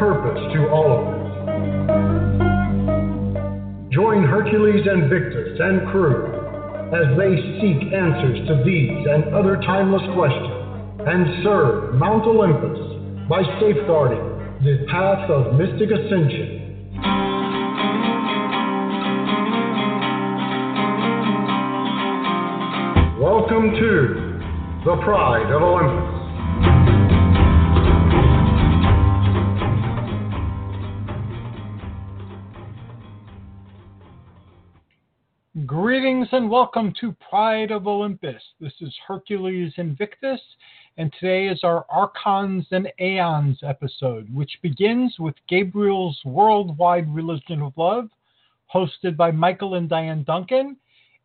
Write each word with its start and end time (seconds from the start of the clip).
Purpose 0.00 0.40
to 0.54 0.66
all 0.70 0.96
of 0.96 1.04
us. 1.12 1.28
Join 3.92 4.24
Hercules 4.24 4.86
Invictus 4.90 5.60
and 5.60 5.86
crew 5.92 6.24
as 6.88 7.18
they 7.18 7.36
seek 7.60 7.92
answers 7.92 8.48
to 8.48 8.64
these 8.64 9.06
and 9.06 9.34
other 9.34 9.56
timeless 9.60 10.00
questions 10.16 11.04
and 11.06 11.44
serve 11.44 11.96
Mount 11.96 12.24
Olympus 12.24 12.80
by 13.28 13.42
safeguarding 13.60 14.24
the 14.64 14.86
path 14.90 15.28
of 15.28 15.52
mystic 15.60 15.90
ascension. 15.92 16.88
Welcome 23.20 23.70
to 23.76 24.40
the 24.86 24.96
Pride 25.04 25.52
of 25.52 25.60
Olympus. 25.60 26.19
And 36.32 36.48
welcome 36.48 36.94
to 37.00 37.12
Pride 37.28 37.72
of 37.72 37.88
Olympus. 37.88 38.40
This 38.60 38.72
is 38.80 38.94
Hercules 39.04 39.72
Invictus, 39.78 40.40
and 40.96 41.12
today 41.18 41.48
is 41.48 41.64
our 41.64 41.84
Archons 41.90 42.64
and 42.70 42.88
Aeons 43.00 43.58
episode, 43.64 44.32
which 44.32 44.52
begins 44.62 45.16
with 45.18 45.34
Gabriel's 45.48 46.20
Worldwide 46.24 47.12
Religion 47.12 47.62
of 47.62 47.72
Love, 47.76 48.10
hosted 48.72 49.16
by 49.16 49.32
Michael 49.32 49.74
and 49.74 49.90
Dianne 49.90 50.24
Dunkin. 50.24 50.76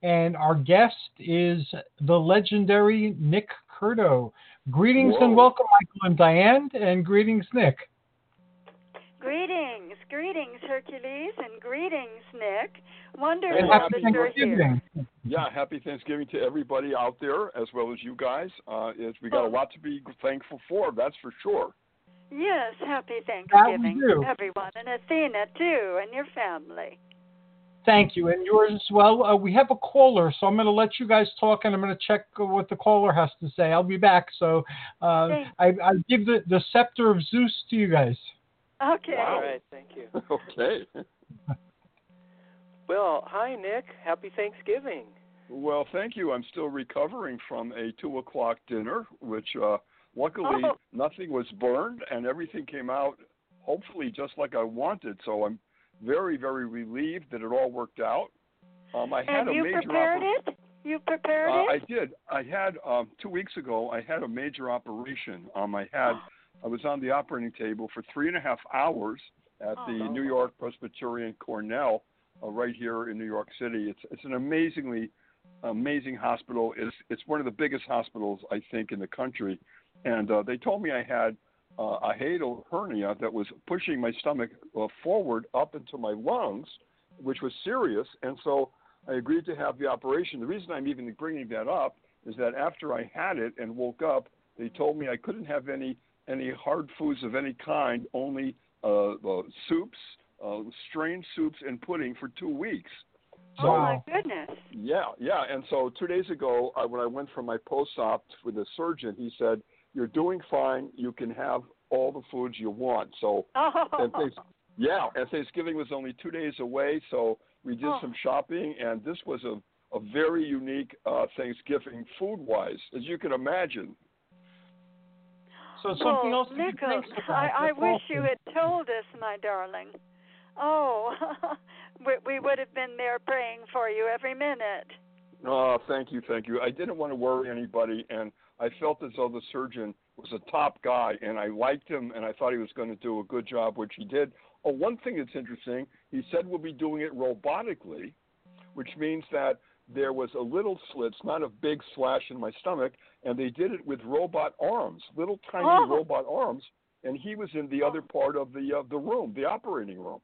And 0.01 0.35
our 0.35 0.55
guest 0.55 0.95
is 1.19 1.61
the 2.01 2.19
legendary 2.19 3.15
Nick 3.19 3.49
Curto. 3.79 4.33
Greetings 4.71 5.13
and 5.21 5.35
welcome, 5.35 5.67
Michael 5.79 6.09
and 6.09 6.17
Dianne, 6.17 6.81
and 6.81 7.05
greetings, 7.05 7.45
Nick. 7.53 7.77
Greetings, 9.25 9.97
greetings, 10.07 10.59
Hercules, 10.67 11.33
and 11.39 11.59
greetings, 11.59 12.21
Nick. 12.31 12.83
Wonderful 13.17 13.57
And 13.57 13.71
happy 13.71 13.95
that 14.03 14.13
you're 14.13 14.31
here. 14.35 14.79
Yeah, 15.25 15.49
happy 15.51 15.81
Thanksgiving 15.83 16.27
to 16.27 16.39
everybody 16.41 16.91
out 16.95 17.17
there 17.19 17.45
as 17.57 17.67
well 17.73 17.91
as 17.91 18.03
you 18.03 18.15
guys. 18.15 18.49
Uh, 18.67 18.91
is 18.99 19.15
we 19.23 19.31
got 19.31 19.45
a 19.45 19.47
lot 19.47 19.71
to 19.73 19.79
be 19.79 19.99
thankful 20.21 20.61
for, 20.69 20.91
that's 20.95 21.15
for 21.23 21.33
sure. 21.41 21.71
Yes, 22.29 22.75
happy 22.85 23.15
Thanksgiving 23.25 23.99
to 23.99 24.27
everyone, 24.27 24.69
and 24.75 24.89
Athena 24.89 25.45
too, 25.57 25.99
and 26.03 26.13
your 26.13 26.27
family. 26.35 26.99
Thank 27.83 28.15
you, 28.15 28.27
and 28.27 28.45
yours 28.45 28.73
as 28.75 28.91
well. 28.91 29.23
Uh, 29.23 29.35
we 29.35 29.51
have 29.53 29.71
a 29.71 29.75
caller, 29.75 30.31
so 30.39 30.45
I'm 30.45 30.55
going 30.55 30.65
to 30.65 30.71
let 30.71 30.99
you 30.99 31.07
guys 31.07 31.27
talk, 31.39 31.61
and 31.63 31.73
I'm 31.73 31.81
going 31.81 31.93
to 31.93 31.99
check 32.05 32.25
what 32.37 32.69
the 32.69 32.75
caller 32.75 33.11
has 33.11 33.31
to 33.41 33.49
say. 33.55 33.71
I'll 33.71 33.81
be 33.81 33.97
back, 33.97 34.27
so 34.37 34.63
uh, 35.01 35.29
I, 35.57 35.73
I 35.83 35.93
give 36.07 36.27
the, 36.27 36.43
the 36.47 36.61
scepter 36.71 37.09
of 37.09 37.23
Zeus 37.23 37.63
to 37.71 37.75
you 37.75 37.87
guys. 37.87 38.17
Okay. 38.83 39.15
Wow. 39.17 39.35
All 39.35 39.41
right, 39.41 39.61
thank 39.71 39.87
you. 39.95 40.07
okay. 40.31 40.85
Well, 42.87 43.23
hi 43.25 43.55
Nick. 43.55 43.85
Happy 44.03 44.31
Thanksgiving. 44.35 45.05
Well, 45.49 45.87
thank 45.91 46.15
you. 46.15 46.31
I'm 46.31 46.43
still 46.51 46.67
recovering 46.69 47.39
from 47.49 47.71
a 47.71 47.91
two 47.99 48.19
o'clock 48.19 48.57
dinner, 48.67 49.07
which 49.21 49.47
uh, 49.61 49.77
luckily 50.15 50.61
Oh. 50.63 50.77
nothing 50.93 51.31
was 51.31 51.47
burned 51.59 52.03
and 52.11 52.25
everything 52.27 52.65
came 52.65 52.89
out 52.91 53.17
hopefully 53.61 54.11
just 54.15 54.33
like 54.37 54.53
I 54.53 54.61
wanted. 54.61 55.19
So 55.25 55.45
I'm 55.45 55.57
very, 56.03 56.37
very 56.37 56.67
relieved 56.67 57.25
that 57.31 57.41
it 57.41 57.45
all 57.51 57.71
worked 57.71 57.99
out. 57.99 58.27
Um, 58.93 59.11
I 59.13 59.23
had 59.23 59.47
And 59.47 59.49
a 59.49 59.53
you 59.53 59.63
major 59.63 59.81
prepared 59.81 60.21
oper- 60.21 60.47
it? 60.49 60.57
You 60.83 60.99
prepared 60.99 61.49
Uh, 61.49 61.63
I 61.71 61.79
did. 61.89 62.11
I 62.29 62.43
had 62.43 62.77
um, 62.85 63.07
two 63.19 63.29
weeks 63.29 63.57
ago. 63.57 63.89
I 63.89 64.01
had 64.01 64.21
a 64.21 64.27
major 64.27 64.69
operation. 64.69 65.47
Um, 65.55 65.73
I 65.73 65.87
had. 65.91 66.13
I 66.63 66.67
was 66.67 66.83
on 66.85 66.99
the 66.99 67.11
operating 67.11 67.51
table 67.51 67.89
for 67.93 68.03
three 68.13 68.27
and 68.27 68.37
a 68.37 68.39
half 68.39 68.59
hours 68.73 69.21
at 69.61 69.75
the 69.87 69.99
Oh. 70.03 70.11
New 70.11 70.23
York 70.23 70.57
Presbyterian 70.57 71.33
Cornell, 71.39 72.03
uh, 72.43 72.49
right 72.49 72.75
here 72.75 73.09
in 73.09 73.17
New 73.17 73.25
York 73.25 73.47
City. 73.59 73.89
It's 73.89 73.99
it's 74.11 74.23
an 74.25 74.33
amazingly 74.33 75.11
amazing 75.63 76.15
hospital. 76.15 76.73
It's 76.77 76.95
it's 77.09 77.25
one 77.27 77.39
of 77.39 77.45
the 77.45 77.51
biggest 77.51 77.85
hospitals 77.85 78.41
I 78.51 78.61
think 78.71 78.91
in 78.91 78.99
the 78.99 79.07
country, 79.07 79.59
and 80.03 80.29
uh, 80.31 80.43
they 80.43 80.57
told 80.57 80.81
me 80.81 80.91
I 80.91 81.03
had 81.03 81.37
uh, 81.79 81.99
a 82.01 82.13
hiatal 82.13 82.63
hernia 82.69 83.15
that 83.19 83.31
was 83.31 83.47
pushing 83.67 83.99
my 83.99 84.11
stomach 84.19 84.49
uh, 84.79 84.87
forward 85.03 85.45
up 85.53 85.75
into 85.75 85.97
my 85.97 86.11
lungs, 86.11 86.67
which 87.21 87.41
was 87.41 87.53
serious, 87.63 88.07
and 88.23 88.37
so 88.43 88.71
I 89.07 89.13
agreed 89.13 89.45
to 89.45 89.55
have 89.55 89.77
the 89.77 89.87
operation. 89.87 90.39
The 90.39 90.45
reason 90.47 90.71
I'm 90.71 90.87
even 90.87 91.11
bringing 91.13 91.47
that 91.49 91.67
up 91.67 91.97
is 92.25 92.35
that 92.37 92.55
after 92.55 92.93
I 92.93 93.09
had 93.13 93.37
it 93.37 93.53
and 93.57 93.75
woke 93.75 94.01
up, 94.01 94.29
they 94.57 94.69
told 94.69 94.97
me 94.97 95.09
I 95.09 95.17
couldn't 95.17 95.45
have 95.45 95.69
any 95.69 95.97
any 96.27 96.51
hard 96.51 96.89
foods 96.97 97.23
of 97.23 97.35
any 97.35 97.53
kind, 97.53 98.05
only 98.13 98.55
uh, 98.83 99.11
uh, 99.13 99.41
soups, 99.69 99.97
uh, 100.43 100.59
strained 100.89 101.25
soups, 101.35 101.57
and 101.67 101.81
pudding 101.81 102.15
for 102.19 102.29
two 102.39 102.49
weeks. 102.49 102.91
So 103.61 103.67
oh 103.69 103.77
my 103.77 104.01
goodness. 104.11 104.49
yeah, 104.71 105.05
yeah. 105.19 105.43
And 105.49 105.63
so 105.69 105.91
two 105.97 106.07
days 106.07 106.29
ago, 106.29 106.71
I, 106.75 106.85
when 106.85 106.99
I 106.99 107.05
went 107.05 107.29
for 107.33 107.41
my 107.41 107.57
post-op 107.67 108.25
with 108.43 108.55
the 108.55 108.65
surgeon, 108.75 109.15
he 109.17 109.31
said, 109.39 109.61
"You're 109.93 110.07
doing 110.07 110.41
fine. 110.51 110.89
You 110.95 111.11
can 111.13 111.29
have 111.31 111.61
all 111.89 112.11
the 112.11 112.21
foods 112.31 112.55
you 112.59 112.69
want." 112.69 113.11
So 113.21 113.45
Oh. 113.55 113.71
and 113.99 114.11
thanks, 114.11 114.35
yeah, 114.77 115.07
and 115.15 115.29
Thanksgiving 115.29 115.77
was 115.77 115.87
only 115.93 116.13
two 116.21 116.31
days 116.31 116.53
away, 116.59 117.01
so 117.09 117.37
we 117.63 117.75
did 117.75 117.85
Oh. 117.85 117.99
some 118.01 118.13
shopping, 118.21 118.75
and 118.79 119.03
this 119.03 119.17
was 119.25 119.43
a 119.45 119.61
a 119.93 119.99
very 120.11 120.43
unique 120.43 120.93
uh, 121.05 121.25
Thanksgiving 121.37 122.03
food-wise, 122.19 122.79
as 122.97 123.03
you 123.03 123.17
can 123.17 123.31
imagine. 123.31 123.95
So 125.85 125.91
oh, 125.91 125.95
something 126.03 126.31
well, 126.31 126.39
else 126.39 126.49
to 126.49 126.55
be 126.55 126.63
Nichols, 126.63 126.89
thankful 126.89 127.13
about. 127.25 127.51
I, 127.53 127.69
I 127.69 127.71
wish 127.71 128.01
you 128.07 128.21
had 128.23 128.39
told 128.55 128.89
us, 128.89 129.05
my 129.21 129.37
darling. 129.37 129.89
Oh, 130.57 131.13
we, 132.05 132.13
we 132.25 132.39
would 132.39 132.57
have 132.57 132.73
been 132.73 132.97
there 132.97 133.19
praying 133.19 133.59
for 133.71 133.87
you 133.87 134.09
every 134.11 134.33
minute. 134.33 134.87
Oh, 135.45 135.77
thank 135.87 136.11
you, 136.11 136.21
thank 136.27 136.47
you. 136.47 136.59
I 136.59 136.71
didn't 136.71 136.97
want 136.97 137.11
to 137.11 137.15
worry 137.15 137.51
anybody, 137.51 138.03
and 138.09 138.31
I 138.59 138.69
felt 138.79 139.03
as 139.03 139.11
though 139.15 139.29
the 139.29 139.41
surgeon 139.51 139.93
was 140.17 140.31
a 140.33 140.49
top 140.49 140.81
guy, 140.81 141.13
and 141.21 141.37
I 141.37 141.47
liked 141.47 141.87
him, 141.87 142.11
and 142.15 142.25
I 142.25 142.31
thought 142.33 142.51
he 142.51 142.57
was 142.57 142.71
going 142.75 142.89
to 142.89 142.95
do 142.95 143.19
a 143.19 143.23
good 143.23 143.47
job, 143.47 143.77
which 143.77 143.93
he 143.95 144.05
did. 144.05 144.31
Oh, 144.63 144.71
one 144.71 144.97
thing 144.97 145.17
that's 145.17 145.35
interesting, 145.35 145.85
he 146.09 146.23
said 146.31 146.47
we'll 146.47 146.57
be 146.57 146.73
doing 146.73 147.03
it 147.03 147.15
robotically, 147.15 148.11
which 148.73 148.89
means 148.97 149.23
that 149.31 149.59
there 149.93 150.13
was 150.13 150.29
a 150.33 150.41
little 150.41 150.79
slit, 150.91 151.13
it's 151.13 151.23
not 151.23 151.43
a 151.43 151.49
big 151.49 151.81
slash 151.93 152.21
in 152.29 152.39
my 152.39 152.51
stomach, 152.59 152.93
and 153.23 153.37
they 153.37 153.49
did 153.49 153.71
it 153.71 153.85
with 153.85 153.99
robot 154.03 154.53
arms, 154.59 155.03
little 155.15 155.39
tiny 155.51 155.67
Oh. 155.67 155.87
robot 155.87 156.25
arms, 156.27 156.63
and 157.03 157.17
he 157.17 157.35
was 157.35 157.49
in 157.53 157.67
the 157.69 157.83
other 157.83 158.01
part 158.01 158.35
of 158.35 158.51
the 158.53 158.73
uh, 158.79 158.83
the 158.89 158.97
room, 158.97 159.33
the 159.35 159.45
operating 159.45 159.99
room. 159.99 160.21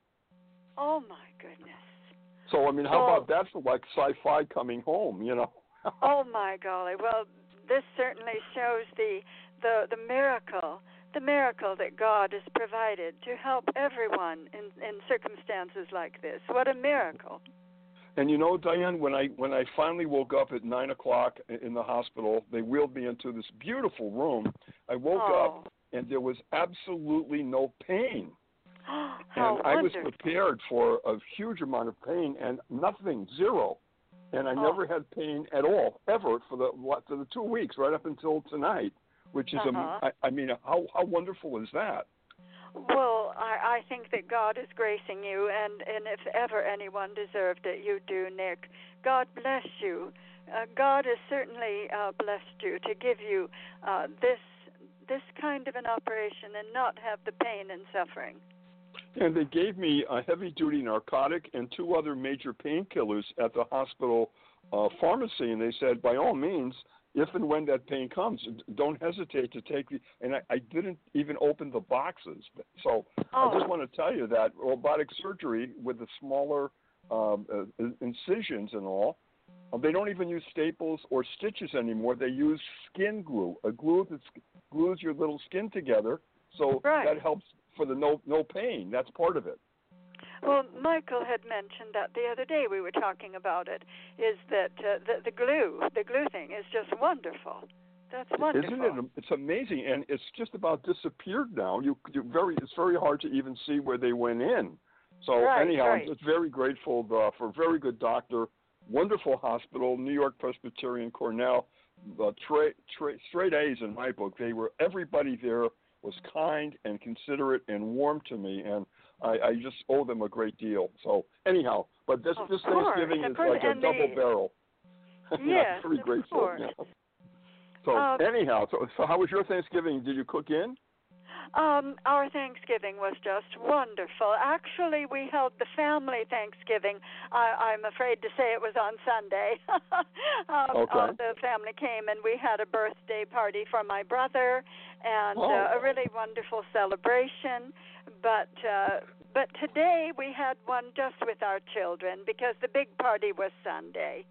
Oh 0.78 1.00
my 1.02 1.28
goodness. 1.40 1.78
So 2.50 2.68
I 2.68 2.72
mean, 2.72 2.86
how 2.86 3.02
Oh. 3.02 3.14
about 3.14 3.28
that 3.28 3.48
for 3.50 3.62
like 3.62 3.84
sci-fi 3.96 4.46
coming 4.46 4.82
home, 4.82 5.22
you 5.22 5.36
know? 5.36 5.52
Oh 6.02 6.24
my 6.24 6.58
golly. 6.62 6.96
Well, 6.96 7.26
this 7.68 7.84
certainly 7.98 8.40
shows 8.54 8.86
the 8.98 9.22
the 9.62 9.88
the 9.90 9.98
miracle, 10.08 10.82
the 11.14 11.20
miracle 11.20 11.76
that 11.78 11.96
God 11.96 12.34
has 12.34 12.42
provided 12.56 13.16
to 13.24 13.36
help 13.36 13.66
everyone 13.76 14.50
in 14.54 14.66
in 14.84 15.00
circumstances 15.08 15.88
like 15.92 16.22
this. 16.22 16.42
What 16.48 16.68
a 16.68 16.74
miracle. 16.74 17.42
And 18.18 18.30
you 18.30 18.38
know, 18.38 18.58
Dianne, 18.58 19.00
when 19.00 19.14
I 19.14 19.28
when 19.38 19.54
I 19.54 19.64
finally 19.76 20.06
woke 20.06 20.34
up 20.34 20.52
at 20.52 20.64
nine 20.64 20.90
o'clock 20.90 21.38
in 21.62 21.74
the 21.74 21.84
hospital, 21.84 22.46
they 22.52 22.62
wheeled 22.62 22.94
me 22.96 23.08
into 23.08 23.32
this 23.32 23.46
beautiful 23.60 24.12
room. 24.12 24.52
I 24.90 24.96
woke 24.96 25.22
oh. 25.26 25.46
up 25.64 25.74
and 25.94 26.10
there 26.10 26.20
was 26.20 26.38
absolutely 26.52 27.42
no 27.44 27.74
pain. 27.86 28.32
How 28.84 29.58
and 29.58 29.68
I 29.68 29.82
was 29.82 29.92
prepared 30.02 30.60
for 30.68 31.00
a 31.06 31.18
huge 31.38 31.62
amount 31.62 31.88
of 31.88 31.96
pain 32.04 32.36
and 32.42 32.60
nothing, 32.70 33.28
zero. 33.38 33.78
And 34.34 34.48
I 34.48 34.52
Oh. 34.52 34.62
never 34.62 34.86
had 34.86 35.10
pain 35.12 35.46
at 35.54 35.66
all, 35.66 36.00
ever, 36.08 36.40
for 36.50 36.58
the 36.58 36.68
what 36.68 37.06
for 37.08 37.16
the 37.18 37.26
two 37.34 37.44
weeks, 37.44 37.78
right 37.78 37.94
up 37.94 38.06
until 38.06 38.42
tonight, 38.50 38.94
which 39.32 39.54
is 39.54 39.60
Uh-huh. 39.60 40.00
I, 40.04 40.12
I 40.24 40.30
mean, 40.30 40.50
how 40.66 40.86
how 40.94 41.06
wonderful 41.06 41.58
is 41.62 41.70
that? 41.72 42.08
Well, 42.74 43.34
I, 43.38 43.80
I 43.80 43.82
think 43.90 44.12
that 44.12 44.28
God 44.30 44.58
is 44.58 44.68
gracing 44.76 45.24
you, 45.24 45.50
and, 45.50 45.74
and 45.82 46.06
if 46.08 46.20
ever 46.34 46.62
anyone 46.64 47.10
deserved 47.14 47.62
it, 47.66 47.84
you 47.86 48.00
do, 48.08 48.28
Nick. 48.36 48.70
God 49.04 49.28
bless 49.36 49.66
you. 49.82 50.12
Uh, 50.48 50.66
God 50.76 51.06
has 51.06 51.18
certainly 51.30 51.90
uh, 51.96 52.12
blessed 52.18 52.62
you 52.62 52.80
to 52.80 52.96
give 52.96 53.18
you 53.20 53.50
uh, 53.88 54.08
this 54.22 54.40
this 55.08 55.22
kind 55.42 55.68
of 55.68 55.76
an 55.76 55.86
operation 55.86 56.56
and 56.58 56.74
not 56.74 56.98
have 56.98 57.20
the 57.26 57.34
pain 57.44 57.70
and 57.70 57.82
suffering. 57.92 58.36
And 59.20 59.36
they 59.36 59.44
gave 59.44 59.78
me 59.78 60.06
a 60.10 60.22
heavy 60.22 60.52
duty 60.52 60.82
narcotic 60.82 61.50
and 61.54 61.70
two 61.76 61.96
other 61.96 62.16
major 62.16 62.54
painkillers 62.54 63.26
at 63.44 63.54
the 63.54 63.66
hospital 63.72 64.32
uh, 64.72 64.88
pharmacy. 65.02 65.52
And 65.52 65.62
they 65.62 65.74
said, 65.82 66.02
by 66.02 66.16
all 66.16 66.34
means, 66.34 66.74
if 67.14 67.30
and 67.34 67.48
when 67.48 67.66
that 67.66 67.86
pain 67.88 68.10
comes, 68.10 68.42
don't 68.76 69.02
hesitate 69.02 69.52
to 69.54 69.62
take 69.62 69.90
the. 69.90 70.00
And 70.22 70.36
I, 70.36 70.42
I 70.50 70.58
didn't 70.60 70.98
even 71.14 71.36
open 71.42 71.70
the 71.72 71.80
boxes. 71.80 72.44
So 72.84 73.06
I 73.18 73.52
just 73.54 73.66
Oh. 73.66 73.68
want 73.68 73.82
to 73.90 73.96
tell 73.96 74.16
you 74.16 74.28
that 74.28 74.52
robotic 74.56 75.10
surgery 75.22 75.72
with 75.82 76.00
the 76.00 76.08
smaller 76.20 76.72
um, 77.10 77.46
uh, 77.54 77.86
incisions 78.02 78.70
and 78.74 78.86
all, 78.86 79.18
uh, 79.74 79.78
they 79.78 79.92
don't 79.92 80.10
even 80.10 80.30
use 80.30 80.44
staples 80.52 81.00
or 81.10 81.24
stitches 81.38 81.74
anymore. 81.74 82.16
They 82.16 82.28
use 82.28 82.62
skin 82.88 83.24
glue, 83.24 83.58
a 83.64 83.72
glue 83.72 84.08
that 84.10 84.22
glues 84.72 85.02
your 85.02 85.14
little 85.14 85.40
skin 85.46 85.70
together. 85.70 86.22
So 86.58 86.82
Right. 86.84 87.06
that 87.06 87.22
helps 87.22 87.46
for 87.76 87.86
the 87.86 87.96
no 87.96 88.22
no 88.26 88.44
pain. 88.44 88.90
That's 88.92 89.10
part 89.12 89.38
of 89.38 89.48
it. 89.48 89.60
Well, 90.44 90.64
Michael 90.82 91.24
had 91.26 91.42
mentioned 91.48 91.94
that 91.94 92.14
the 92.14 92.28
other 92.32 92.46
day. 92.46 92.66
We 92.70 92.82
were 92.82 92.92
talking 92.92 93.36
about 93.36 93.68
it. 93.68 93.84
Is 94.18 94.38
that 94.50 94.72
uh, 94.80 95.00
the, 95.06 95.22
the 95.26 95.32
glue, 95.32 95.82
the 95.96 96.04
glue 96.04 96.26
thing, 96.32 96.50
is 96.52 96.66
just 96.72 97.00
wonderful. 97.00 97.68
That's 98.12 98.30
wonderful. 98.40 98.74
Isn't 98.74 99.00
it? 99.00 99.06
It's 99.16 99.32
amazing, 99.32 99.86
and 99.88 100.04
it's 100.10 100.24
just 100.38 100.54
about 100.54 100.84
disappeared 100.84 101.56
now. 101.56 101.80
You, 101.80 101.98
you 102.14 102.24
very, 102.24 102.56
it's 102.62 102.74
very 102.76 102.96
hard 102.96 103.22
to 103.22 103.28
even 103.28 103.56
see 103.66 103.80
where 103.80 103.98
they 103.98 104.14
went 104.14 104.42
in. 104.42 104.78
So 105.26 105.40
Right, 105.40 105.62
anyhow, 105.62 105.90
right. 105.90 106.02
I'm 106.02 106.08
just 106.08 106.26
very 106.26 106.50
grateful 106.50 107.06
uh, 107.12 107.30
for 107.38 107.50
a 107.50 107.54
very 107.54 107.80
good 107.80 108.00
doctor, 108.00 108.48
wonderful 108.90 109.38
hospital, 109.38 109.98
New 109.98 110.14
York 110.14 110.38
Presbyterian 110.40 111.12
Cornell, 111.12 111.68
uh, 112.20 112.32
tra- 112.48 112.74
tra- 112.98 113.18
straight 113.30 113.54
A's 113.54 113.78
in 113.82 113.94
my 113.94 114.12
book. 114.12 114.34
They 114.38 114.54
were 114.54 114.74
everybody 114.80 115.40
there 115.42 115.68
was 116.02 116.16
kind 116.34 116.76
and 116.86 117.00
considerate 117.00 117.62
and 117.68 117.84
warm 117.84 118.22
to 118.30 118.38
me, 118.38 118.64
and 118.66 118.86
I, 119.24 119.50
I 119.50 119.54
just 119.62 119.78
owe 119.90 120.04
them 120.06 120.22
a 120.22 120.30
great 120.30 120.58
deal. 120.58 120.90
So 121.04 121.26
anyhow, 121.46 121.86
but 122.08 122.24
this 122.24 122.36
Of 122.40 122.50
this 122.50 122.62
course, 122.62 122.86
Thanksgiving 122.96 123.26
of 123.26 123.32
is 123.32 123.38
course, 123.38 123.50
like 123.64 123.78
a 123.78 123.80
double 123.80 124.08
the- 124.10 124.16
barrel. 124.16 124.52
Very 125.38 126.00
of 126.00 126.04
grateful. 126.04 126.40
course. 126.40 126.62
yeah. 126.62 126.86
So 127.86 127.96
Um, 127.98 128.20
anyhow, 128.22 128.68
so, 128.70 128.86
so 128.98 129.06
how 129.08 129.18
was 129.18 129.32
your 129.32 129.44
Thanksgiving? 129.46 130.04
Did 130.04 130.16
you 130.16 130.24
cook 130.26 130.50
in? 130.50 130.76
Um, 131.54 131.96
our 132.06 132.30
Thanksgiving 132.30 132.96
was 132.98 133.16
just 133.24 133.60
wonderful. 133.60 134.32
Actually, 134.40 135.06
we 135.06 135.28
held 135.32 135.52
the 135.60 135.66
family 135.76 136.24
Thanksgiving. 136.30 137.00
I, 137.32 137.74
I'm 137.76 137.84
afraid 137.84 138.22
to 138.22 138.30
say 138.38 138.54
it 138.54 138.62
was 138.62 138.76
on 138.80 138.94
Sunday. 139.04 139.60
um, 140.48 140.84
Okay. 140.84 141.00
uh, 141.00 141.12
the 141.18 141.34
family 141.42 141.74
came 141.78 142.08
and 142.08 142.20
we 142.24 142.38
had 142.42 142.62
a 142.62 142.66
birthday 142.66 143.26
party 143.30 143.64
for 143.70 143.84
my 143.84 144.04
brother 144.04 144.64
and 145.04 145.40
Oh. 145.40 145.50
uh, 145.52 145.78
a 145.78 145.82
really 145.82 146.08
wonderful 146.16 146.62
celebration. 146.72 147.74
But 148.22 148.50
uh, 148.66 149.02
but 149.34 149.48
today 149.60 150.12
we 150.18 150.34
had 150.36 150.58
one 150.66 150.86
just 150.96 151.16
with 151.26 151.42
our 151.42 151.60
children 151.74 152.20
because 152.26 152.56
the 152.62 152.68
big 152.68 152.88
party 152.98 153.32
was 153.32 153.52
Sunday. 153.64 154.26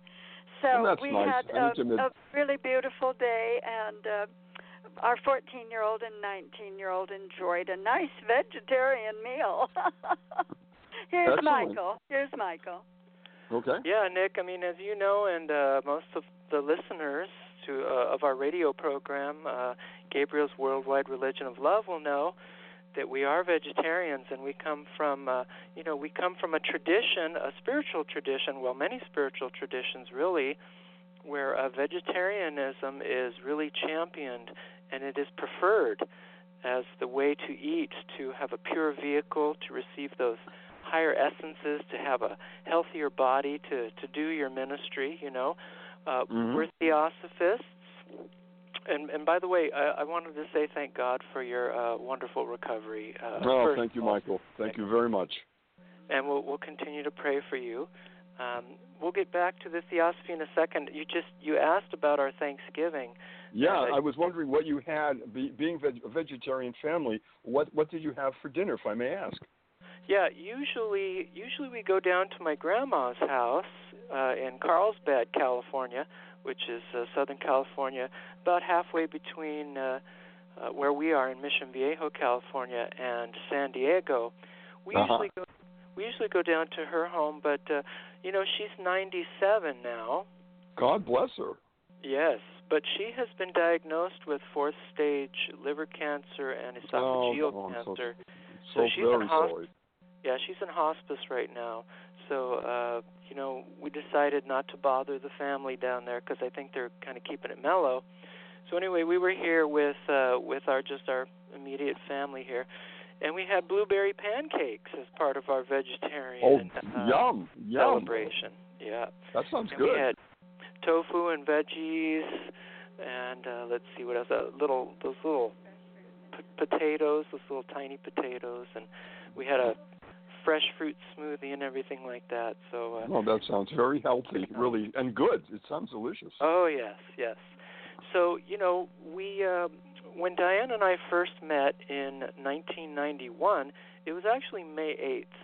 So 0.63 0.97
we 1.01 1.11
nice. 1.11 1.29
had 1.29 1.57
a, 1.57 1.73
a 2.03 2.11
really 2.35 2.57
beautiful 2.57 3.15
day 3.19 3.61
and. 3.65 4.07
Uh, 4.07 4.27
our 5.03 5.17
14 5.25 5.71
year 5.71 5.83
old 5.83 6.03
and 6.03 6.13
19 6.21 6.79
year 6.79 6.91
old 6.91 7.11
enjoyed 7.11 7.69
a 7.69 7.77
nice 7.77 8.13
vegetarian 8.27 9.15
meal. 9.25 9.71
Here's 11.11 11.39
Excellent. 11.39 11.69
Michael. 11.69 12.03
Here's 12.09 12.31
Michael. 12.37 12.83
Okay. 13.53 13.79
Yeah, 13.85 14.09
Nick. 14.13 14.37
I 14.39 14.43
mean, 14.43 14.63
as 14.63 14.77
you 14.79 14.97
know, 14.97 15.27
and 15.31 15.51
uh, 15.51 15.81
most 15.85 16.07
of 16.15 16.23
the 16.51 16.59
listeners 16.59 17.29
to 17.67 17.85
uh, 17.85 18.15
of 18.15 18.23
our 18.23 18.37
radio 18.37 18.73
program, 18.73 19.37
uh, 19.47 19.75
Gabriel's 20.13 20.53
Worldwide 20.57 21.09
Religion 21.09 21.47
of 21.47 21.59
Love, 21.59 21.89
will 21.89 22.01
know 22.01 22.35
that 22.97 23.09
we 23.09 23.25
are 23.25 23.45
vegetarians, 23.45 24.27
and 24.31 24.43
we 24.43 24.53
come 24.53 24.87
from, 24.97 25.29
uh, 25.29 25.45
you 25.77 25.85
know, 25.85 25.97
we 25.97 26.09
come 26.09 26.35
from 26.35 26.55
a 26.55 26.61
tradition, 26.61 27.37
a 27.37 27.53
spiritual 27.59 28.05
tradition. 28.05 28.61
Well, 28.61 28.75
many 28.75 29.01
spiritual 29.11 29.51
traditions, 29.51 30.09
really, 30.15 30.59
where 31.25 31.55
uh, 31.55 31.69
vegetarianism 31.69 33.03
is 33.03 33.35
really 33.45 33.71
championed 33.71 34.51
and 34.91 35.03
it 35.03 35.17
is 35.19 35.27
preferred 35.37 36.03
as 36.65 36.85
the 36.99 37.07
way 37.07 37.35
to 37.35 37.53
eat, 37.53 37.91
to 38.19 38.33
have 38.33 38.53
a 38.53 38.59
pure 38.59 38.93
vehicle, 38.93 39.57
to 39.67 39.73
receive 39.73 40.11
those 40.19 40.39
higher 40.83 41.15
essences, 41.15 41.81
to 41.91 41.97
have 41.97 42.23
a 42.23 42.37
healthier 42.65 43.09
body, 43.09 43.61
to 43.71 43.91
to 44.01 44.07
do 44.13 44.29
your 44.29 44.51
ministry. 44.51 45.19
You 45.23 45.31
know, 45.31 45.57
uh, 46.07 46.25
Mhm. 46.25 46.55
we're 46.55 46.67
theosophists. 46.79 47.65
And 48.89 49.11
and 49.11 49.25
by 49.27 49.39
the 49.39 49.49
way, 49.49 49.71
I, 49.75 50.01
I 50.01 50.05
wanted 50.05 50.35
to 50.35 50.45
say 50.53 50.67
thank 50.75 50.95
God 50.97 51.21
for 51.33 51.43
your 51.43 51.75
uh, 51.77 51.97
wonderful 51.99 52.47
recovery. 52.47 53.15
Uh, 53.23 53.41
Oh, 53.45 53.75
thank 53.77 53.95
you. 53.95 54.03
Michael. 54.03 54.41
Thank 54.59 54.77
you 54.77 54.89
very 54.89 55.09
much. 55.09 55.33
and 56.09 56.27
we'll 56.27 56.43
we'll 56.43 56.59
continue 56.59 57.03
to 57.03 57.11
pray 57.11 57.41
for 57.49 57.57
you. 57.57 57.89
Um, 58.39 58.65
we'll 59.01 59.13
get 59.13 59.31
back 59.31 59.61
to 59.65 59.69
the 59.69 59.83
theosophy 59.91 60.33
in 60.33 60.41
a 60.41 60.47
second. 60.55 60.89
You 60.95 61.05
just 61.05 61.29
you 61.43 61.59
asked 61.59 61.93
about 61.93 62.19
our 62.19 62.33
Thanksgiving. 62.39 63.11
Yeah, 63.53 63.87
Yeah, 63.89 63.97
I 63.97 64.01
was 64.01 64.15
wondering 64.17 64.49
what 64.51 64.65
you 64.65 64.81
had, 64.87 65.35
be, 65.35 65.51
being 65.51 65.79
veg- 65.79 66.01
a 66.05 66.09
vegetarian 66.09 66.73
family. 66.81 67.21
What 67.43 67.69
what 67.75 67.91
did 67.91 68.03
you 68.03 68.13
have 68.17 68.33
for 68.41 68.49
dinner, 68.49 68.75
if 68.75 68.87
I 68.87 68.95
may 68.95 69.13
ask? 69.15 69.37
Yeah, 70.09 70.29
usually 70.35 71.31
usually 71.35 71.69
we 71.69 71.83
go 71.83 72.01
down 72.01 72.31
to 72.31 72.43
my 72.43 72.55
grandma's 72.55 73.17
house 73.19 73.65
uh, 74.13 74.33
in 74.35 74.59
Carlsbad, 74.61 75.33
California, 75.35 76.07
which 76.43 76.63
is 76.69 76.83
uh, 76.95 77.05
Southern 77.15 77.37
California, 77.39 78.09
about 78.43 78.63
halfway 78.63 79.07
between 79.07 79.77
uh, 79.77 79.99
uh, 80.61 80.69
where 80.73 80.93
we 80.93 81.13
are 81.13 81.31
in 81.31 81.41
Mission 81.41 81.69
Viejo, 81.73 82.11
California, 82.11 82.89
and 82.99 83.33
San 83.51 83.73
Diego. 83.73 84.33
We 84.85 84.95
Uh-huh. 84.95 85.05
usually 85.15 85.31
go 85.37 85.45
we 85.97 86.05
usually 86.07 86.29
go 86.29 86.41
down 86.43 86.67
to 86.69 86.85
her 86.87 87.07
home, 87.09 87.41
but 87.43 87.61
uh, 87.71 87.83
you 88.23 88.33
know 88.33 88.45
she's 88.57 88.73
97 88.83 89.77
now. 89.83 90.25
God 90.77 91.05
bless 91.05 91.31
her. 91.37 91.53
Yes, 92.03 92.39
but 92.71 92.83
she 92.97 93.11
has 93.17 93.29
been 93.37 93.53
diagnosed 93.53 94.27
with 94.27 94.41
fourth 94.55 94.77
stage 94.95 95.35
liver 95.63 95.85
cancer 95.87 96.53
and 96.53 96.77
esophageal 96.79 97.51
oh, 97.53 97.73
so- 97.75 97.85
cancer. 97.97 98.15
So, 98.75 98.81
So 98.83 98.89
she's 98.95 99.05
in 99.05 99.29
hosp- 99.29 99.51
sorry. 99.51 99.69
Yeah, 100.25 100.37
she's 100.47 100.57
in 100.63 100.69
hospice 100.69 101.19
right 101.31 101.51
now. 101.53 101.85
So, 102.31 102.55
uh, 102.65 103.01
you 103.29 103.37
know, 103.37 103.65
we 103.83 103.91
decided 103.91 104.47
not 104.47 104.69
to 104.69 104.77
bother 104.79 105.19
the 105.19 105.29
family 105.39 105.77
down 105.77 106.05
there 106.07 106.21
because 106.21 106.39
I 106.41 106.49
think 106.49 106.71
they're 106.73 106.91
kind 107.05 107.17
of 107.19 107.25
keeping 107.25 107.51
it 107.51 107.63
mellow. 107.63 108.03
So 108.71 108.77
anyway, 108.77 109.03
we 109.03 109.19
were 109.19 109.33
here 109.33 109.67
with 109.67 109.97
uh, 110.09 110.37
with 110.41 110.63
our 110.69 110.81
just 110.81 111.09
our 111.09 111.27
immediate 111.55 111.97
family 112.09 112.45
here, 112.47 112.67
and 113.21 113.35
we 113.35 113.45
had 113.53 113.67
blueberry 113.69 114.13
pancakes 114.13 114.91
as 114.99 115.07
part 115.19 115.37
of 115.37 115.45
our 115.49 115.61
Oh, 115.61 115.65
vegetarian 115.69 116.71
uh, 116.97 117.07
yum, 117.09 117.49
yum. 117.67 117.81
celebration. 117.81 118.53
Yeah, 118.81 119.07
That 119.35 119.45
sounds 119.51 119.71
and 119.73 119.79
good. 119.79 119.93
we 119.93 119.99
had 119.99 120.15
tofu 120.87 121.29
and 121.29 121.45
veggies, 121.45 122.23
and 123.05 123.47
uh, 123.47 123.67
let's 123.71 123.85
see 123.99 124.05
what 124.05 124.17
else. 124.17 124.29
Uh, 124.31 124.57
little 124.59 124.95
those 125.03 125.17
little 125.25 125.53
p- 126.33 126.45
potatoes, 126.67 127.25
those 127.33 127.41
little 127.51 127.65
tiny 127.75 127.99
potatoes, 127.99 128.67
and 128.77 128.85
we 129.37 129.45
had 129.45 129.59
a 129.61 129.75
fresh 130.45 130.63
fruit 130.79 130.97
smoothie 131.17 131.53
and 131.53 131.63
everything 131.63 132.01
like 132.07 132.27
that. 132.29 132.55
So. 132.71 132.99
Uh, 133.03 133.07
Oh, 133.13 133.23
that 133.23 133.41
sounds 133.49 133.71
very 133.75 134.01
healthy, 134.01 134.47
really, 134.57 134.91
and 134.95 135.15
good. 135.15 135.43
It 135.53 135.63
sounds 135.69 135.91
delicious. 135.91 136.33
Oh 136.41 136.67
yes, 136.67 136.97
yes. 137.19 137.37
So 138.13 138.39
you 138.47 138.59
know, 138.59 138.89
we 139.15 139.45
uh, 139.45 139.69
when 140.17 140.37
Dianne 140.37 140.73
and 140.73 140.83
I 140.83 140.97
first 141.09 141.33
met 141.43 141.75
in 141.89 142.21
1991, 142.43 143.73
it 144.07 144.13
was 144.13 144.25
actually 144.25 144.65
May 144.65 144.97
8th, 145.01 145.37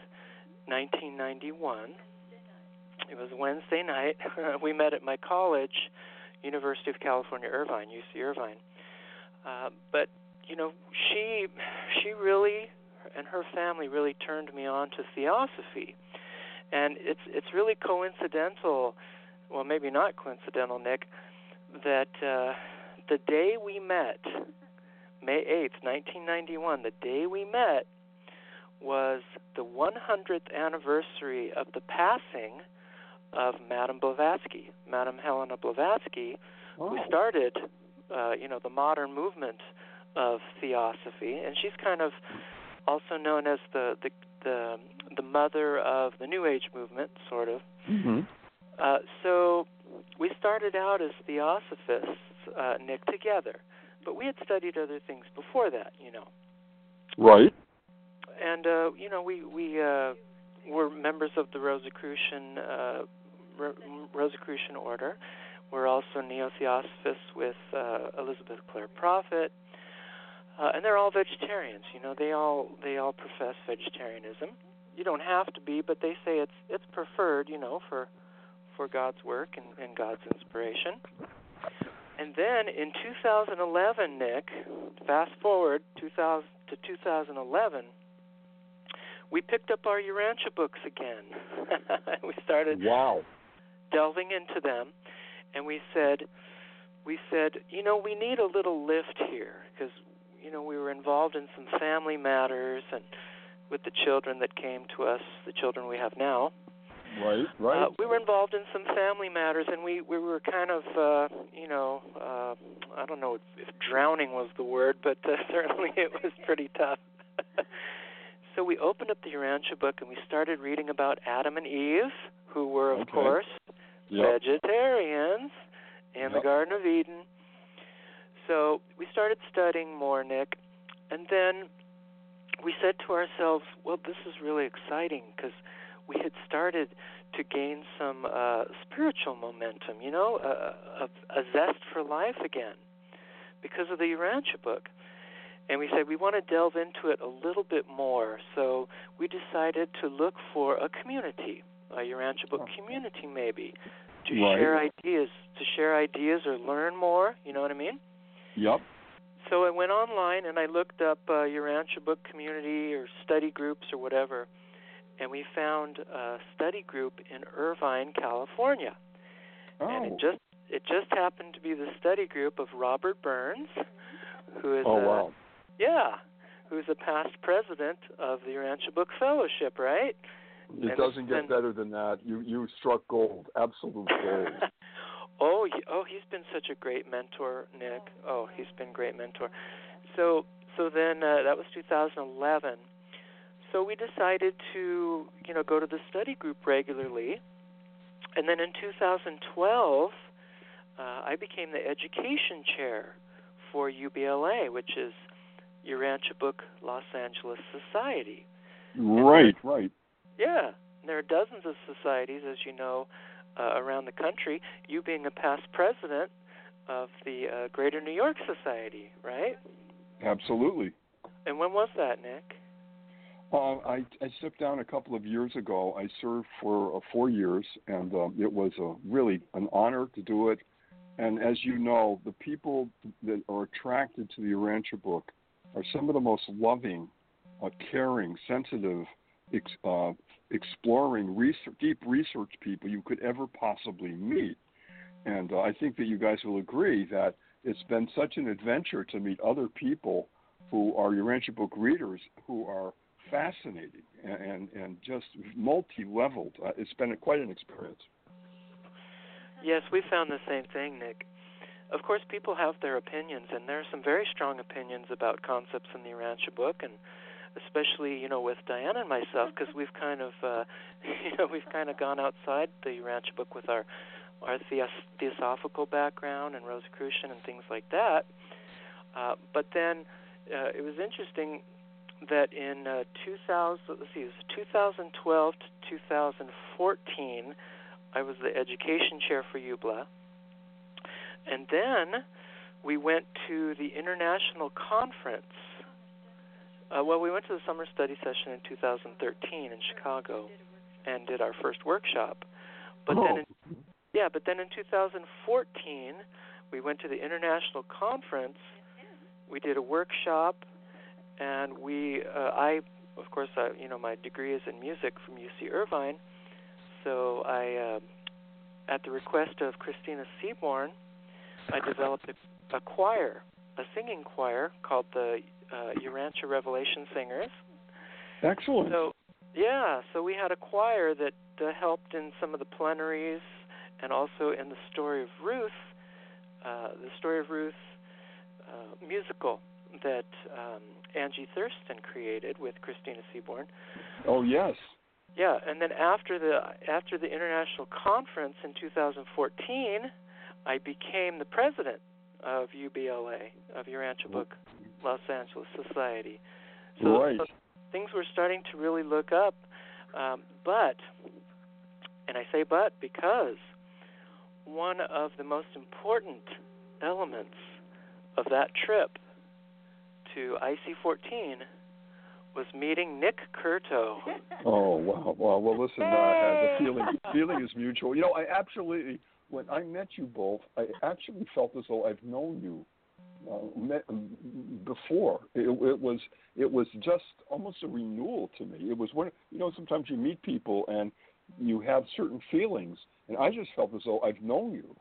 1991. 0.67 1.91
It 3.11 3.17
was 3.17 3.29
Wednesday 3.39 3.83
night. 3.87 4.17
we 4.63 4.73
met 4.73 4.95
at 4.95 5.03
my 5.03 5.17
college, 5.17 5.91
University 6.43 6.91
of 6.91 6.99
California, 7.01 7.49
Irvine, 7.53 7.87
UC 7.89 8.21
Irvine. 8.21 8.57
Uh, 9.47 9.71
but 9.93 10.09
you 10.49 10.57
know, 10.57 10.73
she 11.09 11.47
she 12.03 12.11
really 12.13 12.71
and 13.17 13.27
her 13.27 13.43
family 13.55 13.89
really 13.89 14.15
turned 14.15 14.53
me 14.55 14.67
on 14.67 14.91
to 14.91 15.03
theosophy. 15.15 15.95
and 16.73 16.97
it's 17.01 17.21
it's 17.29 17.47
really 17.55 17.75
coincidental. 17.75 18.95
Well, 19.51 19.65
maybe 19.65 19.91
not 19.91 20.17
coincidental, 20.17 20.79
Nick, 20.81 21.07
that 21.85 22.09
uh, 22.21 22.53
the 23.09 23.19
day 23.29 23.55
we 23.65 23.79
met, 23.79 24.19
May 25.23 25.45
8th, 25.45 25.85
1991, 25.85 26.83
the 26.83 26.91
day 27.01 27.27
we 27.27 27.45
met 27.45 27.87
was 28.81 29.23
the 29.55 29.63
100th 29.65 30.53
anniversary 30.53 31.53
of 31.53 31.69
the 31.75 31.81
passing 31.81 32.61
of 33.33 33.55
Madame 33.69 33.99
Blavatsky, 34.01 34.71
Madame 34.91 35.19
Helena 35.23 35.57
Blavatsky, 35.57 36.37
Oh. 36.79 36.91
who 36.91 36.99
started, 37.07 37.57
uh, 38.15 38.33
you 38.39 38.49
know, 38.49 38.59
the 38.63 38.69
modern 38.69 39.15
movement 39.15 39.61
of 40.15 40.41
theosophy, 40.61 41.39
and 41.39 41.57
she's 41.57 41.73
kind 41.83 42.03
of 42.03 42.13
also 42.87 43.17
known 43.21 43.47
as 43.47 43.59
the 43.73 43.97
the 44.03 44.11
the, 44.45 44.77
the 45.17 45.23
mother 45.23 45.79
of 45.79 46.13
the 46.21 46.27
New 46.27 46.47
Age 46.47 46.71
movement, 46.75 47.11
sort 47.29 47.49
of. 47.49 47.61
hmm 47.87 48.21
Uh, 48.79 48.99
so 49.23 49.67
we 50.19 50.31
started 50.39 50.77
out 50.77 51.01
as 51.01 51.11
theosophists, 51.27 52.21
uh, 52.57 52.75
Nick, 52.85 53.05
together, 53.07 53.57
but 54.05 54.17
we 54.17 54.27
had 54.27 54.35
studied 54.45 54.77
other 54.77 55.01
things 55.07 55.25
before 55.35 55.71
that, 55.71 55.93
you 55.99 56.13
know. 56.13 56.29
Right. 57.17 57.55
And 58.43 58.67
uh, 58.67 58.93
you 59.03 59.09
know, 59.09 59.23
we 59.23 59.45
we 59.45 59.81
uh, 59.81 60.13
were 60.69 60.91
members 60.91 61.31
of 61.37 61.47
the 61.53 61.59
Rosicrucian 61.59 62.59
uh, 62.59 63.03
Ro- 63.59 64.09
Rosicrucian 64.13 64.77
order. 64.77 65.17
We're 65.73 65.89
also 65.89 66.21
neo-theosophists 66.27 67.29
with 67.35 67.57
uh, 67.75 68.11
Elizabeth 68.19 68.61
Clare 68.71 68.89
Prophet, 68.89 69.51
uh, 70.59 70.71
and 70.75 70.85
they're 70.85 70.97
all 70.97 71.11
vegetarians. 71.11 71.85
You 71.95 72.01
know, 72.03 72.15
they 72.19 72.33
all 72.33 72.69
they 72.83 72.97
all 72.99 73.13
profess 73.13 73.55
vegetarianism. 73.67 74.51
You 74.97 75.05
don't 75.05 75.23
have 75.23 75.53
to 75.55 75.61
be, 75.61 75.81
but 75.83 76.01
they 76.01 76.15
say 76.25 76.39
it's 76.39 76.53
it's 76.69 76.85
preferred. 76.93 77.49
You 77.49 77.59
know, 77.59 77.81
for 77.89 78.09
for 78.77 78.89
God's 78.89 79.23
work 79.25 79.57
and, 79.57 79.67
and 79.83 79.97
God's 79.97 80.21
inspiration. 80.33 81.01
And 82.19 82.35
then 82.35 82.69
in 82.69 82.93
2011, 83.21 84.19
Nick, 84.19 84.49
fast 85.07 85.33
forward 85.41 85.83
2000 86.01 86.45
to 86.69 86.77
2011, 86.87 87.85
we 89.31 89.41
picked 89.41 89.71
up 89.71 89.87
our 89.87 90.01
Urantia 90.01 90.55
books 90.55 90.79
again. 90.87 91.25
we 92.23 92.33
started 92.45 92.83
Wow. 92.83 93.23
delving 93.93 94.31
into 94.31 94.61
them, 94.61 94.89
and 95.55 95.67
we 95.67 95.81
said, 95.93 96.23
we 97.05 97.19
said, 97.31 97.53
you 97.71 97.83
know, 97.83 97.97
we 97.97 98.15
need 98.15 98.39
a 98.39 98.47
little 98.47 98.87
lift 98.87 99.19
here 99.31 99.65
because, 99.73 99.93
you 100.47 100.53
know, 100.53 100.63
we 100.63 100.77
were 100.77 100.93
involved 100.93 101.35
in 101.35 101.49
some 101.57 101.67
family 101.81 102.17
matters 102.17 102.85
and 102.93 103.03
with 103.69 103.83
the 103.83 103.91
children 104.05 104.39
that 104.39 104.55
came 104.55 104.83
to 104.97 105.03
us, 105.03 105.21
the 105.45 105.53
children 105.53 105.89
we 105.89 105.97
have 105.97 106.13
now. 106.17 106.53
Right. 107.21 107.47
Right. 107.59 107.83
Uh, 107.83 107.87
we 107.99 108.07
were 108.07 108.17
involved 108.17 108.55
in 108.55 108.61
some 108.73 108.85
family 108.95 109.29
matters, 109.29 109.67
and 109.69 109.83
we 109.83 110.03
we 110.03 110.19
were 110.19 110.39
kind 110.41 110.71
of, 110.71 110.83
uh, 110.97 111.35
you 111.53 111.67
know, 111.67 112.03
uh, 112.15 112.55
I 113.01 113.07
don't 113.07 113.21
know 113.21 113.35
if, 113.37 113.41
if 113.57 113.75
drowning 113.91 114.33
was 114.33 114.49
the 114.57 114.63
word, 114.63 114.97
but 115.03 115.19
uh, 115.25 115.31
certainly 115.51 115.91
it 115.97 116.13
was 116.23 116.33
pretty 116.45 116.71
tough. 116.79 116.99
so 118.55 118.63
we 118.63 118.79
opened 118.79 119.11
up 119.11 119.19
the 119.25 119.31
Urantia 119.31 119.79
book 119.81 119.97
and 120.01 120.09
we 120.09 120.17
started 120.27 120.61
reading 120.61 120.89
about 120.91 121.19
Adam 121.27 121.57
and 121.57 121.67
Eve, 121.67 122.13
who 122.47 122.69
were, 122.69 122.93
of 122.93 123.01
Okay. 123.01 123.11
course, 123.13 123.47
Yep. 124.09 124.43
vegetarians 124.43 125.51
in 126.15 126.31
the 126.33 126.41
Garden 126.41 126.73
of 126.73 126.87
Eden. 126.87 127.23
So 128.47 128.81
we 128.99 129.07
started 129.11 129.39
studying 129.51 129.97
more, 129.97 130.23
Nick, 130.25 130.57
and 131.11 131.27
then 131.31 131.69
we 132.65 132.75
said 132.81 132.95
to 133.07 133.13
ourselves, 133.13 133.65
well, 133.85 133.99
this 134.05 134.17
is 134.27 134.35
really 134.43 134.65
exciting 134.67 135.23
because 135.37 135.53
we 136.09 136.17
had 136.23 136.33
started 136.47 136.89
to 137.35 137.43
gain 137.43 137.83
some 137.99 138.27
uh, 138.33 138.65
spiritual 138.83 139.37
momentum, 139.37 139.97
you 140.01 140.11
know, 140.11 140.39
a, 140.43 141.05
a, 141.05 141.41
a 141.41 141.43
zest 141.53 141.79
for 141.93 142.03
life 142.03 142.37
again 142.45 142.75
because 143.61 143.87
of 143.91 143.99
the 143.99 144.05
Urantia 144.05 144.63
book. 144.63 144.89
And 145.69 145.81
we 145.81 145.89
said 145.93 146.07
we 146.09 146.15
want 146.17 146.37
to 146.37 146.55
delve 146.55 146.77
into 146.77 147.09
it 147.11 147.21
a 147.21 147.27
little 147.27 147.65
bit 147.65 147.87
more. 147.89 148.39
So 148.55 148.89
we 149.19 149.29
decided 149.29 149.89
to 150.01 150.07
look 150.09 150.35
for 150.55 150.77
a 150.77 150.89
community, 150.89 151.65
a 151.91 151.97
Urantia 152.03 152.49
book 152.49 152.69
community 152.79 153.27
maybe, 153.27 153.75
to 154.27 154.43
Right. 154.43 154.59
share 154.59 154.79
ideas, 154.79 155.29
to 155.59 155.65
share 155.77 155.97
ideas 155.97 156.43
or 156.47 156.57
learn 156.57 156.97
more, 156.97 157.35
you 157.45 157.53
know 157.53 157.61
what 157.63 157.71
I 157.71 157.75
mean? 157.75 157.99
Yep. 158.57 158.81
So 159.51 159.65
I 159.65 159.71
went 159.71 159.91
online 159.93 160.45
and 160.47 160.59
I 160.59 160.67
looked 160.67 161.01
up 161.01 161.19
uh, 161.29 161.45
Urantia 161.47 162.05
book 162.05 162.19
community 162.29 162.95
or 162.95 163.07
study 163.25 163.51
groups 163.51 163.87
or 163.93 163.99
whatever, 163.99 164.49
and 165.21 165.31
we 165.31 165.45
found 165.55 165.99
a 165.99 166.39
study 166.55 166.83
group 166.87 167.21
in 167.31 167.43
Irvine, 167.57 168.13
California. 168.13 168.97
And 169.81 169.91
Oh. 169.91 170.05
it 170.15 170.21
just 170.21 170.39
it 170.69 170.83
just 170.85 171.07
happened 171.11 171.55
to 171.55 171.61
be 171.61 171.75
the 171.75 171.87
study 172.01 172.27
group 172.27 172.59
of 172.59 172.69
Robert 172.75 173.21
Burns, 173.23 173.69
who 174.63 174.77
is 174.79 174.85
Oh 174.89 174.97
a 174.99 175.07
wow. 175.07 175.33
yeah, 175.79 176.17
who's 176.69 176.87
a 176.91 176.95
past 176.97 177.41
president 177.43 177.99
of 178.19 178.41
the 178.45 178.51
Urantia 178.53 178.93
Book 178.95 179.11
Fellowship, 179.19 179.79
right? 179.79 180.17
It 180.83 180.89
and 180.89 180.97
doesn't 180.97 181.27
get 181.29 181.35
then- 181.35 181.47
better 181.47 181.73
than 181.73 181.91
that. 181.91 182.19
You 182.25 182.41
you 182.41 182.67
struck 182.79 183.07
gold. 183.07 183.47
Absolute 183.57 184.09
gold. 184.09 184.49
oh, 185.41 185.67
he- 185.73 185.83
oh, 185.89 186.05
he's 186.09 186.25
been 186.31 186.45
such 186.53 186.69
a 186.71 186.75
great 186.75 187.11
mentor, 187.11 187.67
Nick. 187.79 188.11
Oh, 188.27 188.49
he's 188.55 188.67
been 188.79 188.89
a 188.89 188.93
great 188.93 189.17
mentor. 189.17 189.51
So, 190.15 190.45
so 190.77 190.89
then 190.89 191.23
uh, 191.23 191.43
that 191.45 191.57
was 191.57 191.67
2011. 191.75 192.75
So 193.73 193.83
we 193.85 193.97
decided 193.97 194.55
to, 194.73 195.27
you 195.47 195.55
know, 195.55 195.63
go 195.63 195.81
to 195.81 195.87
the 195.87 195.99
study 196.09 196.35
group 196.35 196.59
regularly, 196.67 197.41
and 198.37 198.49
then 198.49 198.61
in 198.61 198.73
2012, 198.81 200.11
uh, 200.99 201.03
I 201.03 201.37
became 201.39 201.73
the 201.73 201.87
education 201.87 202.65
chair 202.77 203.17
for 203.73 203.91
UBLA, 203.91 204.73
which 204.73 204.97
is 204.97 205.13
Urantia 205.87 206.39
Book 206.39 206.63
Los 206.83 207.05
Angeles 207.15 207.59
Society. 207.73 208.47
right. 208.97 209.55
Right. 209.63 209.91
Yeah, 210.39 210.69
and 211.01 211.09
there 211.09 211.19
are 211.19 211.23
dozens 211.23 211.65
of 211.65 211.75
societies, 211.87 212.43
as 212.51 212.59
you 212.65 212.75
know, 212.75 213.07
uh, 213.59 213.75
around 213.77 214.07
the 214.07 214.13
country. 214.13 214.61
You 214.89 215.03
being 215.03 215.27
a 215.27 215.31
past 215.31 215.63
president 215.73 216.31
of 216.89 217.09
the 217.25 217.47
uh, 217.47 217.69
Greater 217.73 218.01
New 218.01 218.13
York 218.13 218.37
Society, 218.47 219.11
right? 219.23 219.59
Absolutely. 220.23 220.93
And 221.47 221.59
when 221.59 221.73
was 221.73 221.89
that, 221.97 222.23
Nick? 222.23 222.57
Uh, 223.53 223.77
I, 223.79 224.05
I 224.21 224.29
stepped 224.39 224.59
down 224.59 224.81
a 224.81 224.85
couple 224.85 225.15
of 225.15 225.25
years 225.25 225.53
ago. 225.55 225.95
I 225.99 226.09
served 226.21 226.47
for 226.61 226.97
uh, 226.97 227.01
four 227.13 227.31
years, 227.31 227.65
and 227.87 228.13
um, 228.15 228.35
it 228.39 228.53
was 228.53 228.73
a, 228.81 228.95
really 229.09 229.41
an 229.55 229.69
honor 229.73 230.09
to 230.15 230.23
do 230.23 230.51
it. 230.51 230.59
And 231.19 231.43
as 231.43 231.57
you 231.65 231.79
know, 231.79 232.21
the 232.25 232.33
people 232.33 232.89
that 233.23 233.41
are 233.49 233.63
attracted 233.63 234.31
to 234.37 234.43
the 234.43 234.49
Urantia 234.49 235.01
book 235.01 235.31
are 235.75 235.85
some 235.93 236.09
of 236.09 236.15
the 236.15 236.21
most 236.21 236.43
loving, 236.49 237.09
uh, 237.63 237.71
caring, 237.91 238.37
sensitive, 238.49 239.07
ex, 239.55 239.71
uh, 239.85 240.13
exploring, 240.51 241.35
research, 241.35 241.75
deep 241.81 241.99
research 242.07 242.51
people 242.61 242.89
you 242.89 243.03
could 243.03 243.21
ever 243.21 243.47
possibly 243.47 244.13
meet. 244.13 244.57
And 245.25 245.53
uh, 245.53 245.61
I 245.61 245.73
think 245.73 245.97
that 245.97 246.07
you 246.07 246.19
guys 246.19 246.39
will 246.45 246.59
agree 246.59 247.05
that 247.11 247.35
it's 247.65 247.83
been 247.85 248.09
such 248.17 248.37
an 248.37 248.49
adventure 248.49 249.05
to 249.05 249.19
meet 249.19 249.41
other 249.41 249.69
people 249.69 250.29
who 250.71 250.95
are 250.97 251.11
Urantia 251.11 251.55
book 251.55 251.73
readers 251.77 252.21
who 252.47 252.65
are 252.67 252.93
fascinating 253.31 254.03
and, 254.25 254.35
and, 254.35 254.69
and 254.73 254.97
just 255.05 255.27
multi-leveled. 255.57 256.53
Uh, 256.65 256.71
it's 256.77 256.93
been 256.95 257.17
quite 257.17 257.41
an 257.41 257.51
experience. 257.51 258.01
Yes, 259.65 259.83
we 259.91 260.03
found 260.09 260.31
the 260.31 260.39
same 260.49 260.65
thing, 260.73 260.99
Nick. 260.99 261.27
Of 261.91 262.03
course, 262.03 262.23
people 262.29 262.55
have 262.55 262.75
their 262.83 262.97
opinions, 262.97 263.49
and 263.53 263.69
there 263.69 263.79
are 263.81 263.87
some 263.91 264.03
very 264.03 264.27
strong 264.33 264.59
opinions 264.59 265.07
about 265.11 265.43
concepts 265.43 265.89
in 265.95 266.03
the 266.03 266.11
Urantia 266.11 266.55
book, 266.55 266.77
and 266.83 266.93
especially, 267.65 268.19
you 268.21 268.29
know, 268.29 268.41
with 268.41 268.59
Diana 268.67 269.01
and 269.01 269.09
myself, 269.09 269.51
because 269.55 269.75
we've 269.75 269.93
kind 269.99 270.21
of, 270.21 270.33
uh, 270.43 270.65
you 271.05 271.37
know, 271.39 271.49
we've 271.51 271.69
kind 271.73 271.89
of 271.89 271.99
gone 271.99 272.21
outside 272.21 272.69
the 272.83 272.91
Urantia 272.91 273.35
book 273.37 273.55
with 273.55 273.69
our 273.69 273.85
our 274.43 274.59
theos- 274.69 274.91
theosophical 275.19 275.87
background 275.87 276.55
and 276.55 276.67
Rosicrucian 276.67 277.31
and 277.31 277.43
things 277.45 277.63
like 277.71 277.89
that. 277.91 278.27
Uh, 279.17 279.35
but 279.55 279.67
then 279.73 280.05
uh, 280.53 280.69
it 280.77 280.85
was 280.85 280.95
interesting 281.03 281.61
that 282.29 282.53
in 282.53 282.87
uh, 282.87 283.05
2000, 283.25 283.81
let's 283.89 284.03
see, 284.15 284.21
it 284.21 284.25
was 284.25 284.35
2012 284.55 285.55
to 285.55 285.91
2014, 285.91 287.55
I 288.15 288.23
was 288.23 288.37
the 288.43 288.57
education 288.57 289.21
chair 289.27 289.45
for 289.51 289.59
UBLA. 289.59 290.07
And 291.47 291.67
then 291.71 292.25
we 292.83 292.97
went 292.97 293.27
to 293.49 293.75
the 293.75 293.93
international 293.97 294.71
conference. 294.71 295.45
Uh, 296.91 297.03
well, 297.03 297.21
we 297.21 297.31
went 297.31 297.47
to 297.47 297.55
the 297.55 297.61
summer 297.67 297.85
study 297.93 298.17
session 298.23 298.53
in 298.53 298.61
2013 298.69 299.73
in 299.73 299.79
Chicago 299.95 300.49
and 301.05 301.27
did 301.27 301.41
our 301.41 301.53
first 301.61 301.85
workshop. 301.85 302.45
But 303.07 303.17
then, 303.17 303.39
in, 303.39 303.77
yeah, 304.13 304.29
but 304.33 304.43
then 304.47 304.61
in 304.61 304.67
2014, 304.75 306.15
we 306.73 306.81
went 306.81 307.01
to 307.01 307.09
the 307.09 307.25
international 307.25 307.85
conference. 307.89 308.59
We 309.51 309.61
did 309.61 309.77
a 309.77 309.83
workshop, 309.83 310.65
and 311.39 311.79
we, 311.79 312.23
uh, 312.23 312.51
I, 312.55 312.81
of 313.17 313.31
course, 313.31 313.49
I, 313.57 313.71
you 313.81 313.89
know, 313.89 313.99
my 313.99 314.17
degree 314.23 314.55
is 314.55 314.63
in 314.67 314.81
music 314.81 315.15
from 315.25 315.37
UC 315.37 315.73
Irvine, 315.73 316.17
so 317.05 317.43
I, 317.47 317.97
uh, 317.97 318.93
at 318.93 319.05
the 319.05 319.11
request 319.11 319.61
of 319.61 319.79
Christina 319.79 320.25
Seaborn, 320.41 320.91
I 321.73 321.81
developed 321.81 322.29
a, 322.29 322.77
a 322.77 322.81
choir, 322.81 323.43
a 323.79 323.83
singing 323.95 324.23
choir 324.25 324.73
called 324.83 325.07
the 325.13 325.39
uh, 325.73 325.99
Urantia 326.01 326.49
Revelation 326.49 327.07
Singers. 327.15 327.51
Excellent. 328.43 328.91
So, 328.91 329.13
yeah, 329.55 330.01
so 330.13 330.23
we 330.23 330.35
had 330.35 330.53
a 330.53 330.57
choir 330.57 331.15
that 331.15 331.33
uh, 331.61 331.73
helped 331.79 332.15
in 332.15 332.33
some 332.41 332.53
of 332.53 332.61
the 332.61 332.67
plenaries 332.67 333.41
and 334.03 334.13
also 334.13 334.53
in 334.59 334.69
the 334.69 334.77
story 334.93 335.23
of 335.23 335.29
Ruth, 335.43 335.71
uh, 336.65 336.89
the 337.01 337.09
story 337.19 337.41
of 337.41 337.49
Ruth 337.49 337.75
uh, 338.69 339.07
musical 339.07 339.61
that 340.03 340.27
um, 340.53 340.83
Angie 341.15 341.49
Thurston 341.55 342.03
created 342.03 342.59
with 342.59 342.75
Christina 342.83 343.21
Seaborn. 343.33 343.67
Oh 344.27 344.43
yes. 344.43 344.75
Yeah, 345.37 345.59
and 345.67 345.81
then 345.81 345.93
after 345.93 346.39
the 346.39 346.61
after 346.91 347.19
the 347.19 347.27
international 347.27 347.87
conference 347.87 348.55
in 348.65 348.73
2014, 348.79 350.11
I 350.67 350.79
became 350.79 351.39
the 351.39 351.45
president 351.45 352.01
of 352.43 352.69
UBLA 352.71 353.51
of 353.75 353.87
Urantia 353.87 354.31
Book 354.31 354.55
Los 355.07 355.21
Angeles 355.31 355.69
Society. 355.87 356.41
So, 357.01 357.23
right. 357.23 357.39
so 357.39 357.47
things 357.93 358.11
were 358.13 358.25
starting 358.33 358.63
to 358.73 358.77
really 358.77 359.05
look 359.05 359.31
up, 359.31 359.55
um, 360.19 360.43
but 360.65 360.97
and 362.27 362.37
I 362.37 362.43
say 362.51 362.65
but 362.69 362.93
because 363.01 363.57
one 364.65 365.01
of 365.01 365.31
the 365.39 365.45
most 365.45 365.69
important 365.77 366.43
elements 367.03 367.55
of 368.37 368.47
that 368.51 368.71
trip 368.75 369.19
to 370.35 370.57
IC14 370.61 371.63
was 372.57 372.67
meeting 372.75 373.21
Nick 373.21 373.39
Curto. 373.53 374.19
Oh 374.65 374.97
wow, 374.97 375.37
wow. 375.39 375.59
Well, 375.59 375.81
listen, 375.81 376.03
uh, 376.03 376.09
the 376.09 376.77
feeling 376.81 377.05
feeling 377.33 377.63
is 377.63 377.71
mutual. 377.77 378.17
You 378.17 378.23
know, 378.23 378.33
I 378.33 378.47
absolutely 378.59 379.21
when 379.49 379.69
I 379.71 379.85
met 379.85 380.09
you 380.17 380.25
both, 380.25 380.63
I 380.77 380.87
actually 381.05 381.47
felt 381.55 381.77
as 381.77 381.85
though 381.89 382.05
I've 382.07 382.23
known 382.25 382.61
you 382.61 382.85
Uh, 383.49 383.91
um, 384.09 384.29
before. 384.85 385.41
It, 385.55 385.69
it 385.69 386.01
was 386.01 386.19
it 386.57 386.71
was 386.71 386.87
just 387.01 387.25
almost 387.49 387.83
a 387.85 387.87
renewal 387.87 388.51
to 388.59 388.65
me. 388.65 388.91
It 388.91 388.97
was 388.97 389.11
when 389.15 389.31
you 389.51 389.59
know 389.59 389.71
sometimes 389.77 390.07
you 390.09 390.17
meet 390.17 390.41
people 390.43 390.85
and 390.89 391.13
you 391.61 391.81
have 391.81 392.05
certain 392.17 392.41
feelings, 392.51 392.99
and 393.29 393.37
I 393.37 393.51
just 393.51 393.71
felt 393.77 393.95
as 393.95 394.03
though 394.05 394.21
I've 394.21 394.41
known 394.41 394.73
you. 394.73 394.97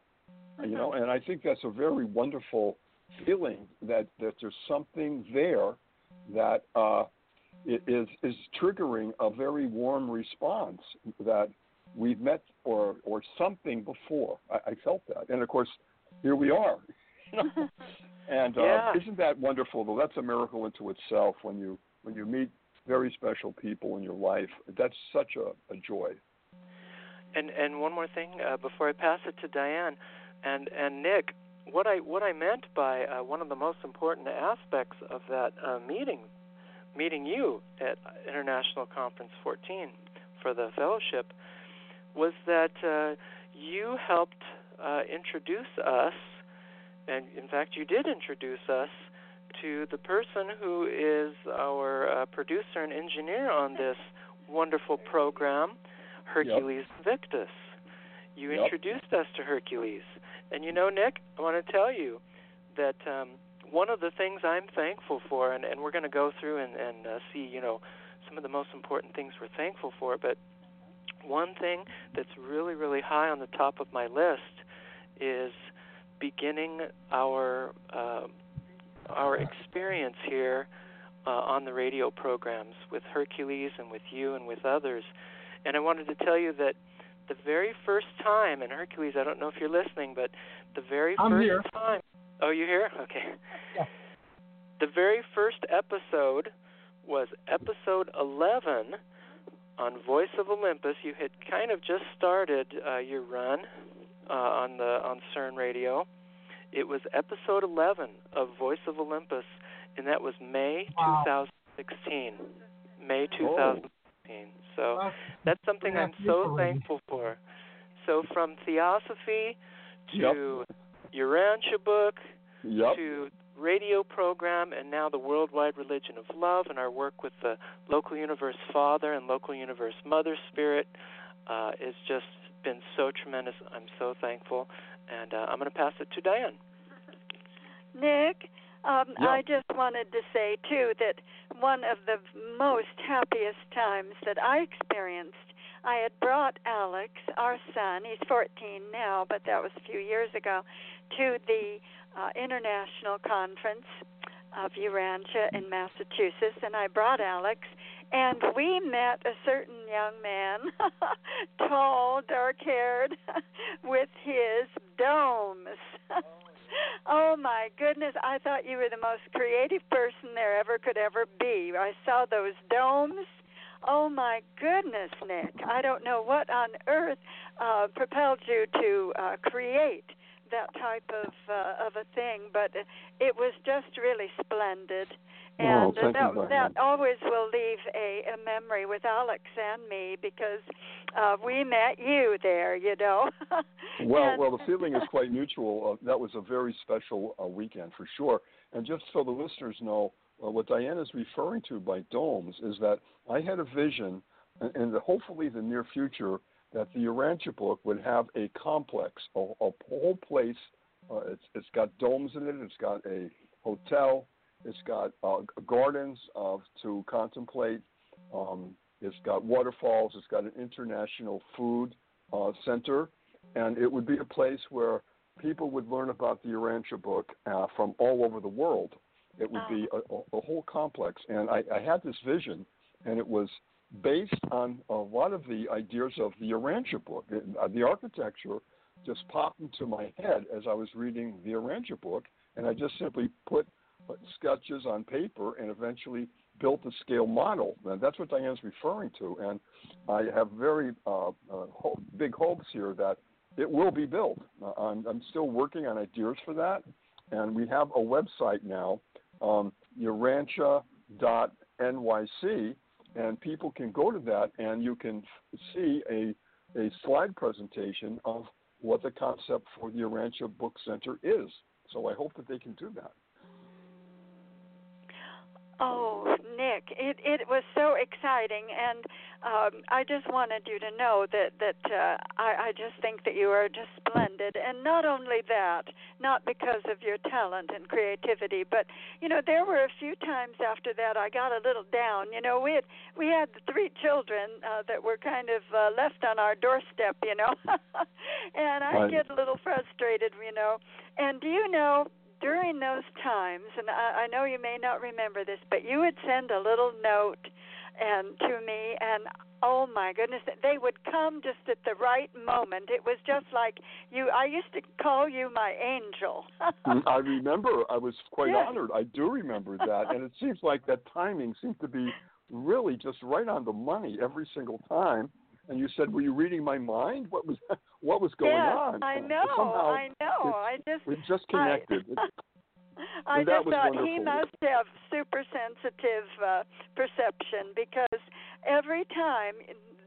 You 0.59 0.65
mm-hmm. 0.65 0.73
know, 0.73 0.93
and 0.93 1.09
I 1.09 1.19
think 1.19 1.41
that's 1.43 1.63
a 1.63 1.69
very 1.69 2.05
wonderful 2.05 2.77
feeling 3.25 3.67
that 3.81 4.07
that 4.19 4.35
there's 4.39 4.55
something 4.67 5.25
there 5.33 5.73
that 6.33 6.63
uh, 6.75 7.03
is 7.65 8.07
is 8.23 8.35
triggering 8.61 9.11
a 9.19 9.29
very 9.29 9.65
warm 9.65 10.09
response 10.09 10.81
that 11.25 11.49
we've 11.95 12.19
met 12.19 12.43
or 12.63 12.97
or 13.03 13.21
something 13.37 13.83
before. 13.83 14.37
I, 14.51 14.71
I 14.71 14.73
felt 14.83 15.01
that, 15.07 15.29
and 15.29 15.41
of 15.41 15.49
course, 15.49 15.69
here 16.21 16.35
we 16.35 16.51
are. 16.51 16.77
and 18.29 18.57
uh, 18.57 18.63
yeah. 18.63 18.93
isn't 19.01 19.17
that 19.17 19.37
wonderful? 19.37 19.83
Though 19.83 19.97
that's 19.97 20.17
a 20.17 20.21
miracle 20.21 20.65
into 20.65 20.89
itself 20.89 21.35
when 21.41 21.57
you 21.57 21.77
when 22.03 22.15
you 22.15 22.25
meet 22.25 22.49
very 22.87 23.11
special 23.13 23.51
people 23.51 23.97
in 23.97 24.03
your 24.03 24.15
life. 24.15 24.49
That's 24.77 24.95
such 25.11 25.31
a, 25.37 25.73
a 25.73 25.77
joy. 25.77 26.11
And 27.35 27.49
and 27.49 27.81
one 27.81 27.93
more 27.93 28.07
thing 28.07 28.29
uh, 28.45 28.57
before 28.57 28.89
I 28.89 28.93
pass 28.93 29.19
it 29.25 29.35
to 29.41 29.47
Dianne 29.47 29.95
and 30.43 30.69
and 30.69 31.01
Nick, 31.01 31.33
what 31.71 31.87
I 31.87 31.97
what 31.97 32.23
I 32.23 32.31
meant 32.31 32.65
by 32.75 33.05
uh, 33.05 33.23
one 33.23 33.41
of 33.41 33.49
the 33.49 33.55
most 33.55 33.79
important 33.83 34.27
aspects 34.27 34.97
of 35.09 35.21
that 35.29 35.53
uh, 35.65 35.79
meeting, 35.85 36.19
meeting 36.95 37.25
you 37.25 37.61
at 37.81 37.97
International 38.27 38.85
Conference 38.85 39.31
14 39.43 39.89
for 40.41 40.53
the 40.53 40.69
fellowship, 40.75 41.33
was 42.15 42.33
that 42.45 42.71
uh, 42.83 43.15
you 43.53 43.97
helped 44.07 44.43
uh, 44.83 45.01
introduce 45.11 45.67
us, 45.85 46.13
and 47.07 47.25
in 47.37 47.47
fact 47.47 47.75
you 47.75 47.85
did 47.85 48.07
introduce 48.07 48.69
us 48.69 48.89
to 49.61 49.87
the 49.91 49.97
person 49.97 50.47
who 50.59 50.85
is 50.85 51.33
our 51.53 52.09
uh, 52.09 52.25
producer 52.25 52.83
and 52.83 52.91
engineer 52.91 53.51
on 53.51 53.73
this 53.73 53.95
wonderful 54.49 54.97
program, 54.97 55.71
Hercules 56.25 56.85
yep. 56.97 57.05
Victus. 57.05 57.49
You 58.35 58.51
yep. 58.51 58.63
introduced 58.63 59.13
us 59.13 59.25
to 59.37 59.43
Hercules. 59.43 60.03
And 60.51 60.63
you 60.63 60.71
know, 60.71 60.89
Nick, 60.89 61.21
I 61.37 61.41
want 61.41 61.65
to 61.65 61.71
tell 61.71 61.91
you 61.91 62.19
that 62.77 62.95
um, 63.07 63.29
one 63.71 63.89
of 63.89 63.99
the 63.99 64.11
things 64.15 64.41
I'm 64.43 64.67
thankful 64.75 65.21
for, 65.29 65.53
and, 65.53 65.63
and 65.63 65.81
we're 65.81 65.91
going 65.91 66.03
to 66.03 66.09
go 66.09 66.31
through 66.39 66.61
and, 66.63 66.73
and 66.75 67.07
uh, 67.07 67.19
see, 67.33 67.49
you 67.51 67.61
know, 67.61 67.81
some 68.27 68.37
of 68.37 68.43
the 68.43 68.49
most 68.49 68.69
important 68.73 69.15
things 69.15 69.33
we're 69.39 69.47
thankful 69.55 69.93
for, 69.99 70.17
but 70.17 70.37
one 71.23 71.55
thing 71.59 71.83
that's 72.15 72.29
really, 72.37 72.75
really 72.75 73.01
high 73.01 73.29
on 73.29 73.39
the 73.39 73.47
top 73.47 73.79
of 73.79 73.87
my 73.93 74.07
list 74.07 74.41
is 75.19 75.51
beginning 76.19 76.79
our 77.11 77.73
uh, 77.93 78.27
our 79.09 79.37
experience 79.37 80.15
here 80.27 80.67
uh, 81.27 81.29
on 81.29 81.65
the 81.65 81.73
radio 81.73 82.09
programs 82.11 82.75
with 82.91 83.03
Hercules 83.03 83.71
and 83.77 83.91
with 83.91 84.01
you 84.11 84.35
and 84.35 84.47
with 84.47 84.65
others. 84.65 85.03
And 85.65 85.75
I 85.75 85.79
wanted 85.79 86.07
to 86.07 86.15
tell 86.15 86.37
you 86.37 86.53
that 86.53 86.75
the 87.27 87.35
very 87.45 87.73
first 87.85 88.07
time, 88.23 88.61
and 88.61 88.71
Hercules, 88.71 89.13
I 89.19 89.23
don't 89.23 89.39
know 89.39 89.47
if 89.47 89.55
you're 89.59 89.69
listening, 89.69 90.13
but 90.15 90.31
the 90.75 90.81
very 90.87 91.15
I'm 91.17 91.31
first 91.31 91.43
here. 91.43 91.61
time. 91.73 92.01
Oh, 92.41 92.51
you 92.51 92.65
here? 92.65 92.91
Okay. 93.01 93.23
Yeah. 93.75 93.85
The 94.79 94.87
very 94.93 95.21
first 95.33 95.59
episode 95.69 96.49
was 97.07 97.27
episode 97.47 98.09
11 98.19 98.95
on 99.77 99.93
Voice 100.05 100.29
of 100.37 100.49
Olympus. 100.49 100.95
You 101.03 101.13
had 101.19 101.31
kind 101.49 101.71
of 101.71 101.79
just 101.81 102.03
started 102.17 102.67
uh, 102.85 102.97
your 102.97 103.21
run 103.21 103.59
uh, 104.29 104.33
on 104.33 104.77
the 104.77 104.99
on 105.03 105.19
CERN 105.35 105.55
Radio. 105.55 106.05
It 106.71 106.87
was 106.87 107.01
episode 107.13 107.63
11 107.63 108.09
of 108.33 108.49
Voice 108.59 108.79
of 108.87 108.99
Olympus, 108.99 109.45
and 109.97 110.05
that 110.07 110.21
was 110.21 110.33
May 110.41 110.87
Wow. 110.97 111.23
2016. 111.77 112.33
May 113.05 113.27
Oh. 113.33 113.37
2016. 113.37 114.47
So 114.75 114.97
Well, 114.97 115.11
that's 115.45 115.63
something 115.65 115.93
Yeah, 115.93 116.03
I'm 116.03 116.13
so 116.25 116.55
thankful 116.57 116.99
for. 117.07 117.37
So 118.05 118.23
from 118.33 118.55
Theosophy 118.65 119.55
Yep. 120.13 120.33
to 120.33 120.65
Urantia 121.13 121.83
book 121.83 122.19
Yep. 122.63 122.95
to 122.95 123.29
radio 123.57 124.03
program 124.03 124.73
and 124.73 124.91
now 124.91 125.07
the 125.07 125.17
worldwide 125.17 125.77
religion 125.77 126.17
of 126.17 126.25
love 126.35 126.65
and 126.69 126.77
our 126.77 126.91
work 126.91 127.23
with 127.23 127.31
the 127.41 127.57
local 127.87 128.17
universe 128.17 128.57
father 128.73 129.13
and 129.13 129.27
local 129.27 129.55
universe 129.55 129.93
mother 130.03 130.35
spirit 130.51 130.87
uh, 131.47 131.71
has 131.79 131.93
just 132.07 132.25
been 132.65 132.81
so 132.97 133.11
tremendous. 133.11 133.53
I'm 133.71 133.87
so 133.97 134.15
thankful. 134.19 134.67
And 135.07 135.33
uh, 135.33 135.45
i'm 135.49 135.59
going 135.59 135.69
to 135.69 135.77
pass 135.77 135.93
it 135.99 136.09
to 136.15 136.21
diane. 136.21 136.57
Nick, 137.93 138.49
um, 138.83 139.13
Yeah. 139.21 139.29
I 139.29 139.41
just 139.41 139.69
wanted 139.73 140.11
to 140.11 140.21
say 140.33 140.57
too 140.67 140.93
that 140.99 141.21
one 141.61 141.83
of 141.85 141.97
the 142.05 142.17
most 142.57 142.97
happiest 143.07 143.61
times 143.73 144.13
that 144.25 144.41
I 144.41 144.65
experienced, 144.65 145.53
I 145.85 145.95
had 145.95 146.11
brought 146.19 146.57
Alex, 146.65 147.13
our 147.37 147.57
son, 147.73 148.01
he's 148.03 148.19
14 148.27 148.49
now, 148.91 149.25
but 149.29 149.45
that 149.45 149.61
was 149.61 149.71
a 149.77 149.83
few 149.89 149.99
years 149.99 150.29
ago, 150.35 150.61
to 151.17 151.37
the 151.45 151.77
uh, 152.17 152.29
international 152.35 153.21
conference 153.21 153.85
of 154.57 154.71
Urantia 154.73 155.53
in 155.53 155.69
Massachusetts, 155.69 156.59
and 156.63 156.75
I 156.75 156.87
brought 156.87 157.19
Alex, 157.21 157.61
and 158.11 158.41
we 158.55 158.79
met 158.79 159.21
a 159.25 159.33
certain 159.45 159.75
young 159.89 160.13
man, 160.21 160.59
tall, 161.69 162.21
dark-haired, 162.27 163.17
with 163.83 164.09
his 164.23 164.67
domes. 164.97 165.77
Oh 167.07 167.37
my 167.39 167.69
goodness, 167.77 168.15
I 168.23 168.39
thought 168.39 168.65
you 168.65 168.77
were 168.77 168.89
the 168.89 168.97
most 169.01 169.21
creative 169.33 169.87
person 169.89 170.33
there 170.33 170.59
ever 170.59 170.77
could 170.77 170.97
ever 170.97 171.25
be. 171.39 171.71
I 171.77 171.91
saw 172.03 172.25
those 172.29 172.53
domes. 172.69 173.27
Oh 173.87 174.09
my 174.09 174.41
goodness, 174.59 175.11
Nick. 175.25 175.53
I 175.65 175.81
don't 175.81 176.03
know 176.03 176.21
what 176.23 176.49
on 176.49 176.69
earth 176.87 177.19
uh 177.61 177.87
propelled 177.95 178.39
you 178.47 178.65
to 178.81 179.13
uh 179.17 179.35
create 179.43 180.05
that 180.51 180.73
type 180.73 181.09
of 181.09 181.33
uh, 181.49 181.85
of 181.85 181.95
a 181.95 182.05
thing, 182.15 182.41
but 182.51 182.71
it 183.19 183.35
was 183.35 183.53
just 183.65 183.97
really 183.97 184.29
splendid. 184.41 185.07
Oh, 185.59 185.93
And 186.01 186.15
you 186.15 186.47
that 186.49 186.49
that 186.49 186.77
always 186.77 187.15
will 187.23 187.45
leave 187.53 187.77
a, 187.95 188.23
a 188.33 188.37
memory 188.43 188.85
with 188.85 189.05
Alex 189.05 189.41
and 189.57 189.87
me 189.87 190.17
because 190.21 190.59
uh 191.17 191.37
we 191.43 191.63
met 191.63 191.97
you 191.97 192.37
there, 192.43 192.75
you 192.75 192.95
know. 192.99 193.29
Well, 194.03 194.23
And- 194.23 194.39
well, 194.39 194.51
the 194.57 194.63
feeling 194.65 194.95
is 194.95 195.03
quite 195.09 195.31
mutual. 195.31 195.93
Uh, 195.93 196.05
that 196.05 196.19
was 196.19 196.31
a 196.35 196.41
very 196.41 196.75
special 196.81 197.35
uh, 197.41 197.47
weekend 197.47 197.93
for 197.95 198.05
sure. 198.17 198.41
And 198.73 198.85
just 198.85 199.03
so 199.13 199.23
the 199.23 199.31
listeners 199.31 199.77
know, 199.81 200.11
uh, 200.45 200.51
what 200.51 200.67
Dianne 200.67 201.01
is 201.01 201.09
referring 201.13 201.61
to 201.69 201.79
by 201.79 202.01
domes 202.11 202.55
is 202.61 202.75
that 202.81 202.99
I 203.31 203.39
had 203.39 203.59
a 203.59 203.63
vision, 203.63 204.21
and, 204.59 204.75
and 204.75 204.93
hopefully 204.95 205.47
the 205.47 205.61
near 205.61 205.85
future, 205.93 206.39
that 206.73 206.91
the 206.93 206.99
Urantia 207.05 207.55
book 207.55 207.79
would 207.85 208.01
have 208.01 208.25
a 208.35 208.49
complex, 208.49 209.13
a, 209.35 209.39
a 209.39 209.69
whole 209.87 210.19
place. 210.27 210.57
Uh, 211.09 211.21
it's, 211.31 211.43
it's 211.53 211.67
got 211.73 211.97
domes 211.99 212.31
in 212.35 212.45
it. 212.47 212.55
It's 212.59 212.73
got 212.81 213.05
a 213.05 213.29
hotel. 213.63 214.27
It's 214.65 214.77
got 214.85 215.11
uh, 215.23 215.41
gardens 215.67 216.17
uh, 216.35 216.57
to 216.81 217.03
contemplate. 217.07 217.81
Um, 218.33 218.71
it's 219.01 219.15
got 219.23 219.43
waterfalls. 219.43 220.13
It's 220.15 220.27
got 220.27 220.43
an 220.43 220.51
international 220.59 221.41
food 221.55 221.95
uh, 222.33 222.51
center, 222.65 223.09
and 223.55 223.77
it 223.77 223.91
would 223.91 224.05
be 224.05 224.17
a 224.17 224.25
place 224.25 224.59
where 224.69 225.01
people 225.39 225.69
would 225.69 225.89
learn 225.89 226.09
about 226.09 226.41
the 226.43 226.49
Urantia 226.49 227.01
book 227.01 227.31
uh, 227.45 227.67
from 227.75 227.93
all 227.99 228.23
over 228.25 228.39
the 228.39 228.47
world. 228.47 228.93
It 229.37 229.51
would 229.51 229.67
be 229.69 229.87
a, 229.91 229.97
a, 229.97 230.37
a 230.37 230.41
whole 230.41 230.63
complex, 230.65 231.21
and 231.27 231.49
I, 231.49 231.61
I 231.73 231.79
had 231.79 232.01
this 232.03 232.15
vision, 232.25 232.65
and 233.05 233.19
it 233.19 233.27
was 233.27 233.49
based 234.01 234.33
on 234.51 234.79
a 234.89 234.95
lot 234.95 235.33
of 235.33 235.43
the 235.43 235.65
ideas 235.71 236.13
of 236.19 236.31
the 236.39 236.51
Urantia 236.51 237.03
book. 237.03 237.25
Uh, 237.31 237.67
the 237.67 237.83
architecture 237.83 238.59
just 239.05 239.27
popped 239.27 239.59
into 239.59 239.85
my 239.85 240.11
head 240.17 240.45
as 240.55 240.63
I 240.69 240.73
was 240.73 240.87
reading 240.95 241.35
the 241.43 241.51
Urantia 241.51 241.99
book, 241.99 242.25
and 242.55 242.65
I 242.65 242.73
just 242.73 242.97
simply 242.97 243.29
put 243.47 243.67
sketches 244.35 244.85
on 244.85 245.03
paper 245.03 245.57
and 245.57 245.69
eventually 245.69 246.27
built 246.59 246.81
a 246.85 246.91
scale 247.01 247.27
model. 247.27 247.75
And 247.85 247.99
that's 247.99 248.17
what 248.19 248.29
Dianne's 248.29 248.63
referring 248.63 249.11
to. 249.19 249.37
And 249.41 249.59
I 250.07 250.23
have 250.35 250.51
very 250.51 250.91
uh, 251.05 251.29
uh, 251.29 251.31
ho- 251.49 251.99
big 252.17 252.33
hopes 252.33 252.65
here 252.71 252.93
that 252.97 253.17
it 253.57 253.69
will 253.69 253.91
be 253.91 254.05
built. 254.05 254.39
Uh, 254.63 254.71
I'm, 254.79 255.05
I'm, 255.07 255.21
still 255.29 255.49
working 255.49 255.87
on 255.87 255.97
ideas 255.97 256.35
for 256.43 256.53
that. 256.53 256.83
And 257.31 257.55
we 257.55 257.67
have 257.67 257.89
a 257.95 257.99
website 257.99 258.63
now, 258.63 259.01
um, 259.41 259.71
urantia.nyc, 259.99 260.83
and 263.15 263.41
people 263.41 263.71
can 263.71 263.91
go 263.91 264.11
to 264.11 264.19
that 264.19 264.51
and 264.59 264.83
you 264.83 264.95
can 264.95 265.23
see 265.73 266.03
a, 266.11 266.35
a 266.79 266.91
slide 267.03 267.35
presentation 267.35 268.19
of 268.25 268.45
what 268.81 269.01
the 269.01 269.11
concept 269.11 269.67
for 269.79 269.89
the 269.89 269.99
Urantia 269.99 270.47
Book 270.57 270.75
Center 270.85 271.17
is. 271.23 271.49
So 271.91 272.07
I 272.07 272.13
hope 272.13 272.33
that 272.35 272.47
they 272.47 272.59
can 272.59 272.73
do 272.73 272.91
that. 272.95 273.11
Oh, 275.79 276.37
Nick, 276.55 276.95
it 276.97 277.17
it 277.19 277.49
was 277.49 277.63
so 277.75 277.95
exciting, 277.99 278.63
and 278.71 279.03
um, 279.43 279.83
I 279.89 280.05
just 280.05 280.25
wanted 280.31 280.63
you 280.65 280.79
to 280.79 280.89
know 280.97 281.27
that 281.31 281.51
that 281.59 281.91
uh, 281.91 282.17
I 282.37 282.69
I 282.69 282.71
just 282.71 282.95
think 283.01 283.25
that 283.25 283.35
you 283.35 283.49
are 283.49 283.67
just 283.67 283.91
splendid, 283.99 284.55
and 284.55 284.83
not 284.83 285.03
only 285.03 285.43
that, 285.49 285.91
not 286.21 286.45
because 286.45 286.81
of 286.89 287.01
your 287.01 287.17
talent 287.29 287.71
and 287.75 287.89
creativity, 287.89 288.63
but 288.63 288.85
you 289.21 289.27
know 289.27 289.41
there 289.45 289.65
were 289.65 289.83
a 289.83 289.91
few 289.99 290.15
times 290.15 290.55
after 290.65 290.93
that 290.93 291.17
I 291.17 291.29
got 291.29 291.51
a 291.51 291.59
little 291.67 291.85
down. 291.91 292.31
You 292.31 292.39
know, 292.39 292.61
we 292.61 292.71
had 292.71 292.85
we 293.17 293.27
had 293.27 293.49
the 293.53 293.59
three 293.69 293.91
children 294.01 294.49
uh, 294.63 294.83
that 294.87 295.03
were 295.03 295.17
kind 295.17 295.49
of 295.49 295.61
uh, 295.75 295.89
left 295.97 296.23
on 296.23 296.39
our 296.39 296.55
doorstep, 296.55 297.17
you 297.21 297.35
know, 297.35 297.53
and 298.55 298.81
I 298.81 298.93
right. 298.93 299.11
get 299.11 299.29
a 299.29 299.35
little 299.35 299.59
frustrated, 299.61 300.31
you 300.39 300.53
know. 300.53 300.77
And 301.17 301.41
do 301.41 301.47
you 301.47 301.69
know? 301.69 302.07
During 302.45 302.79
those 302.79 303.01
times, 303.23 303.65
and 303.75 303.89
I, 303.89 304.25
I 304.25 304.27
know 304.27 304.45
you 304.45 304.61
may 304.61 304.77
not 304.79 305.01
remember 305.01 305.43
this, 305.43 305.57
but 305.71 305.83
you 305.83 305.99
would 306.01 306.13
send 306.27 306.51
a 306.51 306.59
little 306.59 306.91
note 307.01 307.41
and 307.99 308.37
to 308.37 308.59
me, 308.63 308.93
and 309.01 309.23
oh 309.63 309.87
my 309.91 310.13
goodness, 310.13 310.41
they 310.61 310.77
would 310.77 311.03
come 311.05 311.41
just 311.41 311.63
at 311.67 311.77
the 311.85 311.95
right 311.95 312.29
moment. 312.45 312.89
It 312.89 313.03
was 313.03 313.17
just 313.25 313.45
like 313.51 313.79
you. 314.11 314.29
I 314.29 314.45
used 314.45 314.71
to 314.73 314.81
call 315.01 315.27
you 315.27 315.49
my 315.53 315.73
angel. 315.81 316.45
Mm, 316.85 317.01
I 317.07 317.17
remember. 317.17 317.69
I 317.89 317.97
was 317.97 318.13
quite 318.31 318.49
yes. 318.49 318.65
honored. 318.67 318.91
I 318.93 319.03
do 319.03 319.31
remember 319.31 319.75
that, 319.77 320.13
and 320.13 320.23
it 320.23 320.31
seems 320.39 320.59
like 320.61 320.85
that 320.85 321.01
timing 321.11 321.55
seemed 321.59 321.79
to 321.79 321.87
be 321.87 322.09
really 322.51 322.95
just 322.95 323.17
right 323.23 323.47
on 323.47 323.65
the 323.65 323.73
money 323.73 324.19
every 324.21 324.47
single 324.53 324.79
time 324.87 325.29
and 325.69 325.79
you 325.79 325.87
said, 325.97 326.11
"Were 326.11 326.21
you 326.21 326.33
reading 326.33 326.63
my 326.63 326.77
mind? 326.77 327.27
What 327.29 327.45
was 327.45 327.57
what 328.01 328.21
was 328.21 328.31
going 328.37 328.53
yes, 328.53 328.75
on?" 328.77 329.03
I 329.03 329.19
know. 329.19 329.45
Somehow 329.55 329.91
I 329.91 330.09
know. 330.19 330.53
I 330.53 330.77
just 330.87 331.05
we 331.05 331.15
just 331.27 331.47
connected. 331.49 332.05
I, 333.27 333.39
I 333.39 333.43
just 333.43 333.67
thought 333.67 333.93
wonderful. 333.93 334.05
he 334.05 334.19
must 334.19 334.55
have 334.61 334.85
super 335.11 335.43
sensitive 335.51 336.27
uh, 336.39 336.63
perception 336.95 337.75
because 337.75 338.21
every 338.65 339.03
time 339.13 339.55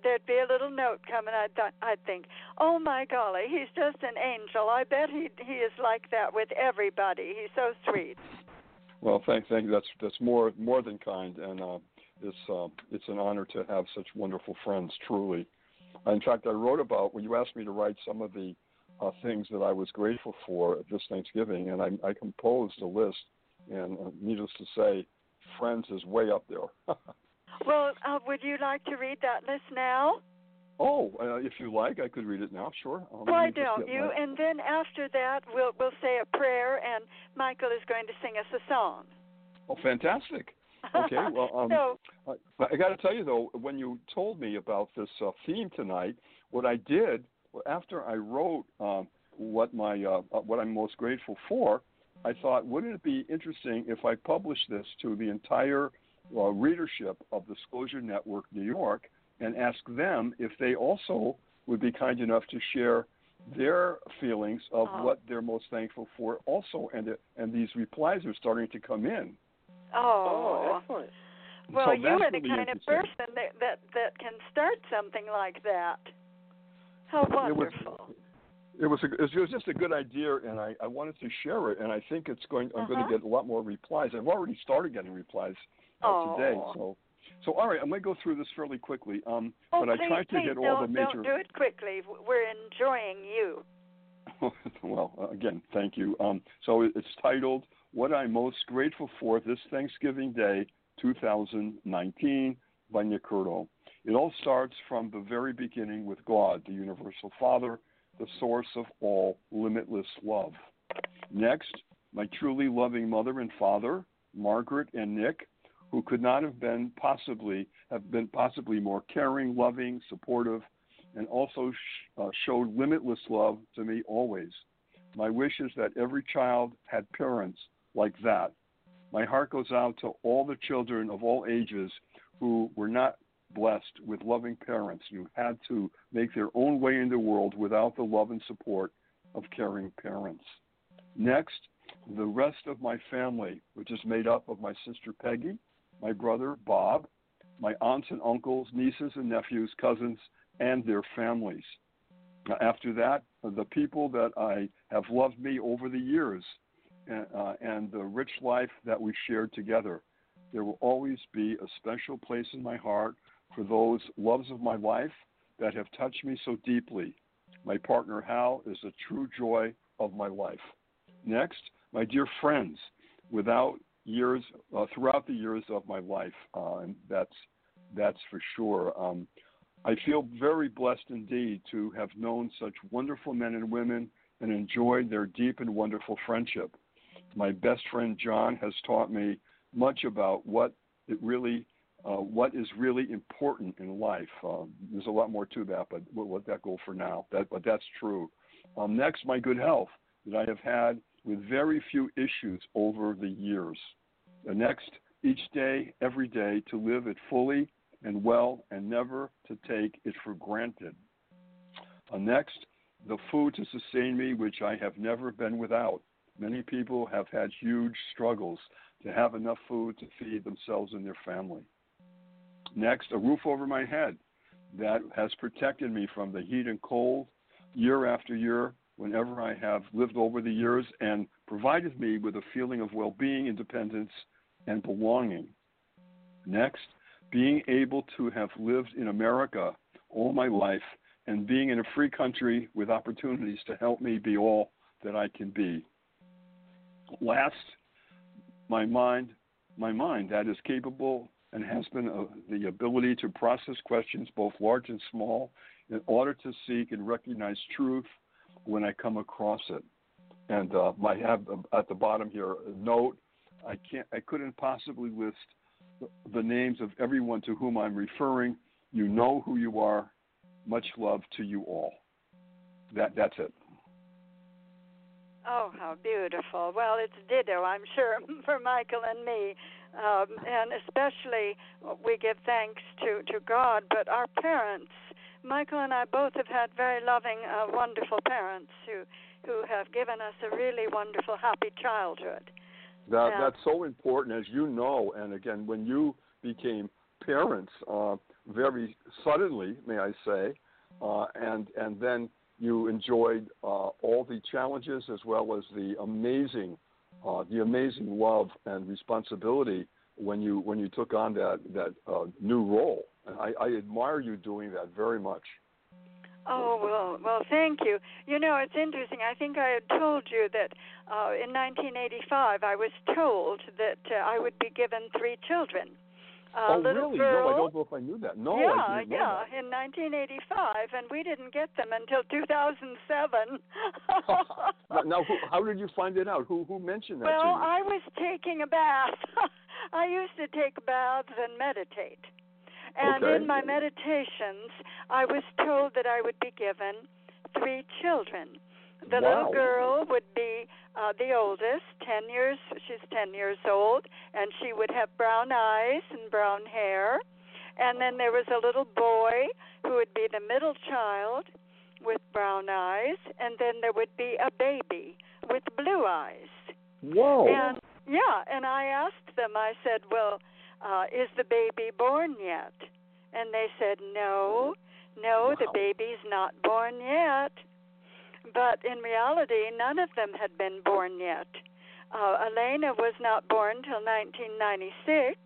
there'd 0.02 0.24
be 0.26 0.38
a 0.38 0.50
little 0.50 0.70
note 0.70 1.00
coming, 1.08 1.34
I'd 1.34 1.54
th- 1.54 1.74
I'd 1.82 2.04
think, 2.06 2.26
"Oh 2.58 2.78
my 2.78 3.04
golly, 3.04 3.44
he's 3.48 3.68
just 3.74 4.02
an 4.02 4.16
angel. 4.16 4.68
I 4.68 4.84
bet 4.84 5.10
he 5.10 5.28
he 5.44 5.54
is 5.54 5.72
like 5.82 6.10
that 6.10 6.32
with 6.32 6.48
everybody. 6.52 7.34
He's 7.40 7.50
so 7.54 7.72
sweet." 7.90 8.16
Well, 9.00 9.22
thank 9.26 9.48
thank 9.48 9.66
you. 9.66 9.70
That's 9.70 9.86
that's 10.00 10.20
more 10.20 10.52
more 10.58 10.82
than 10.82 10.98
kind, 10.98 11.36
and 11.38 11.60
uh, 11.60 11.78
it's 12.22 12.36
uh, 12.48 12.68
it's 12.90 13.08
an 13.08 13.18
honor 13.18 13.44
to 13.52 13.64
have 13.68 13.84
such 13.94 14.06
wonderful 14.14 14.56
friends. 14.64 14.92
Truly, 15.06 15.46
in 16.06 16.20
fact, 16.20 16.46
I 16.46 16.50
wrote 16.50 16.80
about 16.80 17.14
when 17.14 17.24
you 17.24 17.36
asked 17.36 17.56
me 17.56 17.64
to 17.64 17.70
write 17.70 17.96
some 18.06 18.22
of 18.22 18.32
the 18.32 18.54
uh, 19.00 19.10
things 19.22 19.46
that 19.50 19.58
I 19.58 19.72
was 19.72 19.88
grateful 19.92 20.34
for 20.46 20.78
this 20.90 21.02
Thanksgiving, 21.08 21.70
and 21.70 21.82
I, 21.82 21.90
I 22.06 22.12
composed 22.14 22.80
a 22.82 22.86
list. 22.86 23.18
And 23.70 23.98
uh, 23.98 24.10
needless 24.20 24.50
to 24.58 24.64
say, 24.76 25.06
friends 25.58 25.86
is 25.90 26.04
way 26.04 26.30
up 26.30 26.44
there. 26.48 26.96
well, 27.66 27.92
uh, 28.06 28.18
would 28.26 28.40
you 28.42 28.56
like 28.60 28.84
to 28.84 28.96
read 28.96 29.18
that 29.22 29.50
list 29.50 29.64
now? 29.74 30.20
Oh, 30.80 31.12
uh, 31.20 31.36
if 31.36 31.54
you 31.58 31.74
like, 31.74 31.98
I 31.98 32.06
could 32.06 32.24
read 32.24 32.40
it 32.40 32.52
now. 32.52 32.70
Sure. 32.82 33.04
Um, 33.12 33.26
Why 33.26 33.50
don't 33.50 33.88
you? 33.88 34.00
My... 34.00 34.22
And 34.22 34.36
then 34.36 34.60
after 34.60 35.08
that, 35.12 35.40
we'll 35.52 35.72
we'll 35.78 35.90
say 36.00 36.20
a 36.22 36.36
prayer, 36.36 36.76
and 36.76 37.04
Michael 37.36 37.68
is 37.68 37.82
going 37.88 38.06
to 38.06 38.12
sing 38.22 38.34
us 38.38 38.46
a 38.54 38.72
song. 38.72 39.04
Oh, 39.68 39.76
fantastic. 39.82 40.54
Okay. 40.94 41.16
Well, 41.32 41.50
um, 41.56 41.68
so, 41.70 42.36
I, 42.60 42.64
I 42.72 42.76
got 42.76 42.88
to 42.88 42.96
tell 42.96 43.14
you 43.14 43.24
though, 43.24 43.50
when 43.52 43.78
you 43.78 43.98
told 44.14 44.40
me 44.40 44.56
about 44.56 44.88
this 44.96 45.08
uh, 45.24 45.30
theme 45.46 45.70
tonight, 45.76 46.16
what 46.50 46.66
I 46.66 46.76
did 46.76 47.24
after 47.66 48.04
I 48.04 48.14
wrote 48.14 48.64
um, 48.80 49.08
what 49.32 49.72
my 49.74 50.02
uh, 50.04 50.22
uh, 50.32 50.40
what 50.40 50.58
I'm 50.58 50.72
most 50.72 50.96
grateful 50.96 51.36
for, 51.48 51.82
I 52.24 52.32
thought, 52.42 52.66
wouldn't 52.66 52.94
it 52.94 53.02
be 53.02 53.24
interesting 53.28 53.84
if 53.88 54.04
I 54.04 54.14
published 54.14 54.68
this 54.68 54.86
to 55.02 55.16
the 55.16 55.30
entire 55.30 55.90
uh, 56.36 56.42
readership 56.50 57.16
of 57.32 57.44
the 57.48 57.54
Disclosure 57.54 58.00
Network 58.00 58.44
New 58.52 58.62
York 58.62 59.08
and 59.40 59.56
ask 59.56 59.78
them 59.88 60.34
if 60.38 60.50
they 60.58 60.74
also 60.74 61.36
would 61.66 61.80
be 61.80 61.92
kind 61.92 62.20
enough 62.20 62.42
to 62.50 62.58
share 62.74 63.06
their 63.56 63.98
feelings 64.20 64.60
of 64.72 64.88
oh. 64.92 65.04
what 65.04 65.20
they're 65.28 65.40
most 65.40 65.64
thankful 65.70 66.08
for 66.16 66.38
also 66.44 66.90
and 66.92 67.08
and 67.36 67.52
these 67.52 67.68
replies 67.76 68.24
are 68.26 68.34
starting 68.34 68.68
to 68.68 68.80
come 68.80 69.06
in 69.06 69.32
Oh, 69.94 70.70
oh 70.72 70.78
excellent. 70.78 71.10
Well, 71.72 71.86
so 71.88 71.92
you 71.92 72.08
are 72.08 72.30
the 72.30 72.40
kind 72.40 72.68
of 72.68 72.84
person 72.86 73.28
that, 73.34 73.52
that 73.60 73.78
that 73.94 74.18
can 74.18 74.32
start 74.50 74.78
something 74.90 75.24
like 75.30 75.62
that. 75.64 75.96
How 77.06 77.26
wonderful. 77.30 78.14
It 78.80 78.86
was, 78.86 79.00
it 79.02 79.08
was 79.08 79.30
a, 79.30 79.36
it 79.36 79.40
was 79.40 79.50
just 79.50 79.68
a 79.68 79.74
good 79.74 79.92
idea, 79.92 80.36
and 80.36 80.58
I, 80.60 80.74
I 80.82 80.86
wanted 80.86 81.18
to 81.20 81.28
share 81.42 81.70
it, 81.70 81.78
and 81.80 81.92
I 81.92 82.02
think 82.08 82.28
it's 82.28 82.44
going. 82.50 82.70
I'm 82.76 82.86
going 82.86 83.00
Uh-huh. 83.00 83.08
to 83.08 83.18
get 83.18 83.24
a 83.24 83.28
lot 83.28 83.46
more 83.46 83.62
replies. 83.62 84.10
I've 84.16 84.28
already 84.28 84.58
started 84.62 84.94
getting 84.94 85.12
replies 85.12 85.54
uh, 86.02 86.36
today, 86.36 86.54
Oh. 86.56 86.72
so 86.74 86.96
so 87.44 87.52
all 87.54 87.68
right. 87.68 87.78
I'm 87.82 87.88
going 87.88 88.00
to 88.00 88.04
go 88.04 88.16
through 88.22 88.36
this 88.36 88.46
fairly 88.56 88.78
quickly. 88.78 89.20
Um, 89.26 89.52
Oh, 89.72 89.84
but 89.84 90.00
I 90.00 90.08
tried 90.08 90.28
to 90.30 90.42
get 90.42 90.56
all 90.58 90.80
the 90.80 90.88
major. 90.88 91.06
don't 91.14 91.22
do 91.22 91.34
it 91.34 91.52
quickly. 91.52 92.02
We're 92.26 92.46
enjoying 92.48 93.24
you. 93.24 93.62
well, 94.82 95.28
again, 95.32 95.62
thank 95.72 95.96
you. 95.96 96.16
Um, 96.20 96.40
so 96.64 96.82
it's 96.82 97.06
titled 97.22 97.64
"What 97.94 98.12
I'm 98.12 98.32
Most 98.32 98.64
Grateful 98.66 99.10
for 99.18 99.40
This 99.40 99.58
Thanksgiving 99.70 100.32
Day, 100.32 100.66
2019" 101.00 102.56
by 102.92 103.02
Nick 103.02 103.24
Curto. 103.24 103.66
It 104.04 104.12
all 104.12 104.32
starts 104.42 104.76
from 104.88 105.10
the 105.10 105.20
very 105.20 105.54
beginning 105.54 106.04
with 106.04 106.22
God, 106.26 106.62
the 106.66 106.74
Universal 106.74 107.32
Father, 107.40 107.80
the 108.18 108.26
source 108.38 108.68
of 108.76 108.84
all 109.00 109.38
limitless 109.50 110.06
love. 110.22 110.52
Next, 111.32 111.74
my 112.12 112.26
truly 112.38 112.68
loving 112.68 113.08
mother 113.08 113.40
and 113.40 113.50
father, 113.58 114.04
Margaret 114.34 114.88
and 114.92 115.16
Nick, 115.16 115.48
who 115.90 116.02
could 116.02 116.22
not 116.22 116.42
have 116.42 116.60
been 116.60 116.92
possibly 117.00 117.66
have 117.90 118.10
been 118.10 118.28
possibly 118.28 118.78
more 118.78 119.02
caring, 119.12 119.56
loving, 119.56 120.00
supportive, 120.08 120.62
and 121.16 121.26
also 121.28 121.72
sh- 121.72 122.20
uh, 122.20 122.28
showed 122.44 122.76
limitless 122.76 123.20
love 123.30 123.58
to 123.74 123.82
me 123.82 124.02
always. 124.06 124.52
My 125.16 125.30
wish 125.30 125.58
is 125.58 125.72
that 125.76 125.96
every 125.96 126.22
child 126.32 126.74
had 126.84 127.10
parents 127.12 127.58
like 127.98 128.14
that. 128.22 128.52
My 129.12 129.24
heart 129.24 129.50
goes 129.50 129.70
out 129.72 129.96
to 130.00 130.12
all 130.22 130.46
the 130.46 130.56
children 130.66 131.10
of 131.10 131.22
all 131.22 131.46
ages 131.48 131.90
who 132.40 132.70
were 132.76 132.88
not 132.88 133.16
blessed 133.54 134.00
with 134.06 134.22
loving 134.22 134.56
parents 134.56 135.04
who 135.10 135.26
had 135.32 135.58
to 135.68 135.90
make 136.12 136.34
their 136.34 136.48
own 136.54 136.80
way 136.80 136.96
in 136.96 137.08
the 137.08 137.18
world 137.18 137.54
without 137.56 137.96
the 137.96 138.02
love 138.02 138.30
and 138.30 138.42
support 138.46 138.92
of 139.34 139.44
caring 139.54 139.90
parents. 140.00 140.44
Next, 141.16 141.58
the 142.16 142.24
rest 142.24 142.66
of 142.66 142.80
my 142.80 142.98
family, 143.10 143.60
which 143.74 143.90
is 143.90 144.00
made 144.04 144.26
up 144.26 144.48
of 144.48 144.60
my 144.60 144.74
sister 144.86 145.12
Peggy, 145.22 145.58
my 146.00 146.12
brother 146.12 146.56
Bob, 146.66 147.06
my 147.60 147.74
aunts 147.80 148.06
and 148.10 148.20
uncles, 148.24 148.68
nieces 148.72 149.12
and 149.16 149.28
nephews, 149.28 149.70
cousins, 149.80 150.18
and 150.60 150.84
their 150.84 151.02
families. 151.16 151.64
After 152.60 152.92
that, 152.94 153.24
the 153.42 153.64
people 153.64 154.08
that 154.10 154.30
I 154.36 154.68
have 154.94 155.04
loved 155.10 155.38
me 155.38 155.58
over 155.58 155.88
the 155.88 155.98
years 155.98 156.44
uh, 157.10 157.54
and 157.60 157.90
the 157.90 158.04
rich 158.04 158.30
life 158.40 158.70
that 158.84 159.00
we 159.00 159.12
shared 159.26 159.52
together. 159.52 160.02
There 160.52 160.64
will 160.64 160.78
always 160.80 161.18
be 161.32 161.54
a 161.54 161.66
special 161.76 162.16
place 162.16 162.46
in 162.52 162.62
my 162.62 162.76
heart 162.76 163.16
for 163.54 163.64
those 163.64 164.00
loves 164.16 164.50
of 164.50 164.60
my 164.60 164.76
life 164.76 165.12
that 165.58 165.74
have 165.74 165.86
touched 165.96 166.24
me 166.24 166.38
so 166.44 166.56
deeply. 166.64 167.14
My 167.64 167.76
partner 167.76 168.20
Hal 168.20 168.62
is 168.66 168.78
the 168.82 168.92
true 169.06 169.28
joy 169.36 169.74
of 169.98 170.14
my 170.14 170.28
life. 170.28 170.60
Next, 171.24 171.58
my 171.92 172.04
dear 172.04 172.26
friends, 172.40 172.78
without 173.30 173.78
years 174.04 174.42
uh, 174.76 174.86
throughout 174.94 175.26
the 175.26 175.34
years 175.34 175.64
of 175.68 175.86
my 175.86 175.98
life, 175.98 176.32
uh, 176.56 176.78
and 176.78 176.94
that's 177.08 177.34
that's 177.94 178.18
for 178.30 178.40
sure. 178.56 178.92
Um, 178.98 179.26
I 179.84 179.96
feel 180.06 180.26
very 180.38 180.68
blessed 180.68 181.04
indeed 181.10 181.62
to 181.70 181.90
have 181.90 182.10
known 182.16 182.50
such 182.60 182.74
wonderful 182.90 183.34
men 183.34 183.54
and 183.54 183.70
women 183.70 184.10
and 184.40 184.52
enjoyed 184.52 185.10
their 185.10 185.26
deep 185.26 185.60
and 185.60 185.74
wonderful 185.74 186.16
friendship. 186.26 186.74
My 187.38 187.52
best 187.52 187.82
friend 187.92 188.18
John 188.18 188.56
has 188.56 188.74
taught 188.84 189.12
me 189.12 189.38
much 189.72 190.02
about 190.02 190.44
what 190.44 190.72
it 191.06 191.18
really, 191.22 191.64
uh, 192.04 192.16
what 192.16 192.52
is 192.52 192.66
really 192.76 193.08
important 193.12 193.76
in 193.78 194.00
life. 194.00 194.26
Uh, 194.42 194.64
there's 194.90 195.06
a 195.06 195.10
lot 195.10 195.30
more 195.30 195.46
to 195.46 195.62
that, 195.66 195.86
but 195.88 196.02
we'll 196.12 196.28
let 196.28 196.44
that 196.46 196.62
go 196.62 196.76
for 196.84 196.94
now. 196.94 197.26
That, 197.30 197.48
but 197.48 197.64
that's 197.64 197.84
true. 198.00 198.28
Um, 198.76 198.96
next, 198.96 199.24
my 199.24 199.38
good 199.38 199.56
health 199.56 199.88
that 200.26 200.36
I 200.36 200.46
have 200.46 200.58
had 200.58 200.98
with 201.24 201.48
very 201.48 201.80
few 201.92 202.10
issues 202.16 202.60
over 202.74 203.16
the 203.18 203.28
years. 203.28 203.78
The 204.44 204.52
next, 204.52 204.90
each 205.22 205.40
day, 205.54 205.94
every 206.02 206.26
day, 206.26 206.64
to 206.70 206.76
live 206.76 207.06
it 207.06 207.16
fully 207.30 207.68
and 208.02 208.24
well 208.24 208.64
and 208.72 208.90
never 208.90 209.30
to 209.46 209.56
take 209.68 210.00
it 210.04 210.14
for 210.24 210.34
granted. 210.34 210.96
Uh, 212.12 212.18
next, 212.18 212.66
the 213.06 213.16
food 213.30 213.54
to 213.54 213.64
sustain 213.70 214.16
me, 214.16 214.34
which 214.34 214.56
I 214.60 214.74
have 214.74 214.98
never 214.98 215.30
been 215.30 215.56
without. 215.56 216.02
Many 216.38 216.62
people 216.62 217.06
have 217.06 217.26
had 217.32 217.50
huge 217.60 217.96
struggles 218.12 218.58
to 219.02 219.12
have 219.12 219.34
enough 219.34 219.58
food 219.66 219.98
to 219.98 220.06
feed 220.18 220.44
themselves 220.44 220.92
and 220.92 221.04
their 221.04 221.16
family. 221.24 221.62
Next, 222.76 223.12
a 223.12 223.18
roof 223.18 223.40
over 223.44 223.66
my 223.66 223.84
head 223.84 224.16
that 224.78 225.00
has 225.16 225.34
protected 225.36 225.92
me 225.92 226.06
from 226.14 226.32
the 226.32 226.42
heat 226.42 226.66
and 226.66 226.80
cold 226.82 227.26
year 227.74 228.06
after 228.06 228.36
year 228.36 228.74
whenever 228.96 229.40
I 229.40 229.54
have 229.54 229.82
lived 229.92 230.16
over 230.16 230.40
the 230.40 230.52
years 230.52 230.84
and 231.00 231.26
provided 231.46 231.98
me 231.98 232.18
with 232.18 232.36
a 232.36 232.42
feeling 232.52 232.80
of 232.80 232.92
well 232.92 233.14
being, 233.18 233.46
independence, 233.46 234.10
and 234.66 234.82
belonging. 234.82 235.48
Next, 236.46 236.86
being 237.30 237.62
able 237.68 238.04
to 238.16 238.30
have 238.30 238.50
lived 238.58 238.90
in 238.96 239.08
America 239.08 239.74
all 240.10 240.32
my 240.32 240.48
life 240.48 240.82
and 241.26 241.46
being 241.46 241.70
in 241.70 241.80
a 241.80 241.84
free 241.94 242.10
country 242.10 242.68
with 242.74 242.90
opportunities 242.90 243.58
to 243.66 243.76
help 243.76 244.00
me 244.00 244.18
be 244.18 244.36
all 244.36 244.72
that 245.04 245.14
I 245.14 245.28
can 245.28 245.50
be. 245.50 245.84
Last, 247.20 247.54
my 248.68 248.84
mind, 248.84 249.30
my 249.76 249.92
mind 249.92 250.30
that 250.30 250.48
is 250.48 250.56
capable 250.64 251.30
and 251.52 251.64
has 251.64 251.84
been 251.92 252.08
uh, 252.08 252.24
the 252.50 252.68
ability 252.68 253.14
to 253.16 253.28
process 253.30 253.76
questions 253.84 254.28
both 254.36 254.52
large 254.60 254.88
and 254.88 255.00
small 255.10 255.50
in 255.90 256.00
order 256.06 256.34
to 256.34 256.52
seek 256.66 256.92
and 256.92 257.06
recognize 257.06 257.56
truth 257.74 258.04
when 258.64 258.84
I 258.84 258.92
come 258.92 259.16
across 259.16 259.60
it. 259.70 259.82
And 260.50 260.74
uh, 260.74 260.92
I 261.06 261.16
have 261.16 261.42
uh, 261.48 261.78
at 261.78 261.88
the 261.88 261.94
bottom 261.94 262.30
here 262.30 262.52
a 262.52 262.76
note. 262.76 263.16
I 263.66 263.76
can't. 263.90 264.06
I 264.12 264.20
couldn't 264.20 264.56
possibly 264.56 265.10
list 265.10 265.36
the, 266.00 266.08
the 266.32 266.42
names 266.42 266.80
of 266.80 266.90
everyone 266.98 267.40
to 267.42 267.54
whom 267.54 267.76
I'm 267.76 267.94
referring. 267.94 268.56
You 268.92 269.08
know 269.08 269.42
who 269.44 269.56
you 269.56 269.80
are. 269.80 270.10
Much 270.66 270.86
love 270.96 271.22
to 271.36 271.42
you 271.42 271.62
all. 271.62 271.92
That 272.94 273.14
that's 273.16 273.34
it. 273.38 273.52
Oh, 275.48 275.70
how 275.78 275.94
beautiful. 276.02 276.72
Well, 276.76 276.96
it's 276.98 277.16
ditto, 277.26 277.64
I'm 277.64 277.80
sure, 277.94 278.18
for 278.44 278.58
Michael 278.58 279.00
and 279.08 279.24
me. 279.24 279.54
Um, 279.96 280.36
and 280.46 280.70
especially 280.84 281.56
we 282.04 282.18
give 282.18 282.36
thanks 282.44 282.82
to, 283.00 283.22
to 283.32 283.40
God, 283.40 283.84
but 283.88 284.06
our 284.08 284.26
parents, 284.42 284.92
Michael 285.42 285.80
and 285.80 285.94
I 285.94 286.04
both 286.04 286.34
have 286.34 286.46
had 286.46 286.68
very 286.76 287.02
loving, 287.02 287.38
uh, 287.48 287.66
wonderful 287.72 288.18
parents 288.26 288.70
who, 288.84 289.04
who 289.50 289.62
have 289.66 289.90
given 289.92 290.20
us 290.20 290.34
a 290.44 290.54
really 290.54 290.84
wonderful, 290.92 291.36
happy 291.40 291.72
childhood. 291.80 292.50
That, 293.10 293.30
that's 293.40 293.56
so 293.64 293.84
important, 293.84 294.38
as 294.38 294.44
you 294.52 294.66
know. 294.66 295.14
And 295.16 295.32
again, 295.32 295.66
when 295.66 295.86
you 295.86 296.14
became 296.42 296.90
parents, 297.24 297.72
uh, 297.90 298.16
very 298.54 298.94
suddenly, 299.24 299.76
may 299.86 299.98
I 299.98 300.12
say, 300.26 300.52
uh, 301.00 301.26
and 301.34 301.68
and 301.76 301.98
then 302.00 302.28
you 302.58 302.88
enjoyed 302.88 303.48
uh, 303.62 303.88
all 304.02 304.26
the 304.28 304.40
challenges 304.50 305.04
as 305.12 305.20
well 305.24 305.56
as 305.56 305.64
the 305.74 305.94
amazing, 306.00 306.76
uh, 307.26 307.44
the 307.50 307.62
amazing 307.62 308.18
love 308.18 308.48
and 308.66 308.88
responsibility 308.88 309.86
when 310.16 310.42
you 310.42 310.58
when 310.60 310.78
you 310.78 310.88
took 310.88 311.14
on 311.14 311.34
that 311.34 311.60
that 311.74 311.94
uh, 312.06 312.24
new 312.40 312.64
role. 312.64 313.04
And 313.26 313.36
I, 313.38 313.52
I 313.60 313.76
admire 313.76 314.20
you 314.20 314.36
doing 314.36 314.72
that 314.72 314.88
very 314.96 315.20
much. 315.20 315.44
Oh 316.46 316.80
well, 316.82 317.18
well, 317.22 317.42
thank 317.50 317.80
you. 317.84 317.98
You 318.26 318.38
know, 318.38 318.56
it's 318.56 318.74
interesting. 318.74 319.18
I 319.20 319.34
think 319.34 319.58
I 319.58 319.68
had 319.68 319.98
told 319.98 320.24
you 320.30 320.48
that 320.52 320.72
uh, 321.06 321.36
in 321.36 321.52
1985 321.52 322.64
I 322.64 322.74
was 322.74 322.90
told 323.14 323.60
that 323.76 323.98
uh, 324.10 324.24
I 324.24 324.38
would 324.38 324.58
be 324.58 324.70
given 324.70 325.08
three 325.18 325.36
children. 325.46 325.90
Uh, 326.58 326.74
oh 326.74 326.78
little 326.78 327.10
really? 327.14 327.18
Girl, 327.18 327.44
no, 327.44 327.48
I 327.48 327.56
don't 327.56 327.74
know 327.74 327.80
if 327.86 327.92
I 327.92 328.00
knew 328.00 328.18
that. 328.18 328.36
No, 328.36 328.58
yeah, 328.58 328.66
I 328.66 328.98
didn't 328.98 329.10
know 329.10 329.16
yeah, 329.16 329.46
that. 329.46 329.58
in 329.58 329.70
1985, 329.70 330.90
and 330.90 331.06
we 331.10 331.22
didn't 331.22 331.54
get 331.54 331.70
them 331.76 331.94
until 331.94 332.26
2007. 332.26 333.62
now, 334.90 335.02
now 335.06 335.24
who, 335.24 335.38
how 335.50 335.62
did 335.62 335.78
you 335.78 335.88
find 335.94 336.16
it 336.16 336.26
out? 336.26 336.46
Who 336.48 336.64
who 336.66 336.80
mentioned 336.80 337.22
that 337.22 337.26
well, 337.26 337.42
to 337.42 337.48
you? 337.48 337.62
I 337.62 337.82
was 337.86 338.02
taking 338.18 338.62
a 338.62 338.66
bath. 338.66 339.14
I 339.92 340.08
used 340.08 340.34
to 340.36 340.48
take 340.50 340.84
baths 340.84 341.30
and 341.38 341.56
meditate. 341.56 342.24
And 342.98 343.22
Okay. 343.22 343.36
in 343.36 343.46
my 343.46 343.62
meditations, 343.62 344.72
I 345.10 345.24
was 345.26 345.44
told 345.62 345.94
that 345.94 346.06
I 346.06 346.20
would 346.22 346.40
be 346.40 346.50
given 346.56 347.06
three 347.54 347.84
children. 348.02 348.58
The 349.06 349.20
Wow. 349.20 349.28
little 349.28 349.52
girl 349.52 350.04
would 350.10 350.26
be 350.34 350.66
uh, 350.98 351.12
the 351.16 351.32
oldest, 351.32 351.86
10 352.04 352.28
years, 352.28 352.58
she's 352.86 352.98
10 353.12 353.32
years 353.32 353.58
old, 353.70 354.06
and 354.34 354.50
she 354.60 354.72
would 354.72 354.90
have 354.90 355.08
brown 355.16 355.52
eyes 355.52 356.02
and 356.10 356.30
brown 356.30 356.66
hair. 356.66 357.20
And 357.78 358.00
then 358.00 358.18
there 358.18 358.32
was 358.32 358.46
a 358.48 358.66
little 358.66 358.86
boy 358.96 359.46
who 359.84 359.94
would 359.94 360.12
be 360.14 360.26
the 360.32 360.40
middle 360.40 360.74
child 360.88 361.44
with 362.04 362.20
brown 362.32 362.68
eyes, 362.68 363.18
and 363.38 363.54
then 363.58 363.74
there 363.80 363.92
would 363.92 364.14
be 364.16 364.36
a 364.44 364.50
baby 364.58 365.16
with 365.48 365.62
blue 365.76 366.04
eyes. 366.04 366.50
Whoa. 367.02 367.46
And 367.46 367.78
yeah, 368.08 368.42
and 368.50 368.66
I 368.66 368.86
asked 368.86 369.36
them. 369.36 369.50
I 369.54 369.74
said, 369.84 370.00
"Well, 370.10 370.40
uh, 370.82 371.04
is 371.12 371.28
the 371.36 371.44
baby 371.44 371.90
born 371.96 372.36
yet?" 372.42 372.72
And 373.32 373.52
they 373.52 373.66
said, 373.78 373.98
"No, 374.14 374.74
no, 375.22 375.54
the 375.58 375.68
baby's 375.72 376.18
not 376.24 376.54
born 376.62 377.00
yet." 377.00 377.52
But 378.54 378.80
in 378.84 378.98
reality, 378.98 379.70
none 379.76 379.98
of 379.98 380.10
them 380.16 380.32
had 380.38 380.56
been 380.56 380.80
born 380.84 381.20
yet. 381.20 381.48
Uh, 382.12 382.48
Elena 382.48 382.94
was 382.94 383.14
not 383.20 383.46
born 383.48 383.82
till 383.82 384.00
1996, 384.00 385.36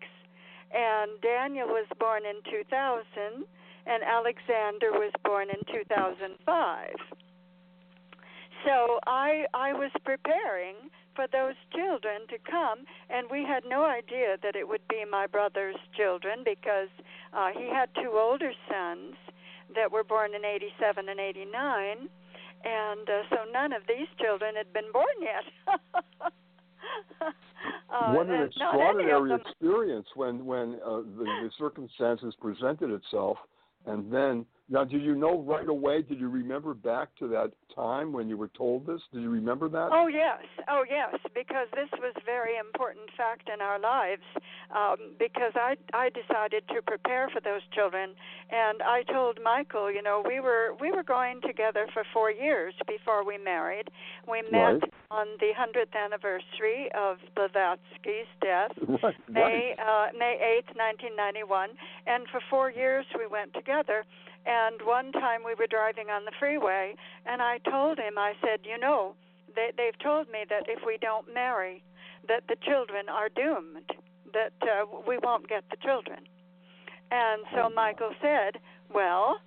and 0.71 1.11
Daniel 1.21 1.67
was 1.67 1.87
born 1.99 2.23
in 2.25 2.39
2000, 2.49 3.43
and 3.85 4.03
Alexander 4.03 4.91
was 4.91 5.11
born 5.23 5.49
in 5.49 5.59
2005. 5.71 6.95
So 8.65 8.99
I 9.05 9.45
I 9.53 9.73
was 9.73 9.91
preparing 10.05 10.75
for 11.15 11.27
those 11.27 11.55
children 11.75 12.25
to 12.29 12.37
come, 12.49 12.85
and 13.09 13.27
we 13.29 13.43
had 13.43 13.63
no 13.65 13.83
idea 13.83 14.37
that 14.41 14.55
it 14.55 14.67
would 14.67 14.87
be 14.87 15.03
my 15.09 15.27
brother's 15.27 15.75
children 15.95 16.43
because 16.45 16.89
uh, 17.33 17.49
he 17.53 17.67
had 17.67 17.89
two 17.95 18.11
older 18.17 18.53
sons 18.69 19.15
that 19.75 19.91
were 19.91 20.03
born 20.03 20.33
in 20.33 20.45
'87 20.45 21.09
and 21.09 21.19
'89, 21.19 22.09
and 22.63 23.09
uh, 23.09 23.23
so 23.29 23.37
none 23.51 23.73
of 23.73 23.83
these 23.87 24.07
children 24.19 24.55
had 24.55 24.71
been 24.73 24.91
born 24.91 25.05
yet. 25.21 25.43
uh, 27.93 28.13
what 28.13 28.27
an 28.27 28.33
and 28.33 28.53
not 28.57 28.75
any 28.75 29.09
of 29.11 29.25
extraordinary 29.25 29.41
experience 29.41 30.07
when 30.15 30.45
when 30.45 30.79
uh, 30.85 30.97
the, 30.97 31.25
the 31.25 31.49
circumstances 31.57 32.35
presented 32.39 32.91
itself, 32.91 33.37
and 33.85 34.11
then 34.11 34.45
now, 34.69 34.85
did 34.85 35.01
you 35.01 35.13
know 35.15 35.41
right 35.41 35.67
away? 35.67 36.01
Did 36.03 36.19
you 36.19 36.29
remember 36.29 36.73
back 36.73 37.09
to 37.19 37.27
that 37.27 37.51
time 37.75 38.13
when 38.13 38.29
you 38.29 38.37
were 38.37 38.49
told 38.57 38.87
this? 38.87 39.01
Did 39.11 39.21
you 39.21 39.29
remember 39.29 39.67
that? 39.67 39.89
Oh 39.91 40.07
yes, 40.07 40.39
oh 40.69 40.83
yes, 40.89 41.15
because 41.35 41.67
this 41.75 41.89
was 41.99 42.13
very 42.25 42.57
important 42.57 43.09
fact 43.17 43.49
in 43.53 43.61
our 43.61 43.77
lives. 43.77 44.23
Um, 44.73 45.15
because 45.19 45.51
I 45.55 45.75
I 45.93 46.09
decided 46.09 46.63
to 46.69 46.81
prepare 46.81 47.29
for 47.29 47.41
those 47.41 47.61
children, 47.75 48.11
and 48.51 48.81
I 48.81 49.03
told 49.11 49.37
Michael, 49.43 49.91
you 49.91 50.01
know, 50.01 50.23
we 50.25 50.39
were 50.39 50.75
we 50.79 50.91
were 50.91 51.03
going 51.03 51.41
together 51.41 51.85
for 51.93 52.03
four 52.13 52.31
years 52.31 52.73
before 52.87 53.25
we 53.25 53.37
married. 53.37 53.89
We 54.29 54.43
met 54.49 54.79
Right. 54.79 54.93
on 55.11 55.27
the 55.41 55.51
hundredth 55.57 55.93
anniversary 55.93 56.89
of 56.95 57.17
Blavatsky's 57.35 58.31
death. 58.41 58.71
right, 59.03 59.15
May 59.29 59.75
uh, 59.77 60.07
May 60.17 60.39
eighth, 60.39 60.73
nineteen 60.77 61.17
ninety 61.17 61.43
one, 61.43 61.71
and 62.07 62.23
for 62.31 62.39
four 62.49 62.71
years 62.71 63.05
we 63.19 63.27
went 63.27 63.53
together. 63.53 64.05
And 64.45 64.81
one 64.83 65.11
time 65.13 65.41
we 65.45 65.55
were 65.55 65.67
driving 65.67 66.09
on 66.09 66.25
the 66.25 66.31
freeway, 66.39 66.95
and 67.25 67.41
I 67.41 67.59
told 67.59 67.97
him, 67.97 68.17
I 68.17 68.33
said, 68.41 68.59
you 68.63 68.77
know, 68.77 69.15
they 69.55 69.71
they've 69.77 69.97
told 70.03 70.27
me 70.29 70.39
that 70.49 70.63
if 70.67 70.79
we 70.85 70.97
don't 70.99 71.33
marry, 71.33 71.83
that 72.27 72.43
the 72.49 72.55
children 72.65 73.07
are 73.09 73.29
doomed, 73.29 73.89
that 74.33 74.53
uh, 74.61 74.85
we 75.07 75.17
won't 75.23 75.47
get 75.47 75.63
the 75.69 75.77
children. 75.77 76.19
And 77.11 77.43
so 77.55 77.69
Michael 77.69 78.11
said, 78.21 78.59
well. 78.93 79.37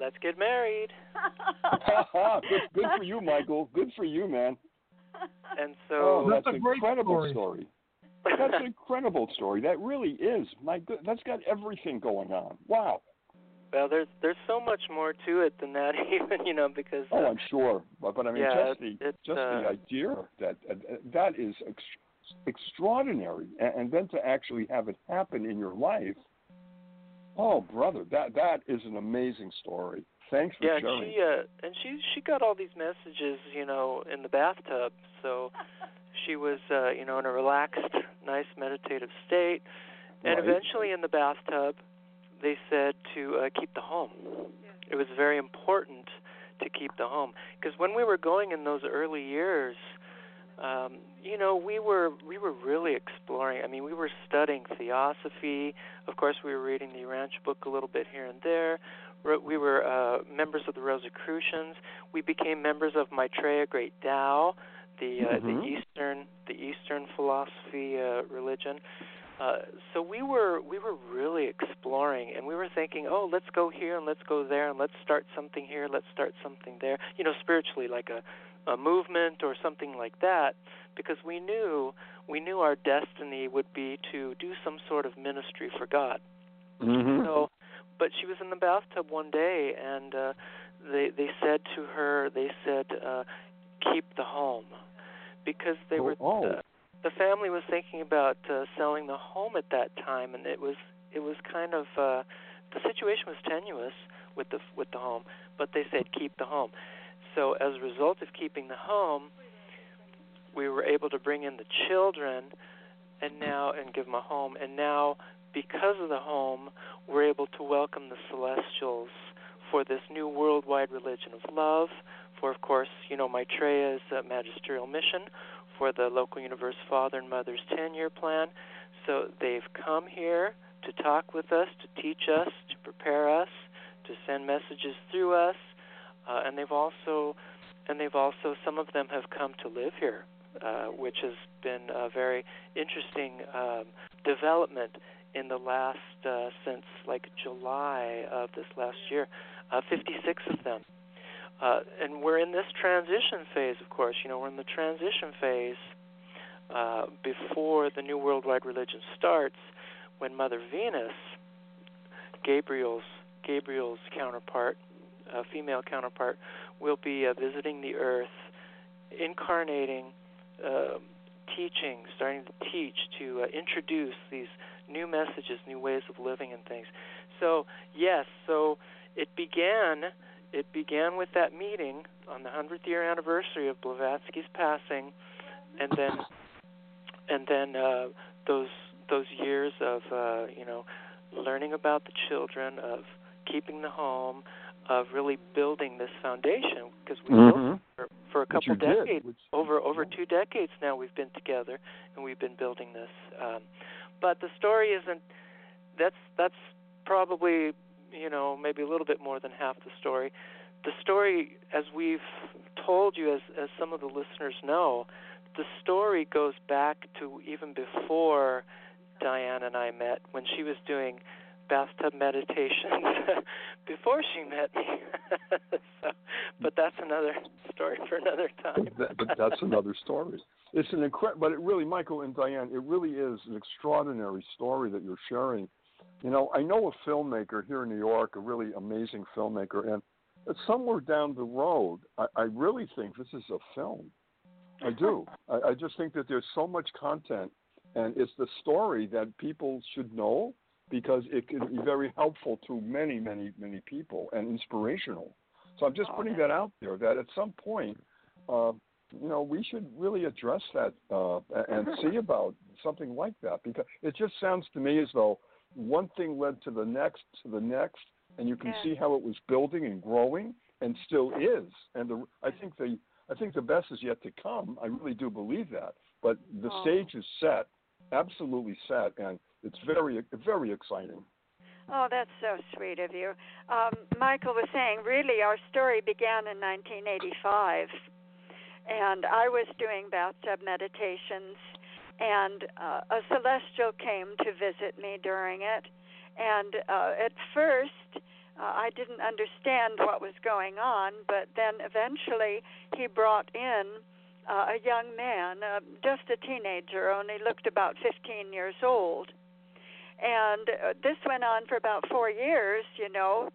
Let's 0.00 0.16
get 0.20 0.36
married. 0.38 0.88
good, 2.48 2.60
good 2.74 2.86
for 2.96 3.04
you, 3.04 3.20
Michael. 3.20 3.68
Good 3.74 3.92
for 3.94 4.04
you, 4.04 4.26
man. 4.26 4.56
And 5.58 5.74
Oh, 5.90 6.24
so 6.24 6.30
That's 6.30 6.44
that's 6.44 6.54
a 6.54 6.56
an 6.56 6.62
great 6.62 6.76
incredible 6.76 7.28
story. 7.30 7.30
story. 7.30 7.66
That's 8.38 8.54
an 8.54 8.66
incredible 8.66 9.28
story. 9.34 9.60
That 9.60 9.78
really 9.80 10.12
is. 10.12 10.46
My 10.62 10.78
good. 10.78 10.98
That's 11.04 11.22
got 11.24 11.40
everything 11.48 12.00
going 12.00 12.32
on. 12.32 12.56
Wow. 12.66 13.02
Well, 13.72 13.88
there's 13.88 14.08
there's 14.20 14.36
so 14.46 14.60
much 14.60 14.82
more 14.92 15.14
to 15.26 15.40
it 15.40 15.54
than 15.60 15.72
that, 15.72 15.94
even 16.12 16.46
you 16.46 16.54
know, 16.54 16.68
because. 16.68 17.06
Oh, 17.10 17.24
I'm 17.24 17.38
sure, 17.48 17.82
but, 18.00 18.14
but 18.14 18.26
I 18.26 18.32
mean, 18.32 18.42
yeah, 18.42 18.68
just 18.68 18.80
the 18.80 18.96
just 19.24 19.38
uh, 19.38 19.60
the 19.60 19.68
idea 19.68 20.14
that 20.40 20.56
uh, 20.70 20.74
that 21.12 21.38
is 21.38 21.54
ex- 21.66 22.36
extraordinary, 22.46 23.46
and, 23.58 23.74
and 23.74 23.90
then 23.90 24.08
to 24.08 24.24
actually 24.24 24.66
have 24.70 24.88
it 24.88 24.96
happen 25.08 25.46
in 25.46 25.58
your 25.58 25.74
life. 25.74 26.16
Oh, 27.36 27.62
brother, 27.62 28.04
that 28.10 28.34
that 28.34 28.60
is 28.68 28.80
an 28.84 28.96
amazing 28.96 29.50
story. 29.60 30.04
Thanks 30.30 30.56
for 30.56 30.64
yeah, 30.64 30.80
sharing. 30.80 31.02
and 31.04 31.12
she 31.12 31.20
uh, 31.20 31.66
and 31.66 31.76
she 31.82 32.00
she 32.14 32.20
got 32.20 32.42
all 32.42 32.54
these 32.54 32.74
messages, 32.76 33.38
you 33.54 33.64
know, 33.64 34.02
in 34.12 34.22
the 34.22 34.28
bathtub. 34.28 34.92
So 35.22 35.50
she 36.26 36.36
was, 36.36 36.58
uh, 36.70 36.90
you 36.90 37.06
know, 37.06 37.18
in 37.18 37.26
a 37.26 37.32
relaxed, 37.32 37.80
nice 38.26 38.46
meditative 38.58 39.10
state. 39.26 39.62
And 40.24 40.38
Right. 40.38 40.48
eventually, 40.48 40.92
in 40.92 41.00
the 41.00 41.08
bathtub, 41.08 41.74
they 42.42 42.56
said 42.68 42.94
to 43.14 43.36
uh, 43.36 43.50
keep 43.58 43.72
the 43.74 43.80
home. 43.80 44.10
It 44.90 44.96
was 44.96 45.06
very 45.16 45.38
important 45.38 46.08
to 46.62 46.68
keep 46.68 46.96
the 46.98 47.06
home 47.06 47.32
because 47.60 47.78
when 47.78 47.94
we 47.96 48.04
were 48.04 48.18
going 48.18 48.52
in 48.52 48.64
those 48.64 48.82
early 48.84 49.24
years, 49.26 49.76
um, 50.62 50.98
you 51.22 51.38
know, 51.38 51.56
we 51.56 51.78
were 51.78 52.10
we 52.26 52.38
were 52.38 52.52
really 52.52 52.94
exploring. 52.94 53.62
I 53.64 53.68
mean, 53.68 53.84
we 53.84 53.94
were 53.94 54.10
studying 54.28 54.64
theosophy. 54.78 55.74
Of 56.06 56.16
course, 56.16 56.36
we 56.44 56.52
were 56.52 56.62
reading 56.62 56.92
the 56.92 57.00
Urantia 57.00 57.42
book 57.44 57.64
a 57.66 57.70
little 57.70 57.88
bit 57.88 58.06
here 58.12 58.26
and 58.26 58.38
there. 58.42 58.78
We 59.24 59.56
were 59.56 59.84
uh, 59.86 60.18
members 60.34 60.62
of 60.68 60.74
the 60.74 60.80
Rosicrucians. 60.80 61.76
We 62.12 62.22
became 62.22 62.60
members 62.60 62.92
of 62.96 63.06
Maitreya 63.12 63.66
Great 63.66 63.94
Tao, 64.02 64.54
the 65.00 65.20
uh, 65.22 65.38
Mhm. 65.38 65.62
the 65.62 65.66
Eastern 65.66 66.26
the 66.46 66.54
Eastern 66.54 67.06
philosophy 67.16 67.98
uh, 67.98 68.22
religion. 68.30 68.80
Uh, 69.42 69.58
so 69.92 69.98
we 70.14 70.20
were 70.32 70.54
we 70.72 70.78
were 70.78 70.96
really 71.12 71.46
exploring, 71.54 72.26
and 72.36 72.42
we 72.46 72.54
were 72.60 72.68
thinking, 72.72 73.04
oh, 73.14 73.24
let's 73.34 73.50
go 73.52 73.64
here 73.80 73.94
and 73.98 74.06
let's 74.06 74.22
go 74.28 74.38
there, 74.54 74.66
and 74.70 74.78
let's 74.78 74.96
start 75.06 75.24
something 75.34 75.64
here, 75.74 75.86
let's 75.96 76.10
start 76.16 76.32
something 76.44 76.74
there. 76.80 76.98
You 77.16 77.24
know, 77.24 77.34
spiritually, 77.44 77.88
like 77.98 78.08
a 78.18 78.20
a 78.70 78.76
movement 78.76 79.38
or 79.42 79.54
something 79.64 79.92
like 80.04 80.16
that, 80.20 80.54
because 80.98 81.16
we 81.30 81.40
knew 81.40 81.92
we 82.28 82.38
knew 82.46 82.58
our 82.66 82.76
destiny 82.76 83.48
would 83.48 83.70
be 83.74 83.98
to 84.12 84.20
do 84.38 84.50
some 84.64 84.76
sort 84.88 85.04
of 85.06 85.12
ministry 85.28 85.70
for 85.76 85.86
God. 85.86 86.20
Mhm. 86.80 87.24
So, 87.24 87.50
but 87.98 88.10
she 88.20 88.26
was 88.26 88.36
in 88.40 88.50
the 88.50 88.60
bathtub 88.68 89.06
one 89.10 89.30
day, 89.32 89.60
and 89.74 90.14
uh, 90.14 90.32
they 90.92 91.06
they 91.10 91.30
said 91.42 91.60
to 91.74 91.80
her, 91.96 92.30
they 92.30 92.50
said, 92.64 92.86
uh, 93.04 93.24
keep 93.80 94.04
the 94.16 94.24
home, 94.38 94.66
because 95.44 95.78
they 95.90 95.98
Oh, 95.98 96.04
were 96.04 96.16
oh. 96.20 96.44
uh, 96.44 96.62
the 97.02 97.10
family 97.10 97.50
was 97.50 97.62
thinking 97.68 98.00
about 98.00 98.38
uh, 98.48 98.64
selling 98.76 99.06
the 99.06 99.16
home 99.16 99.56
at 99.56 99.70
that 99.70 99.90
time, 99.96 100.34
and 100.34 100.46
it 100.46 100.60
was 100.60 100.76
it 101.12 101.20
was 101.20 101.36
kind 101.50 101.74
of 101.74 101.86
uh, 101.98 102.22
the 102.72 102.80
situation 102.86 103.24
was 103.26 103.36
tenuous 103.48 103.92
with 104.36 104.48
the 104.50 104.58
with 104.76 104.90
the 104.92 104.98
home, 104.98 105.22
but 105.58 105.70
they 105.74 105.84
said 105.90 106.04
keep 106.12 106.36
the 106.38 106.44
home. 106.44 106.70
So 107.34 107.54
as 107.54 107.74
a 107.76 107.84
result 107.84 108.22
of 108.22 108.28
keeping 108.38 108.68
the 108.68 108.76
home, 108.78 109.24
we 110.54 110.68
were 110.68 110.84
able 110.84 111.10
to 111.10 111.18
bring 111.18 111.42
in 111.42 111.56
the 111.56 111.64
children, 111.88 112.44
and 113.20 113.40
now 113.40 113.72
and 113.72 113.92
give 113.92 114.04
them 114.06 114.14
a 114.14 114.20
home, 114.20 114.56
and 114.60 114.76
now 114.76 115.16
because 115.52 115.96
of 116.00 116.08
the 116.08 116.20
home, 116.20 116.70
we're 117.08 117.28
able 117.28 117.46
to 117.58 117.62
welcome 117.62 118.08
the 118.08 118.16
celestials 118.30 119.08
for 119.70 119.84
this 119.84 120.00
new 120.10 120.28
worldwide 120.28 120.90
religion 120.90 121.32
of 121.34 121.54
love. 121.54 121.88
For 122.38 122.50
of 122.50 122.60
course, 122.60 122.88
you 123.10 123.16
know 123.16 123.28
Maitreya's 123.28 124.00
uh, 124.10 124.22
magisterial 124.28 124.86
mission 124.86 125.22
for 125.78 125.92
the 125.92 126.08
local 126.08 126.40
universe 126.40 126.76
father 126.88 127.18
and 127.18 127.28
mother's 127.28 127.60
10 127.76 127.94
year 127.94 128.10
plan. 128.10 128.48
So 129.06 129.28
they've 129.40 129.66
come 129.72 130.06
here 130.06 130.54
to 130.84 131.02
talk 131.02 131.34
with 131.34 131.52
us, 131.52 131.68
to 131.80 132.02
teach 132.02 132.28
us, 132.28 132.48
to 132.70 132.76
prepare 132.82 133.28
us, 133.28 133.48
to 134.04 134.14
send 134.26 134.46
messages 134.46 134.94
through 135.10 135.34
us, 135.34 135.56
uh, 136.28 136.42
and 136.44 136.56
they've 136.56 136.72
also 136.72 137.36
and 137.88 137.98
they've 137.98 138.14
also 138.14 138.54
some 138.64 138.78
of 138.78 138.86
them 138.92 139.08
have 139.10 139.24
come 139.30 139.52
to 139.62 139.68
live 139.68 139.92
here, 139.98 140.24
uh, 140.60 140.86
which 140.86 141.16
has 141.22 141.34
been 141.62 141.90
a 141.94 142.08
very 142.08 142.44
interesting 142.76 143.32
um, 143.54 143.84
development 144.24 144.96
in 145.34 145.48
the 145.48 145.56
last 145.56 145.98
uh, 146.24 146.50
since 146.64 146.84
like 147.06 147.28
July 147.42 148.24
of 148.30 148.50
this 148.54 148.66
last 148.76 148.98
year. 149.10 149.26
Uh, 149.70 149.80
56 149.88 150.42
of 150.50 150.62
them. 150.64 150.82
Uh, 151.62 151.80
and 152.02 152.22
we're 152.22 152.38
in 152.38 152.50
this 152.50 152.66
transition 152.78 153.46
phase, 153.54 153.76
of 153.80 153.88
course. 153.88 154.16
You 154.24 154.30
know, 154.30 154.40
we're 154.40 154.48
in 154.48 154.56
the 154.56 154.64
transition 154.64 155.30
phase 155.40 155.76
uh, 156.74 157.06
before 157.22 157.88
the 157.94 158.02
new 158.02 158.18
worldwide 158.18 158.64
religion 158.64 159.00
starts, 159.16 159.56
when 160.18 160.36
Mother 160.36 160.60
Venus, 160.70 161.12
Gabriel's 162.44 163.02
Gabriel's 163.46 163.98
counterpart, 164.16 164.76
uh, 165.32 165.42
female 165.52 165.82
counterpart, 165.82 166.38
will 166.80 166.98
be 167.02 167.26
uh, 167.26 167.34
visiting 167.38 167.80
the 167.80 167.94
Earth, 167.94 168.28
incarnating, 169.18 170.06
uh, 170.64 170.98
teaching, 171.56 171.98
starting 172.16 172.42
to 172.44 172.52
teach, 172.70 172.94
to 173.18 173.42
uh, 173.42 173.46
introduce 173.46 174.14
these 174.30 174.46
new 174.88 175.06
messages, 175.06 175.58
new 175.66 175.78
ways 175.78 176.02
of 176.08 176.24
living 176.24 176.52
and 176.52 176.64
things. 176.64 176.86
So 177.40 177.66
yes, 177.96 178.26
so 178.46 178.78
it 179.16 179.28
began 179.36 180.10
it 180.52 180.72
began 180.72 181.16
with 181.16 181.30
that 181.34 181.52
meeting 181.56 182.04
on 182.28 182.42
the 182.42 182.50
100th 182.50 182.86
year 182.86 183.02
anniversary 183.10 183.68
of 183.68 183.80
Blavatsky's 183.80 184.44
passing, 184.54 185.12
and 185.80 185.92
then 185.96 186.18
and 187.28 187.46
then 187.48 187.76
uh, 187.76 188.08
those 188.46 188.68
those 189.08 189.26
years 189.42 189.72
of 189.80 190.02
uh, 190.12 190.46
you 190.56 190.64
know 190.64 190.84
learning 191.36 191.72
about 191.72 192.04
the 192.04 192.12
children, 192.28 192.78
of 192.78 193.00
keeping 193.50 193.82
the 193.82 193.90
home, 193.90 194.42
of 194.88 195.06
really 195.14 195.38
building 195.54 195.98
this 195.98 196.10
foundation 196.20 196.90
because 197.04 197.22
we 197.24 197.30
built 197.34 197.54
Mhm. 197.56 197.74
it 197.76 197.80
for, 197.96 198.08
for 198.30 198.42
a 198.42 198.46
couple 198.46 198.74
you 198.74 198.76
did, 198.76 198.96
decades 199.06 199.26
which- 199.26 199.36
over 199.52 199.80
over 199.80 200.04
two 200.04 200.26
decades 200.26 200.72
now 200.80 200.96
we've 200.96 201.14
been 201.14 201.30
together 201.30 201.78
and 202.14 202.24
we've 202.24 202.38
been 202.38 202.54
building 202.56 202.92
this 202.92 203.10
um 203.40 203.62
but 204.20 204.40
the 204.40 204.48
story 204.58 204.88
isn't 204.88 205.22
that's 205.98 206.16
that's 206.36 206.54
probably 207.04 207.72
you 208.12 208.30
know 208.30 208.56
maybe 208.56 208.82
a 208.82 208.88
little 208.88 209.06
bit 209.06 209.20
more 209.22 209.40
than 209.40 209.50
half 209.58 209.76
the 209.80 209.90
story 210.00 210.32
the 210.84 210.90
story 211.00 211.56
as 211.74 211.84
we've 211.94 212.18
told 212.84 213.16
you 213.16 213.34
as 213.34 213.40
as 213.60 213.68
some 213.78 213.92
of 213.92 214.00
the 214.00 214.06
listeners 214.06 214.54
know 214.64 215.06
the 215.56 215.64
story 215.82 216.26
goes 216.32 216.54
back 216.68 217.08
to 217.18 217.40
even 217.46 217.74
before 217.74 218.64
Diane 219.20 219.62
and 219.62 219.76
I 219.76 219.90
met 219.90 220.22
when 220.32 220.44
she 220.56 220.62
was 220.62 220.76
doing 220.86 221.20
bathtub 221.68 222.14
meditations 222.14 223.04
before 223.86 224.22
she 224.34 224.42
met 224.48 224.74
me 224.74 224.84
so, 226.02 226.10
but 226.60 226.74
that's 226.76 226.96
another 227.02 227.34
story 227.72 227.98
for 228.08 228.16
another 228.16 228.50
time 228.62 228.88
that, 228.98 229.16
but 229.16 229.28
that's 229.38 229.60
another 229.62 229.94
story. 230.02 230.42
It's 230.72 230.88
an 230.92 231.02
incredible, 231.02 231.40
but 231.40 231.52
it 231.52 231.60
really, 231.60 231.84
Michael 231.84 232.22
and 232.22 232.34
Diane, 232.34 232.70
it 232.72 232.82
really 232.82 233.10
is 233.10 233.38
an 233.48 233.56
extraordinary 233.56 234.44
story 234.54 234.90
that 234.90 235.02
you're 235.02 235.18
sharing. 235.28 235.68
You 236.22 236.30
know, 236.30 236.50
I 236.54 236.62
know 236.62 236.90
a 236.92 237.08
filmmaker 237.08 237.66
here 237.66 237.82
in 237.82 237.88
New 237.88 237.98
York, 237.98 238.36
a 238.36 238.40
really 238.40 238.72
amazing 238.76 239.24
filmmaker, 239.36 239.92
and 239.92 240.02
somewhere 240.66 241.00
down 241.00 241.34
the 241.34 241.42
road, 241.42 242.00
I, 242.18 242.26
I 242.36 242.42
really 242.42 242.88
think 242.96 243.16
this 243.16 243.26
is 243.32 243.42
a 243.50 243.58
film. 243.74 244.10
I 244.82 244.90
do. 244.90 245.26
I, 245.48 245.70
I 245.70 245.74
just 245.74 245.96
think 245.96 246.12
that 246.14 246.28
there's 246.28 246.44
so 246.54 246.66
much 246.66 246.88
content, 246.98 247.50
and 247.96 248.14
it's 248.16 248.32
the 248.38 248.46
story 248.60 249.06
that 249.08 249.36
people 249.38 249.82
should 249.94 250.12
know 250.12 250.54
because 250.90 251.24
it 251.32 251.48
can 251.48 251.66
be 251.66 251.78
very 251.84 252.12
helpful 252.16 252.58
to 252.66 252.80
many, 252.80 253.18
many, 253.18 253.50
many 253.58 253.80
people 253.86 254.28
and 254.32 254.48
inspirational. 254.48 255.34
So 255.78 255.86
I'm 255.86 255.94
just 255.94 256.10
Oh, 256.12 256.16
putting 256.16 256.34
that- 256.34 256.48
that 256.48 256.50
out 256.50 256.70
there 256.80 256.96
that 256.98 257.16
at 257.16 257.26
some 257.34 257.52
point, 257.52 257.96
uh, 258.48 258.72
you 259.10 259.28
know, 259.28 259.42
we 259.42 259.62
should 259.64 259.86
really 259.98 260.24
address 260.24 260.62
that 260.74 260.94
uh, 261.10 261.40
and 261.68 261.88
see 262.00 262.16
about 262.16 262.54
something 262.82 263.16
like 263.16 263.34
that 263.42 263.62
because 263.62 263.86
it 264.02 264.14
just 264.16 264.38
sounds 264.40 264.66
to 264.74 264.80
me 264.80 264.98
as 265.00 265.08
though 265.12 265.38
one 265.74 266.08
thing 266.16 266.38
led 266.38 266.62
to 266.62 266.70
the 266.70 266.84
next, 266.84 267.22
to 267.42 267.48
the 267.48 267.60
next, 267.60 268.04
and 268.38 268.48
you 268.48 268.56
can 268.56 268.72
Yeah. 268.72 268.82
see 268.82 268.94
how 268.94 269.14
it 269.14 269.22
was 269.22 269.38
building 269.48 269.86
and 269.86 270.02
growing 270.02 270.54
and 270.80 270.96
still 271.04 271.32
is. 271.38 271.72
And 271.94 272.08
the, 272.08 272.26
I 272.42 272.50
think 272.50 272.76
the 272.76 272.98
I 273.30 273.34
think 273.34 273.54
the 273.54 273.62
best 273.62 273.90
is 273.90 274.02
yet 274.02 274.20
to 274.22 274.30
come. 274.32 274.78
I 274.82 274.86
really 274.86 275.14
do 275.14 275.30
believe 275.30 275.70
that. 275.70 275.94
But 276.20 276.36
the 276.60 276.70
Oh. 276.70 276.80
stage 276.82 277.14
is 277.14 277.24
set, 277.40 277.68
absolutely 278.10 278.74
set, 278.88 279.16
and 279.18 279.38
it's 279.62 279.78
very 279.80 280.20
very 280.32 280.72
exciting. 280.72 281.24
Oh, 281.88 282.08
that's 282.10 282.30
so 282.40 282.58
sweet 282.74 282.98
of 282.98 283.14
you. 283.14 283.34
Um, 283.68 283.92
Michael 284.18 284.54
was 284.54 284.68
saying, 284.72 285.02
really, 285.02 285.42
our 285.42 285.56
story 285.70 286.00
began 286.00 286.46
in 286.46 286.60
1985, 286.60 287.90
and 288.86 289.26
I 289.26 289.48
was 289.48 289.66
doing 289.78 290.08
bathtub 290.10 290.60
meditations, 290.62 291.56
and 292.20 292.64
uh, 292.76 293.00
a 293.10 293.20
celestial 293.28 293.92
came 293.98 294.36
to 294.44 294.52
visit 294.52 294.98
me 295.00 295.18
during 295.22 295.60
it. 295.62 295.86
And 296.38 296.76
uh, 296.88 297.12
at 297.24 297.32
first, 297.52 297.90
uh, 298.14 298.62
I 298.62 298.90
didn't 298.96 299.20
understand 299.20 299.98
what 299.98 300.20
was 300.20 300.34
going 300.44 300.78
on, 300.78 301.12
but 301.26 301.48
then 301.56 301.74
eventually 301.80 302.62
he 302.96 303.06
brought 303.06 303.50
in 303.54 303.84
uh, 304.48 304.74
a 304.74 304.78
young 304.84 305.16
man, 305.16 305.62
uh, 305.62 305.80
just 306.02 306.28
a 306.30 306.36
teenager, 306.46 307.10
only 307.10 307.38
looked 307.44 307.66
about 307.66 307.96
15 308.02 308.52
years 308.52 308.74
old 308.82 309.32
and 310.22 310.68
uh, 310.70 310.94
this 311.02 311.16
went 311.26 311.42
on 311.42 311.66
for 311.66 311.76
about 311.76 312.08
four 312.08 312.30
years, 312.30 312.84
you 312.96 313.10
know, 313.10 313.50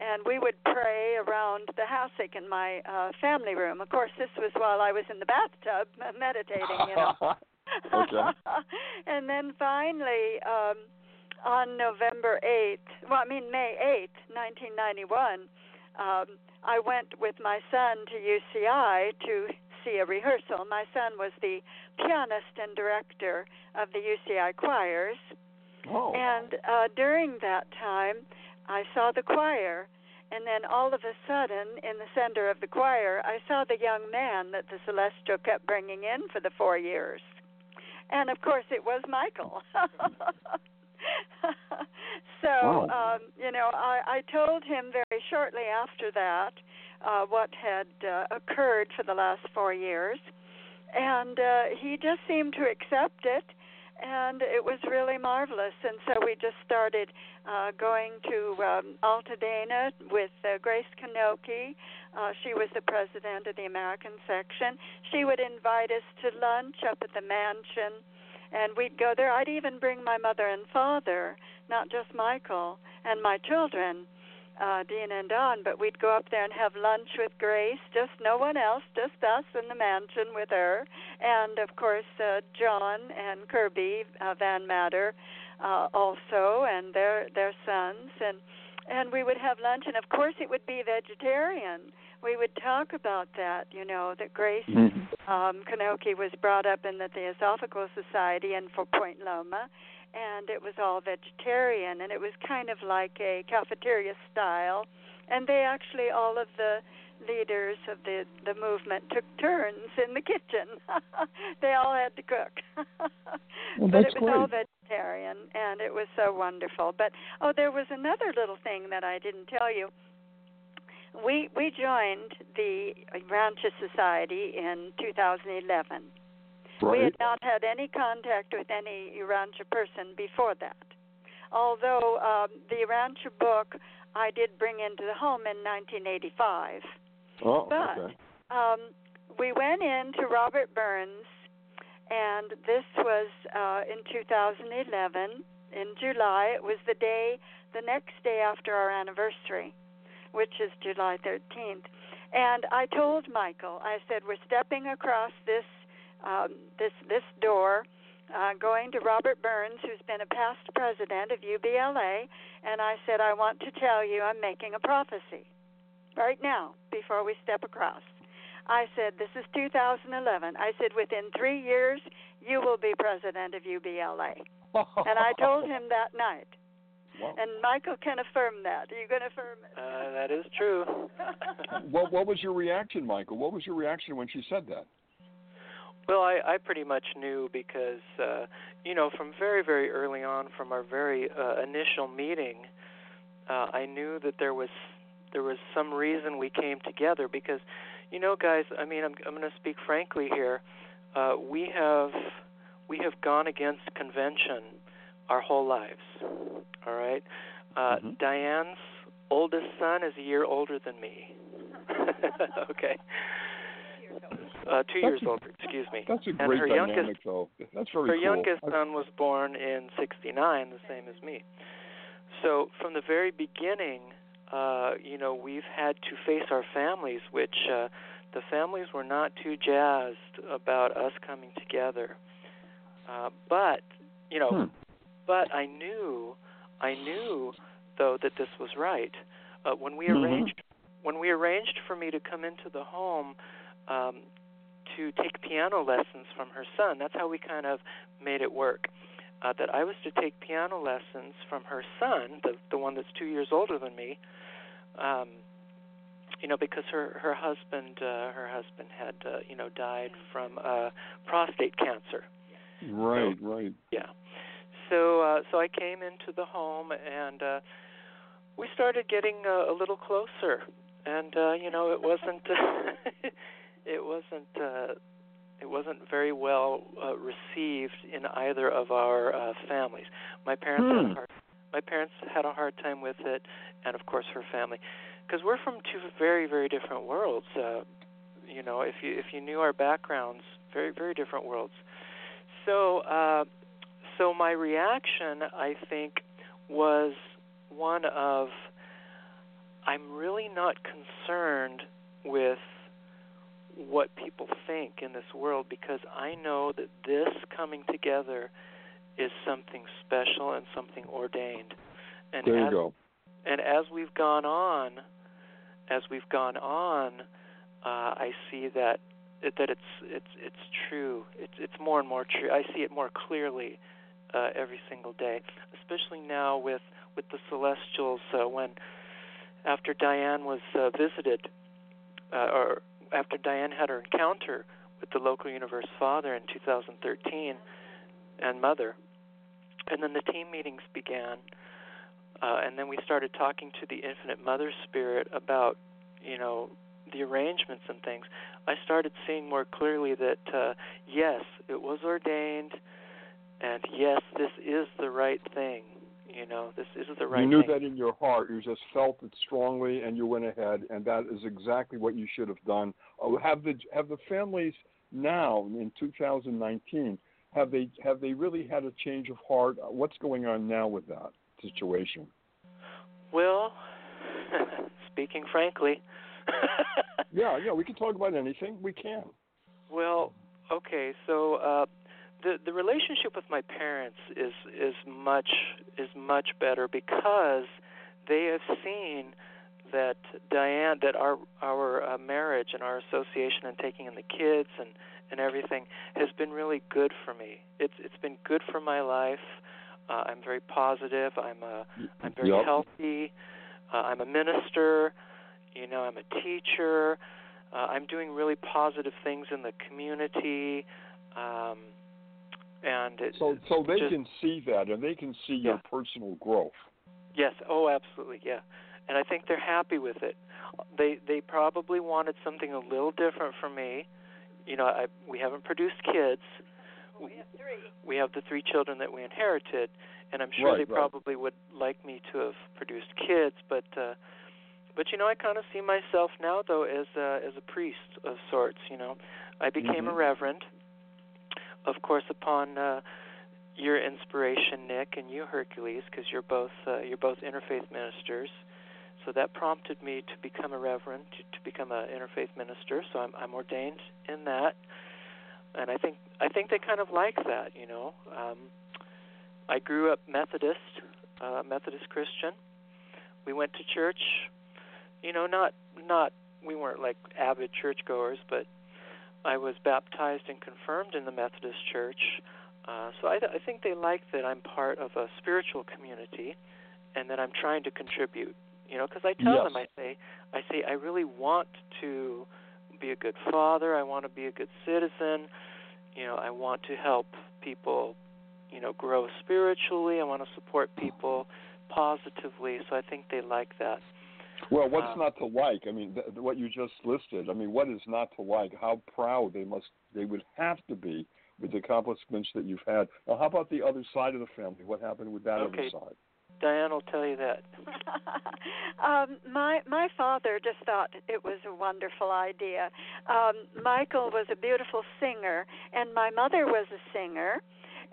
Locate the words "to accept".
52.54-53.24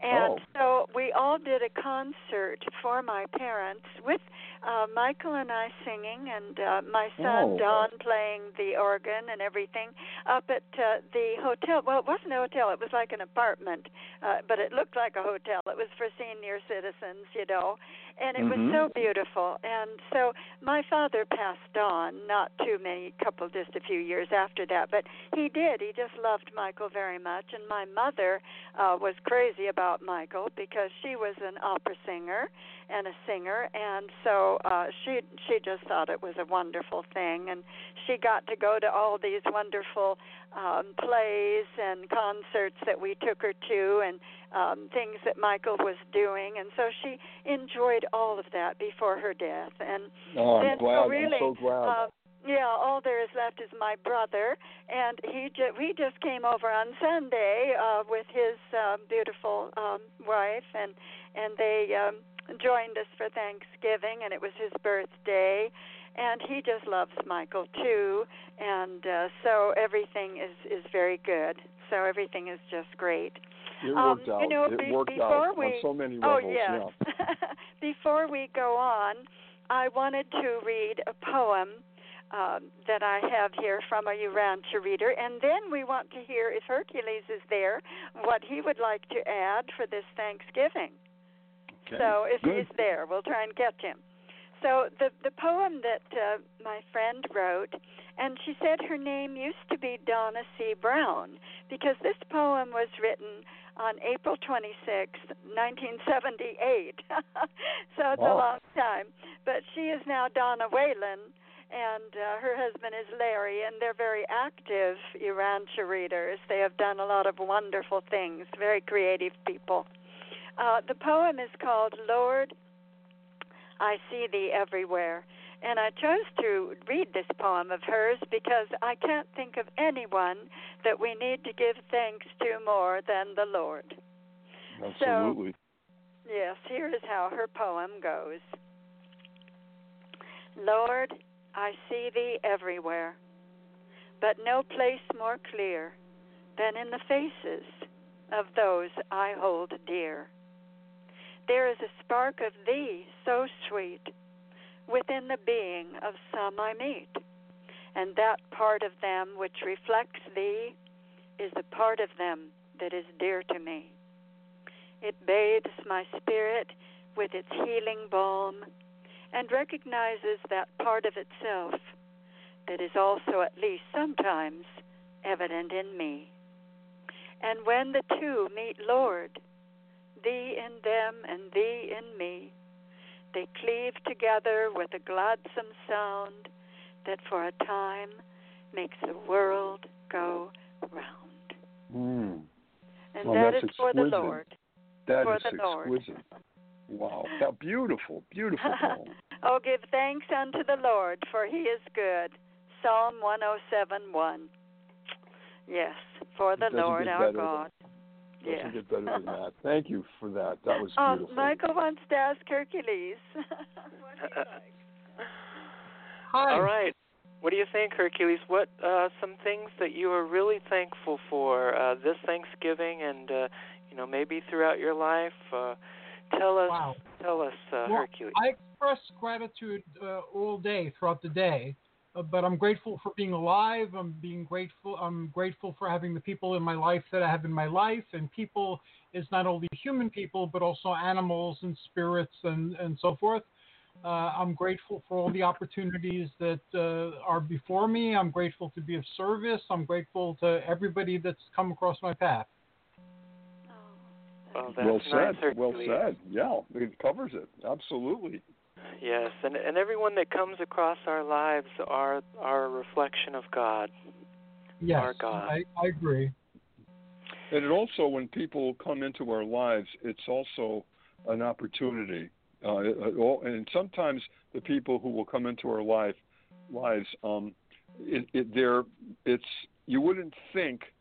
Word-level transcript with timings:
and 0.01 0.33
Oh. 0.33 0.39
so 0.53 0.89
we 0.95 1.11
all 1.11 1.37
did 1.37 1.61
a 1.61 1.69
concert 1.69 2.59
for 2.81 3.01
my 3.01 3.25
parents 3.37 3.85
with 4.05 4.21
uh, 4.63 4.85
Michael 4.93 5.33
and 5.33 5.51
I 5.51 5.69
singing, 5.83 6.29
and 6.29 6.59
uh, 6.59 6.81
my 6.91 7.09
son 7.17 7.53
Oh. 7.53 7.57
Don 7.57 7.89
playing 7.99 8.41
the 8.57 8.77
organ 8.77 9.29
and 9.31 9.41
everything 9.41 9.89
up 10.27 10.45
at 10.49 10.63
uh, 10.77 11.01
the 11.13 11.35
hotel. 11.41 11.81
Well, 11.85 11.99
it 11.99 12.07
wasn't 12.07 12.33
a 12.33 12.37
hotel; 12.37 12.69
it 12.69 12.79
was 12.79 12.93
like 12.93 13.11
an 13.11 13.21
apartment, 13.21 13.87
uh, 14.21 14.39
but 14.47 14.59
it 14.59 14.71
looked 14.71 14.95
like 14.95 15.15
a 15.15 15.23
hotel. 15.23 15.61
It 15.65 15.77
was 15.77 15.89
for 15.97 16.07
senior 16.17 16.59
citizens, 16.67 17.25
you 17.33 17.45
know, 17.49 17.77
and 18.17 18.37
it 18.37 18.43
Mhm. 18.43 18.49
was 18.49 18.71
so 18.71 18.89
beautiful. 18.89 19.59
And 19.63 19.89
so 20.11 20.33
my 20.61 20.81
father 20.83 21.25
passed 21.25 21.77
on, 21.77 22.15
not 22.27 22.51
too 22.59 22.77
many, 22.79 23.11
couple, 23.23 23.49
just 23.49 23.75
a 23.75 23.79
few 23.79 23.99
years 23.99 24.31
after 24.31 24.65
that, 24.67 24.91
but 24.91 25.05
he 25.35 25.49
did. 25.49 25.81
He 25.81 25.93
just 25.93 26.15
loved 26.17 26.51
Michael 26.55 26.89
very 26.89 27.19
much, 27.19 27.53
and 27.53 27.67
my 27.67 27.85
mother 27.85 28.41
uh, 28.75 28.97
was 28.99 29.15
crazy 29.23 29.67
about 29.67 30.01
Michael 30.01 30.49
because 30.55 30.91
she 31.01 31.15
was 31.15 31.35
an 31.41 31.57
opera 31.61 31.95
singer 32.05 32.49
and 32.93 33.07
a 33.07 33.15
singer, 33.25 33.69
and 33.73 34.09
so 34.23 34.57
uh, 34.65 34.85
she 35.03 35.21
she 35.47 35.59
just 35.63 35.83
thought 35.87 36.09
it 36.09 36.21
was 36.21 36.33
a 36.39 36.45
wonderful 36.45 37.03
thing, 37.13 37.47
and 37.49 37.63
she 38.05 38.17
got 38.17 38.45
to 38.47 38.55
go 38.55 38.77
to 38.81 38.87
all 38.91 39.17
these 39.21 39.41
wonderful 39.45 40.17
um, 40.55 40.93
plays 40.99 41.65
and 41.81 42.09
concerts 42.09 42.75
that 42.85 42.99
we 42.99 43.15
took 43.25 43.41
her 43.41 43.53
to, 43.53 44.01
and 44.05 44.19
um, 44.53 44.89
things 44.93 45.17
that 45.25 45.37
Michael 45.37 45.77
was 45.79 45.95
doing, 46.11 46.53
and 46.59 46.69
so 46.75 46.89
she 47.01 47.17
enjoyed 47.49 48.05
all 48.13 48.37
of 48.37 48.45
that 48.51 48.77
before 48.79 49.17
her 49.19 49.33
death. 49.33 49.71
And 49.79 50.03
Oh, 50.37 50.57
I'm 50.57 50.63
then, 50.65 50.77
so 50.79 50.85
glad. 50.85 51.09
really, 51.09 51.37
I'm 51.41 51.55
so 51.55 51.61
glad. 51.61 51.87
uh, 51.87 52.07
yeah, 52.47 52.65
all 52.65 53.01
there 53.03 53.21
is 53.23 53.29
left 53.37 53.61
is 53.61 53.69
my 53.79 53.95
brother, 54.03 54.57
and 54.89 55.19
he 55.23 55.49
ju- 55.55 55.73
we 55.77 55.93
just 55.95 56.19
came 56.21 56.43
over 56.43 56.67
on 56.71 56.87
Sunday 56.99 57.73
uh, 57.79 58.01
with 58.09 58.25
his 58.33 58.57
uh, 58.73 58.97
beautiful 59.07 59.69
um, 59.77 60.01
wife, 60.27 60.65
and 60.73 60.93
and 61.35 61.53
they 61.57 61.95
um, 61.95 62.15
joined 62.61 62.97
us 62.97 63.07
for 63.17 63.29
Thanksgiving, 63.29 64.23
and 64.23 64.33
it 64.33 64.41
was 64.41 64.51
his 64.57 64.71
birthday, 64.83 65.69
and 66.15 66.41
he 66.47 66.61
just 66.61 66.87
loves 66.87 67.11
Michael 67.25 67.65
too, 67.75 68.23
and 68.59 69.05
uh, 69.05 69.27
so 69.43 69.73
everything 69.77 70.37
is 70.37 70.55
is 70.71 70.83
very 70.91 71.19
good. 71.25 71.57
So 71.89 72.03
everything 72.03 72.47
is 72.47 72.59
just 72.69 72.95
great. 72.97 73.33
it 73.83 73.95
um, 73.95 74.17
worked 74.17 74.29
out. 74.29 74.41
you 74.41 74.49
know, 74.49 74.63
it 74.65 74.77
be- 74.79 74.91
worked 74.91 75.09
before 75.11 75.49
out 75.49 75.57
we- 75.57 75.65
on 75.65 75.73
so 75.81 75.93
many 75.93 76.17
levels. 76.17 76.41
Oh 76.43 76.49
yes. 76.49 76.91
Yeah. 77.07 77.25
Before 77.81 78.29
we 78.29 78.49
go 78.53 78.77
on, 78.77 79.15
I 79.69 79.87
wanted 79.89 80.29
to 80.31 80.59
read 80.65 81.01
a 81.07 81.13
poem 81.25 81.69
um, 82.31 82.69
that 82.87 83.03
I 83.03 83.19
have 83.31 83.51
here 83.59 83.81
from 83.89 84.07
a 84.07 84.11
Urantia 84.11 84.83
reader, 84.83 85.13
and 85.17 85.41
then 85.41 85.71
we 85.71 85.83
want 85.83 86.11
to 86.11 86.21
hear 86.25 86.51
if 86.51 86.63
Hercules 86.67 87.23
is 87.27 87.41
there, 87.49 87.81
what 88.23 88.41
he 88.47 88.61
would 88.61 88.79
like 88.79 89.07
to 89.09 89.27
add 89.27 89.65
for 89.75 89.85
this 89.87 90.05
Thanksgiving. 90.15 90.91
Okay. 91.91 91.97
So 91.99 92.25
if 92.27 92.41
Good. 92.41 92.57
he's 92.57 92.77
there, 92.77 93.05
we'll 93.05 93.21
try 93.21 93.43
and 93.43 93.55
get 93.55 93.73
him. 93.79 93.97
So 94.61 94.89
the 94.99 95.09
the 95.23 95.31
poem 95.31 95.81
that 95.81 96.05
uh, 96.13 96.37
my 96.63 96.81
friend 96.91 97.25
wrote, 97.33 97.73
and 98.17 98.37
she 98.45 98.55
said 98.61 98.79
her 98.87 98.97
name 98.97 99.35
used 99.35 99.65
to 99.71 99.77
be 99.77 99.99
Donna 100.05 100.43
C. 100.57 100.75
Brown 100.79 101.31
because 101.69 101.95
this 102.03 102.17
poem 102.29 102.69
was 102.69 102.87
written 103.01 103.43
on 103.77 103.95
April 104.05 104.37
26, 104.45 104.77
1978. 105.55 107.01
so 107.97 108.11
it's 108.11 108.21
a 108.21 108.35
long 108.35 108.59
time. 108.75 109.07
But 109.45 109.63
she 109.73 109.89
is 109.89 110.01
now 110.05 110.27
Donna 110.27 110.65
Whalen, 110.71 111.33
and 111.71 112.11
uh, 112.13 112.37
her 112.41 112.53
husband 112.55 112.93
is 112.93 113.07
Larry, 113.17 113.63
and 113.63 113.75
they're 113.79 113.97
very 113.97 114.25
active 114.29 114.97
Urantia 115.17 115.87
readers. 115.87 116.37
They 116.49 116.59
have 116.59 116.77
done 116.77 116.99
a 116.99 117.05
lot 117.05 117.25
of 117.25 117.39
wonderful 117.39 118.03
things, 118.09 118.45
very 118.59 118.81
creative 118.81 119.33
people. 119.47 119.87
Uh, 120.57 120.81
the 120.87 120.95
poem 120.95 121.39
is 121.39 121.49
called 121.61 121.93
Lord, 122.07 122.53
I 123.79 123.97
See 124.09 124.27
Thee 124.31 124.51
Everywhere. 124.53 125.25
And 125.63 125.79
I 125.79 125.91
chose 125.91 126.25
to 126.39 126.73
read 126.87 127.13
this 127.13 127.25
poem 127.37 127.69
of 127.69 127.81
hers 127.83 128.17
because 128.31 128.67
I 128.81 128.95
can't 128.95 129.27
think 129.35 129.57
of 129.57 129.67
anyone 129.77 130.37
that 130.83 130.99
we 130.99 131.13
need 131.13 131.43
to 131.43 131.53
give 131.53 131.75
thanks 131.91 132.25
to 132.39 132.65
more 132.65 133.01
than 133.07 133.35
the 133.35 133.45
Lord. 133.45 133.93
Absolutely. 134.83 135.53
Yes, 136.27 136.55
here 136.67 136.87
is 136.87 137.01
how 137.03 137.29
her 137.31 137.47
poem 137.47 137.91
goes 138.01 138.39
Lord, 140.65 141.13
I 141.55 141.71
see 141.89 142.09
thee 142.13 142.39
everywhere, 142.43 143.15
but 144.19 144.37
no 144.43 144.63
place 144.63 145.01
more 145.17 145.37
clear 145.51 145.93
than 146.57 146.77
in 146.77 146.91
the 146.91 146.99
faces 147.07 147.65
of 148.31 148.45
those 148.55 148.89
I 149.11 149.33
hold 149.37 149.73
dear. 149.87 150.27
There 151.51 151.67
is 151.67 151.81
a 151.81 151.91
spark 152.01 152.39
of 152.39 152.53
thee 152.65 153.05
so 153.25 153.45
sweet 153.67 154.13
within 154.87 155.27
the 155.27 155.37
being 155.45 155.87
of 156.01 156.13
some 156.33 156.57
I 156.57 156.73
meet, 156.79 157.09
and 157.93 158.15
that 158.15 158.37
part 158.51 158.83
of 158.83 158.93
them 159.01 159.31
which 159.35 159.57
reflects 159.65 160.21
thee 160.33 160.73
is 161.39 161.51
the 161.53 161.63
part 161.63 161.99
of 161.99 162.07
them 162.17 162.53
that 162.79 162.93
is 162.93 163.03
dear 163.19 163.43
to 163.51 163.59
me. 163.59 163.91
It 165.01 165.13
bathes 165.27 165.75
my 165.85 166.05
spirit 166.15 166.67
with 167.17 167.33
its 167.33 167.51
healing 167.51 168.07
balm 168.09 168.63
and 169.33 169.51
recognizes 169.51 170.39
that 170.49 170.69
part 170.77 171.03
of 171.05 171.15
itself 171.17 171.81
that 172.69 172.79
is 172.79 172.91
also 172.95 173.41
at 173.41 173.57
least 173.61 173.83
sometimes 173.93 174.63
evident 175.25 175.73
in 175.73 175.97
me. 175.97 176.29
And 177.41 177.65
when 177.65 177.91
the 177.91 178.03
two 178.21 178.47
meet, 178.55 178.77
Lord, 178.87 179.37
thee 180.23 180.57
in 180.57 180.73
them 180.83 181.15
and 181.27 181.51
thee 181.53 181.93
in 181.97 182.17
me, 182.17 182.51
they 183.33 183.47
cleave 183.59 183.93
together 184.05 184.69
with 184.73 184.93
a 184.93 184.99
gladsome 184.99 185.71
sound 185.87 186.49
that 187.05 187.19
for 187.29 187.47
a 187.47 187.51
time 187.65 188.09
makes 188.75 188.97
the 189.01 189.15
world 189.27 189.85
go 190.11 190.51
round. 190.91 191.53
Mm. 191.95 192.41
And 193.15 193.29
Well, 193.29 193.51
that's 193.51 193.63
is 193.63 193.69
for 193.77 193.93
the. 193.93 194.03
Lord. 194.03 194.45
That 195.07 195.23
For 195.23 195.35
is 195.35 195.43
the 195.43 195.57
Lord. 195.63 195.87
exquisite. 195.87 196.23
Wow. 196.87 197.23
how 197.39 197.51
beautiful, 197.51 198.21
beautiful 198.31 198.69
oh, 199.43 199.59
give 199.63 199.79
thanks 199.91 200.25
unto 200.37 200.63
the 200.65 200.75
Lord, 200.83 201.23
for 201.31 201.45
he 201.45 201.59
is 201.59 201.79
good. 201.95 202.31
Psalm 202.83 203.15
107:1. 203.23 204.47
Yes, 205.67 205.95
for 206.37 206.57
the 206.57 206.69
Lord 206.73 207.07
our 207.07 207.31
better 207.31 207.69
than- 208.43 208.53
God. 208.53 208.57
Doesn't 208.57 208.73
get 208.73 208.89
better 208.89 209.05
than 209.19 209.25
that. 209.25 209.53
Thank 209.63 209.89
you 209.89 210.05
for 210.19 210.29
that. 210.29 210.57
That 210.65 210.81
was 210.81 210.91
Uh, 210.97 211.15
beautiful. 211.15 211.35
Michael 211.35 211.73
wants 211.75 212.01
to 212.09 212.15
ask 212.15 212.39
Hercules. 212.47 213.17
what 213.33 213.45
do 213.47 214.23
you 214.23 214.29
like? 214.35 215.27
Hi. 216.31 216.53
All 216.53 216.61
right. 216.61 216.95
What 217.41 217.49
do 217.49 217.55
you 217.57 217.65
think, 217.71 217.93
Hercules? 217.93 218.39
What 218.47 218.69
uh, 218.83 219.09
some 219.19 219.33
things 219.43 219.69
that 219.79 219.93
you 219.93 220.11
are 220.11 220.23
really 220.25 220.59
thankful 220.69 221.19
for 221.29 221.75
uh, 221.75 221.95
this 221.95 222.15
Thanksgiving, 222.25 223.01
and 223.01 223.31
uh, 223.31 223.47
you 223.89 223.97
know 223.97 224.05
maybe 224.05 224.41
throughout 224.49 224.77
your 224.79 224.93
life? 224.93 225.33
Uh, 225.51 225.73
tell 226.37 226.57
us, 226.59 226.69
Wow. 226.69 226.95
tell 227.21 227.41
us, 227.41 227.53
uh, 227.73 227.87
Well, 227.89 227.97
Hercules. 228.01 228.33
I 228.37 228.49
express 228.49 228.99
gratitude 229.19 229.83
uh, 230.01 230.19
all 230.33 230.57
day 230.59 230.93
throughout 230.97 231.21
the 231.21 231.29
day, 231.29 231.75
uh, 232.15 232.21
but 232.21 232.43
I'm 232.43 232.57
grateful 232.57 232.99
for 233.03 233.13
being 233.15 233.33
alive. 233.33 233.93
I'm 233.95 234.11
being 234.21 234.43
grateful. 234.43 234.97
I'm 234.97 235.27
grateful 235.33 235.75
for 235.79 235.89
having 235.89 236.13
the 236.13 236.19
people 236.19 236.55
in 236.55 236.63
my 236.63 236.75
life 236.75 237.03
that 237.11 237.23
I 237.23 237.29
have 237.29 237.45
in 237.45 237.53
my 237.53 237.67
life, 237.67 238.03
and 238.13 238.31
people 238.31 238.79
is 239.13 239.25
not 239.31 239.45
only 239.45 239.67
human 239.73 240.09
people 240.09 240.47
but 240.47 240.61
also 240.61 240.93
animals 240.93 241.57
and 241.61 241.77
spirits 241.85 242.35
and 242.43 242.75
and 242.75 242.97
so 243.01 243.15
forth. 243.19 243.43
Uh, 244.03 244.33
I'm 244.35 244.55
grateful 244.55 245.03
for 245.07 245.19
all 245.19 245.31
the 245.31 245.43
opportunities 245.43 246.27
that 246.39 246.59
uh, 246.73 247.19
are 247.23 247.39
before 247.39 247.87
me. 247.87 248.15
I'm 248.15 248.31
grateful 248.31 248.71
to 248.73 248.81
be 248.81 248.95
of 248.95 249.03
service. 249.15 249.61
I'm 249.69 249.85
grateful 249.85 250.35
to 250.41 250.61
everybody 250.67 251.19
that's 251.19 251.43
come 251.55 251.71
across 251.71 251.97
my 252.01 252.13
path. 252.13 252.47
well, 254.55 254.73
that's 254.75 254.87
well 254.87 255.23
nice, 255.25 255.35
said. 255.39 255.57
Well 255.57 255.73
said. 255.85 256.15
Yeah, 256.29 256.59
it 256.73 256.97
covers 256.99 257.31
it. 257.35 257.47
Absolutely. 257.63 258.41
Yes, 258.99 259.31
and 259.43 259.55
and 259.55 259.77
everyone 259.77 260.15
that 260.15 260.29
comes 260.29 260.57
across 260.59 260.97
our 261.07 261.23
lives 261.23 261.67
are 261.87 262.21
are 262.39 262.65
a 262.65 262.69
reflection 262.69 263.35
of 263.35 263.43
God. 263.51 263.89
Yes, 264.79 264.99
Our 265.01 265.13
God. 265.13 265.47
I, 265.49 265.63
I 265.81 265.87
agree. 265.87 266.31
And 267.51 267.65
it 267.65 267.69
also, 267.69 268.07
when 268.07 268.27
people 268.29 268.73
come 268.75 269.03
into 269.03 269.29
our 269.31 269.43
lives, 269.43 269.87
it's 270.03 270.27
also 270.27 270.85
an 271.27 271.41
opportunity. 271.41 272.29
Uh, 272.65 272.77
it- 272.77 272.97
it 272.97 273.17
all- 273.17 273.41
and 273.43 273.69
sometimes 273.73 274.23
the 274.53 274.61
people 274.61 274.97
who 274.99 275.09
will 275.09 275.25
come 275.25 275.45
into 275.45 275.69
our 275.69 275.83
life 275.83 276.15
lives, 276.71 277.07
um, 277.23 277.53
it, 277.99 278.25
it, 278.33 278.53
they're, 278.55 278.85
it's 279.25 279.43
you 279.85 279.99
wouldn't 280.01 280.33
think 280.53 280.93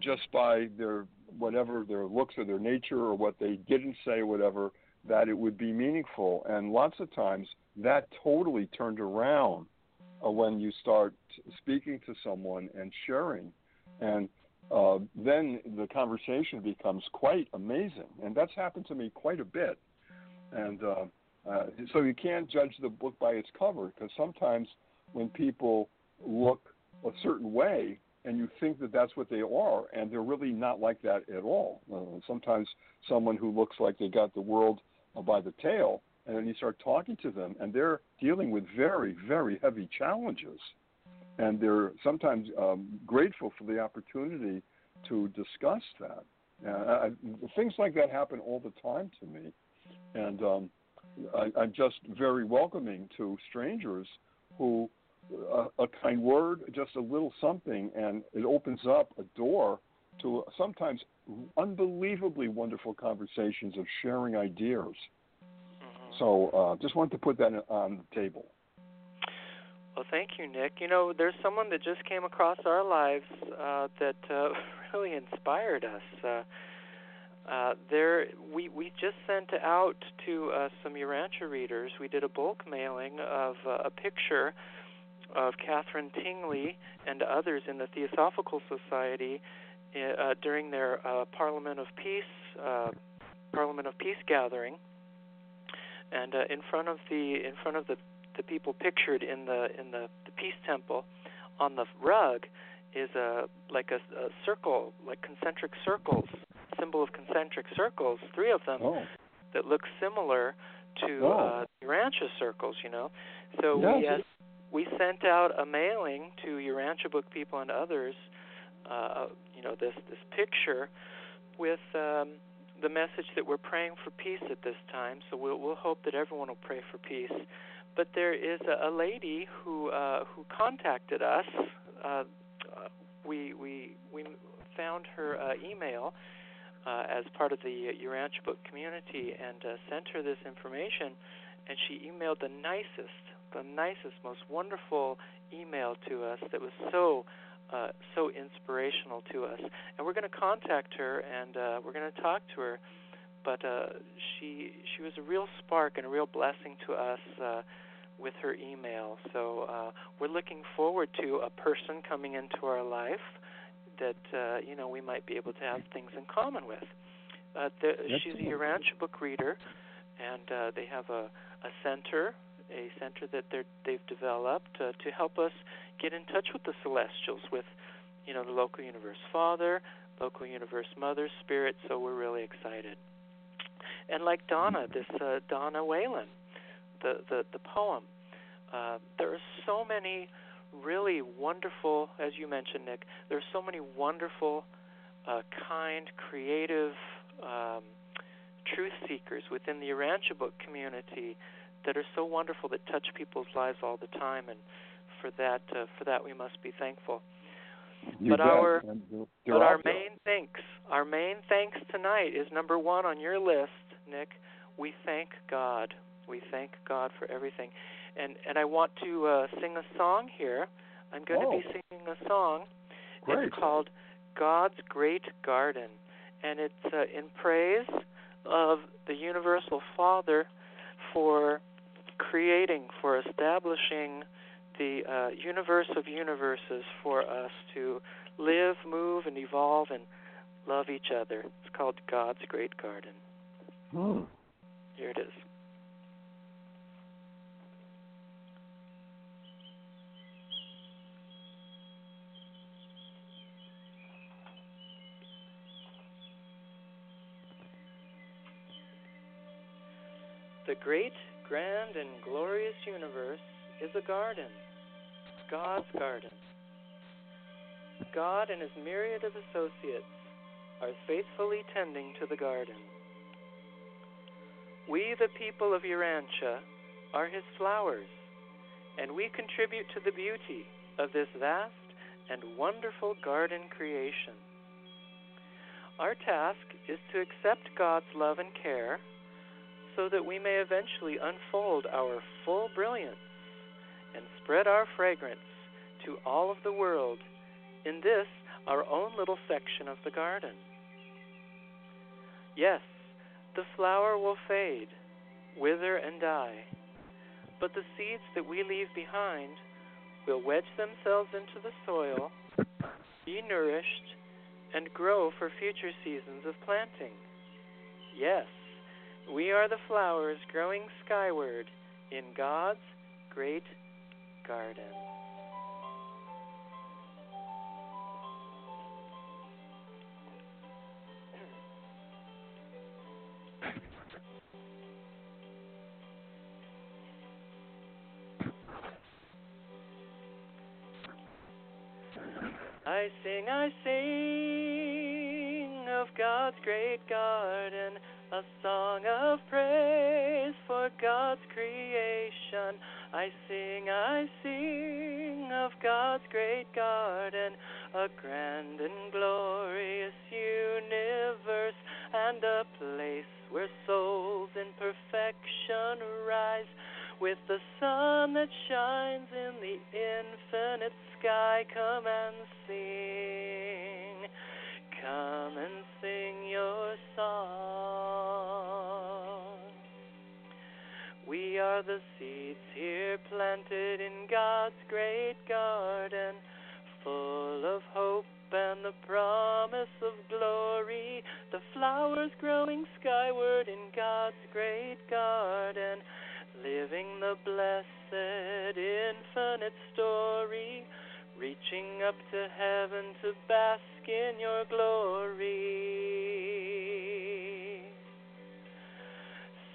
just 0.00 0.30
by 0.32 0.68
their 0.76 1.06
whatever 1.38 1.84
their 1.88 2.04
looks 2.04 2.36
or 2.36 2.44
their 2.44 2.58
nature 2.58 2.98
or 2.98 3.14
what 3.14 3.38
they 3.38 3.56
didn't 3.68 3.96
say, 4.04 4.18
or 4.18 4.26
whatever, 4.26 4.72
that 5.08 5.28
it 5.28 5.36
would 5.36 5.58
be 5.58 5.72
meaningful. 5.72 6.44
And 6.48 6.72
lots 6.72 7.00
of 7.00 7.12
times 7.14 7.48
that 7.76 8.08
totally 8.22 8.66
turned 8.66 9.00
around 9.00 9.66
uh, 10.24 10.30
when 10.30 10.60
you 10.60 10.70
start 10.80 11.14
speaking 11.58 12.00
to 12.06 12.14
someone 12.22 12.68
and 12.78 12.92
sharing. 13.06 13.52
And 14.00 14.28
uh, 14.70 14.98
then 15.16 15.60
the 15.76 15.86
conversation 15.92 16.60
becomes 16.60 17.02
quite 17.12 17.48
amazing. 17.54 18.10
And 18.22 18.34
that's 18.34 18.52
happened 18.54 18.86
to 18.86 18.94
me 18.94 19.10
quite 19.14 19.40
a 19.40 19.44
bit. 19.44 19.78
And 20.52 20.82
uh, 20.82 21.04
uh, 21.48 21.66
so 21.92 22.02
you 22.02 22.14
can't 22.14 22.48
judge 22.48 22.74
the 22.80 22.88
book 22.88 23.18
by 23.18 23.32
its 23.32 23.48
cover 23.58 23.86
because 23.94 24.10
sometimes 24.16 24.68
when 25.12 25.28
people 25.28 25.88
look 26.24 26.60
a 27.04 27.10
certain 27.22 27.52
way 27.52 27.98
and 28.24 28.38
you 28.38 28.48
think 28.60 28.78
that 28.80 28.92
that's 28.92 29.16
what 29.16 29.28
they 29.28 29.40
are, 29.40 29.84
and 29.92 30.10
they're 30.10 30.22
really 30.22 30.52
not 30.52 30.78
like 30.78 31.02
that 31.02 31.22
at 31.28 31.42
all. 31.42 31.80
Uh, 31.92 32.20
sometimes 32.26 32.68
someone 33.08 33.36
who 33.36 33.50
looks 33.50 33.76
like 33.80 33.98
they 33.98 34.06
got 34.08 34.32
the 34.34 34.40
world 34.40 34.80
by 35.20 35.40
the 35.40 35.52
tail, 35.60 36.02
and 36.26 36.36
then 36.36 36.46
you 36.46 36.54
start 36.54 36.80
talking 36.82 37.16
to 37.22 37.30
them, 37.30 37.54
and 37.60 37.72
they're 37.72 38.00
dealing 38.20 38.50
with 38.50 38.64
very, 38.76 39.16
very 39.26 39.58
heavy 39.62 39.88
challenges 39.98 40.58
and 41.38 41.60
they're 41.60 41.92
sometimes 42.02 42.48
um, 42.58 42.86
grateful 43.06 43.52
for 43.58 43.64
the 43.64 43.78
opportunity 43.78 44.62
to 45.08 45.28
discuss 45.28 45.82
that. 46.00 46.24
Uh, 46.66 46.70
I, 46.70 47.10
things 47.56 47.74
like 47.78 47.94
that 47.94 48.10
happen 48.10 48.38
all 48.38 48.60
the 48.60 48.72
time 48.80 49.10
to 49.20 49.26
me, 49.26 49.52
and 50.14 50.42
um, 50.42 50.70
I, 51.34 51.50
I'm 51.60 51.72
just 51.72 51.96
very 52.16 52.44
welcoming 52.44 53.08
to 53.16 53.36
strangers 53.48 54.06
who 54.58 54.88
uh, 55.52 55.66
a 55.78 55.86
kind 56.02 56.20
word, 56.20 56.60
just 56.74 56.94
a 56.96 57.00
little 57.00 57.32
something, 57.40 57.90
and 57.96 58.22
it 58.32 58.44
opens 58.44 58.80
up 58.88 59.08
a 59.18 59.24
door 59.36 59.80
to 60.20 60.44
sometimes 60.56 61.00
unbelievably 61.56 62.48
wonderful 62.48 62.94
conversations 62.94 63.76
of 63.78 63.86
sharing 64.02 64.36
ideas. 64.36 64.94
Mhm. 65.42 66.18
So 66.18 66.48
uh, 66.48 66.76
just 66.76 66.94
wanted 66.94 67.12
to 67.12 67.18
put 67.18 67.38
that 67.38 67.64
on 67.68 67.98
the 67.98 68.14
table. 68.14 68.46
Well, 69.96 70.06
thank 70.10 70.38
you, 70.38 70.46
Nick. 70.48 70.80
You 70.80 70.88
know, 70.88 71.12
there's 71.12 71.34
someone 71.42 71.68
that 71.70 71.82
just 71.82 72.04
came 72.04 72.24
across 72.24 72.58
our 72.64 72.82
lives 72.82 73.26
uh, 73.60 73.88
that 73.98 74.16
uh, 74.30 74.48
really 74.92 75.14
inspired 75.14 75.84
us. 75.84 76.24
Uh, 76.24 76.42
uh, 77.50 77.74
there, 77.90 78.26
we 78.54 78.68
we 78.68 78.90
just 79.00 79.16
sent 79.26 79.52
out 79.62 79.96
to 80.24 80.50
uh, 80.50 80.68
some 80.82 80.94
Urantia 80.94 81.50
readers. 81.50 81.90
We 82.00 82.08
did 82.08 82.22
a 82.22 82.28
bulk 82.28 82.64
mailing 82.70 83.18
of 83.20 83.56
uh, 83.66 83.78
a 83.84 83.90
picture 83.90 84.54
of 85.34 85.54
Katherine 85.64 86.10
Tingley 86.22 86.76
and 87.06 87.22
others 87.22 87.62
in 87.68 87.78
the 87.78 87.86
Theosophical 87.88 88.62
Society 88.68 89.40
uh, 89.96 90.34
during 90.42 90.70
their 90.70 91.06
uh, 91.06 91.24
Parliament 91.26 91.78
of 91.78 91.86
Peace 91.96 92.24
uh, 92.62 92.88
Parliament 93.52 93.86
of 93.86 93.96
Peace 93.98 94.16
gathering. 94.26 94.76
And 96.12 96.34
uh, 96.34 96.44
in 96.50 96.60
front 96.70 96.88
of 96.88 96.98
the 97.08 97.36
in 97.46 97.54
front 97.62 97.76
of 97.76 97.86
the 97.86 97.96
the 98.36 98.42
people 98.42 98.72
pictured 98.72 99.22
in 99.22 99.44
the 99.46 99.68
in 99.78 99.90
the, 99.90 100.08
the 100.24 100.30
Peace 100.36 100.54
Temple 100.66 101.04
on 101.60 101.76
the 101.76 101.84
rug 102.02 102.46
is 102.94 103.10
a 103.14 103.44
like 103.70 103.90
a, 103.90 103.96
a 104.18 104.28
circle, 104.44 104.92
like 105.06 105.20
concentric 105.22 105.72
circles, 105.84 106.28
symbol 106.78 107.02
of 107.02 107.12
concentric 107.12 107.66
circles, 107.74 108.20
three 108.34 108.50
of 108.52 108.60
them 108.66 108.80
Oh. 108.82 109.02
that 109.54 109.66
look 109.66 109.82
similar 110.00 110.54
to 111.06 111.20
Oh. 111.24 111.30
uh, 111.30 111.64
Urantia 111.86 112.28
circles. 112.38 112.76
You 112.84 112.90
know, 112.90 113.10
so 113.62 113.80
Yes. 113.80 113.94
we 113.96 114.08
uh, 114.08 114.18
we 114.70 114.86
sent 114.98 115.24
out 115.24 115.58
a 115.58 115.64
mailing 115.66 116.32
to 116.44 116.48
Urantia 116.56 117.10
book 117.10 117.28
people 117.30 117.58
and 117.60 117.70
others. 117.70 118.14
Uh, 118.90 119.26
you 119.62 119.68
know, 119.68 119.76
this 119.78 119.94
this 120.08 120.18
picture 120.34 120.88
with 121.58 121.80
um, 121.94 122.30
the 122.80 122.88
message 122.88 123.26
that 123.36 123.46
we're 123.46 123.56
praying 123.56 123.92
for 124.02 124.10
peace 124.10 124.42
at 124.50 124.62
this 124.62 124.76
time. 124.90 125.18
So 125.30 125.36
we'll 125.36 125.58
we'll 125.58 125.76
hope 125.76 126.04
that 126.04 126.14
everyone 126.14 126.48
will 126.48 126.56
pray 126.62 126.80
for 126.90 126.98
peace. 126.98 127.32
But 127.94 128.08
there 128.14 128.32
is 128.34 128.60
a, 128.62 128.88
a 128.88 128.90
lady 128.90 129.46
who 129.62 129.90
uh, 129.90 130.24
who 130.24 130.44
contacted 130.48 131.22
us. 131.22 131.44
Uh, 132.04 132.24
we 133.24 133.54
we 133.54 133.96
we 134.12 134.24
found 134.76 135.06
her 135.16 135.38
uh, 135.38 135.52
email 135.62 136.12
uh, 136.86 137.04
as 137.08 137.24
part 137.36 137.52
of 137.52 137.60
the 137.62 137.92
Urantia 138.02 138.44
book 138.44 138.58
community 138.64 139.34
and 139.38 139.62
uh, 139.64 139.76
sent 139.88 140.08
her 140.08 140.22
this 140.22 140.38
information. 140.46 141.12
And 141.68 141.78
she 141.86 142.10
emailed 142.10 142.40
the 142.40 142.50
nicest, 142.60 143.22
the 143.54 143.62
nicest, 143.62 144.18
most 144.24 144.40
wonderful 144.50 145.18
email 145.54 145.94
to 146.08 146.24
us 146.24 146.40
that 146.50 146.60
was 146.60 146.72
so 146.90 147.24
uh, 147.72 147.88
so 148.14 148.30
inspirational 148.30 149.22
to 149.32 149.44
us. 149.44 149.60
And 149.96 150.06
we're 150.06 150.12
going 150.12 150.28
to 150.28 150.36
contact 150.36 150.94
her 150.98 151.20
and 151.20 151.56
uh, 151.56 151.80
we're 151.84 151.92
going 151.92 152.10
to 152.10 152.20
talk 152.20 152.42
to 152.54 152.60
her. 152.60 152.78
But 153.44 153.64
uh, 153.64 153.86
she 154.38 154.72
she 154.94 155.02
was 155.02 155.12
a 155.18 155.22
real 155.22 155.46
spark 155.58 155.94
and 155.96 156.06
a 156.06 156.08
real 156.08 156.26
blessing 156.26 156.76
to 156.86 156.92
us 156.92 157.18
uh, 157.42 157.62
with 158.18 158.34
her 158.40 158.54
email. 158.54 159.18
So 159.32 159.66
uh, 159.68 159.90
we're 160.20 160.28
looking 160.28 160.62
forward 160.76 161.08
to 161.20 161.40
a 161.44 161.50
person 161.50 162.02
coming 162.08 162.34
into 162.34 162.64
our 162.64 162.84
life 162.84 163.26
that 163.98 164.16
uh, 164.32 164.58
you 164.66 164.76
know 164.76 164.88
we 164.88 165.00
might 165.00 165.26
be 165.26 165.34
able 165.34 165.52
to 165.54 165.64
have 165.64 165.82
things 165.92 166.10
in 166.16 166.22
common 166.32 166.66
with. 166.66 166.84
Uh, 167.56 167.68
the, 167.80 167.92
she's 168.22 168.34
a. 168.34 168.50
Urantia 168.50 168.98
book 168.98 169.20
reader, 169.20 169.58
and 170.18 170.42
uh, 170.50 170.70
they 170.74 170.86
have 170.86 171.10
a, 171.10 171.28
a 171.64 171.70
center, 171.82 172.34
a 172.70 172.88
center 172.98 173.26
that 173.32 173.44
they're, 173.50 173.64
they've 173.84 174.06
developed 174.06 174.78
uh, 174.80 174.92
to 175.04 175.10
help 175.10 175.38
us 175.38 175.52
get 176.00 176.12
in 176.12 176.24
touch 176.26 176.48
with 176.52 176.62
the 176.64 176.74
celestials, 176.82 177.40
with 177.50 177.64
you 178.26 178.34
know 178.34 178.44
the 178.44 178.52
local 178.52 178.84
universe 178.84 179.18
father, 179.32 179.82
local 180.20 180.46
universe 180.46 180.86
mother, 180.98 181.28
spirit. 181.44 181.76
So 181.88 181.98
we're 181.98 182.14
really 182.14 182.42
excited. 182.42 182.96
And 184.08 184.24
like 184.24 184.46
Donna, 184.46 184.86
this 184.92 185.06
uh, 185.20 185.40
Donna 185.48 185.84
Whalen, 185.84 186.26
the 187.02 187.20
the 187.28 187.44
the 187.52 187.58
poem. 187.58 188.04
Uh, 188.72 188.98
there 189.18 189.32
are 189.34 189.40
so 189.66 189.84
many 189.84 190.28
really 190.82 191.20
wonderful, 191.20 192.08
as 192.18 192.32
you 192.38 192.48
mentioned, 192.48 192.86
Nick. 192.86 193.04
There 193.28 193.36
are 193.36 193.50
so 193.52 193.60
many 193.60 193.80
wonderful, 193.80 194.64
uh, 195.28 195.42
kind, 195.68 196.08
creative 196.16 196.92
um, 197.42 197.82
truth 198.74 198.92
seekers 199.06 199.42
within 199.50 199.80
the 199.80 199.86
Urantia 199.86 200.38
book 200.38 200.54
community 200.64 201.36
that 201.84 201.96
are 201.96 202.04
so 202.14 202.24
wonderful 202.24 202.68
that 202.70 202.84
touch 202.86 203.08
people's 203.14 203.48
lives 203.54 203.78
all 203.82 203.96
the 203.96 204.06
time, 204.18 204.44
and 204.48 204.58
for 205.22 205.30
that, 205.38 205.62
uh, 205.74 205.86
for 205.96 206.04
that 206.04 206.22
we 206.22 206.34
must 206.34 206.60
be 206.62 206.72
thankful. 206.78 207.22
You 208.20 208.30
But 208.30 208.38
bet. 208.40 208.48
our- 208.50 208.76
And 208.78 209.00
they're- 209.10 209.26
they're 209.46 209.54
But 209.54 209.62
our 209.62 209.78
there. 209.78 209.94
main 209.94 210.18
thanks, 210.24 210.60
our 210.90 211.04
main 211.04 211.36
thanks 211.48 211.78
tonight 211.88 212.34
is 212.34 212.50
number 212.50 212.76
one 212.78 213.06
on 213.06 213.20
your 213.20 213.38
list, 213.38 213.72
Nick. 214.08 214.34
We 214.76 214.92
thank 215.04 215.30
God. 215.46 215.94
We 216.26 216.40
thank 216.50 216.72
God 216.84 217.12
for 217.12 217.30
everything, 217.30 217.70
and 218.16 218.36
and 218.46 218.58
I 218.58 218.64
want 218.64 218.94
to 218.96 219.26
uh, 219.26 219.46
sing 219.60 219.76
a 219.76 219.84
song 219.96 220.28
here. 220.28 220.66
I'm 221.12 221.24
going 221.24 221.40
to 221.40 221.50
be 221.58 221.64
Oh. 221.68 221.80
singing 221.90 222.08
a 222.08 222.16
song. 222.28 222.66
Great. 223.22 223.46
It's 223.48 223.54
called 223.54 223.90
God's 224.34 224.80
Great 224.88 225.24
Garden, 225.42 225.90
and 226.42 226.58
it's 226.58 226.84
uh, 226.92 227.04
in 227.06 227.28
praise 227.30 227.86
of 228.44 228.80
the 229.06 229.14
Universal 229.14 229.80
Father 229.96 230.48
for 231.12 231.60
creating, 232.18 232.88
for 233.00 233.18
establishing 233.18 234.24
the 234.82 235.02
uh, 235.08 235.28
universe 235.28 235.86
of 235.96 236.08
universes 236.08 236.82
for 237.02 237.22
us 237.22 237.50
to 237.74 238.00
live, 238.38 238.74
move, 238.88 239.26
and 239.26 239.38
evolve 239.38 239.88
and 239.90 240.02
love 240.66 240.86
each 240.88 241.12
other. 241.14 241.40
It's 241.40 241.76
called 241.76 241.94
God's 242.10 242.40
Great 242.48 242.76
Garden. 242.76 243.12
Hmm. 243.92 244.20
Here 244.96 245.10
it 245.10 245.18
is. 245.18 245.32
The 260.66 260.74
great, 260.82 261.12
grand, 261.48 261.96
and 261.96 262.08
glorious 262.24 262.74
universe 262.86 263.40
is 263.82 263.90
a 263.96 264.06
garden, 264.06 264.46
God's 265.52 265.84
garden. 265.98 266.32
God 268.14 268.48
and 268.48 268.62
his 268.62 268.70
myriad 268.82 269.22
of 269.22 269.32
associates 269.36 270.08
are 270.80 270.96
faithfully 271.06 271.60
tending 271.74 272.14
to 272.18 272.26
the 272.26 272.40
garden. 272.40 272.80
We, 274.88 275.14
the 275.20 275.28
people 275.38 275.74
of 275.74 275.82
Urantia, 275.82 276.64
are 277.12 277.26
his 277.26 277.44
flowers, 277.58 278.08
and 278.96 279.12
we 279.12 279.28
contribute 279.36 279.84
to 279.92 280.00
the 280.02 280.16
beauty 280.16 280.64
of 280.98 281.12
this 281.12 281.28
vast 281.38 281.76
and 282.32 282.56
wonderful 282.56 283.12
garden 283.22 283.68
creation. 283.68 284.32
Our 286.00 286.14
task 286.14 286.64
is 286.88 286.98
to 287.12 287.20
accept 287.20 287.76
God's 287.76 288.08
love 288.16 288.38
and 288.38 288.48
care 288.62 288.98
so 289.96 290.08
that 290.08 290.24
we 290.24 290.38
may 290.38 290.64
eventually 290.64 291.18
unfold 291.20 291.84
our 291.92 292.22
full 292.46 292.70
brilliance 292.74 293.20
and 294.14 294.24
spread 294.42 294.66
our 294.66 294.86
fragrance 294.96 295.40
to 296.04 296.18
all 296.26 296.50
of 296.50 296.58
the 296.64 296.72
world 296.72 297.18
in 297.84 298.00
this, 298.02 298.26
our 298.66 298.84
own 298.86 299.16
little 299.16 299.38
section 299.48 299.88
of 299.88 299.98
the 300.04 300.10
garden. 300.10 300.54
Yes, 302.56 302.80
the 303.56 303.64
flower 303.76 304.18
will 304.18 304.36
fade, 304.46 304.88
wither, 305.58 305.96
and 305.96 306.20
die, 306.20 306.64
but 307.60 307.74
the 307.74 307.84
seeds 307.96 308.22
that 308.34 308.48
we 308.48 308.62
leave 308.62 308.88
behind 308.94 309.52
will 310.26 310.42
wedge 310.42 310.68
themselves 310.76 311.30
into 311.34 311.60
the 311.62 311.72
soil, 311.86 312.30
be 313.24 313.42
nourished, 313.48 314.16
and 314.74 314.92
grow 314.94 315.30
for 315.38 315.50
future 315.58 315.92
seasons 316.04 316.46
of 316.46 316.54
planting. 316.64 317.12
Yes, 318.16 318.46
we 319.32 319.50
are 319.50 319.68
the 319.68 319.82
flowers 319.88 320.38
growing 320.50 320.82
skyward 321.04 321.66
in 322.10 322.24
God's 322.36 322.80
great 323.30 323.64
garden. 324.46 324.84
I 342.84 343.08
sing, 343.22 343.48
I 343.48 343.68
sing 343.84 345.42
of 345.88 346.08
God's 346.18 346.56
great 346.64 346.98
garden, 347.08 347.98
a 348.32 348.42
song 348.62 349.02
of 349.06 349.38
praise 349.48 350.54
for 350.66 350.90
God's 351.00 351.40
creation. 351.54 352.78
I 353.14 353.28
sing, 353.46 353.90
I 353.90 354.26
sing 354.42 355.50
of 355.52 355.72
God's 355.82 356.24
great 356.30 356.64
garden, 356.74 357.52
a 357.94 358.08
grand 358.20 358.80
and 358.80 359.12
glorious 359.12 360.14
universe, 360.30 361.76
and 362.14 362.42
a 362.42 362.64
place 362.78 363.28
where 363.50 363.68
souls 363.86 364.48
in 364.56 364.72
perfection 364.80 366.00
rise 366.26 366.64
with 367.20 367.36
the 367.48 367.58
sun 367.78 368.32
that 368.32 368.48
shines 368.66 369.28
in 369.30 369.60
the 369.60 369.76
infinite 369.92 370.96
sky. 371.20 371.66
Come 371.74 372.06
and 372.06 372.36
sing, 372.66 373.01
the 381.86 381.98
seeds 382.18 382.58
here 382.74 383.18
planted 383.28 384.00
in 384.00 384.26
God's 384.30 384.78
great 384.88 385.36
garden, 385.48 386.36
full 387.02 387.64
of 387.64 387.82
hope 387.92 388.24
and 388.52 388.84
the 388.84 388.92
promise 389.06 389.88
of 390.02 390.12
glory. 390.28 391.24
The 391.50 391.60
flowers 391.74 392.30
growing 392.40 392.84
skyward 393.00 393.68
in 393.68 393.90
God's 393.96 394.36
great 394.52 394.98
garden. 395.10 395.98
living 396.62 397.06
the 397.20 397.34
blessed 397.44 398.14
infinite 398.76 399.72
story, 399.94 400.84
reaching 401.38 402.02
up 402.06 402.14
to 402.30 402.48
heaven 402.56 403.14
to 403.22 403.32
bask 403.48 404.06
in 404.06 404.38
your 404.38 404.64
glory. 404.66 405.42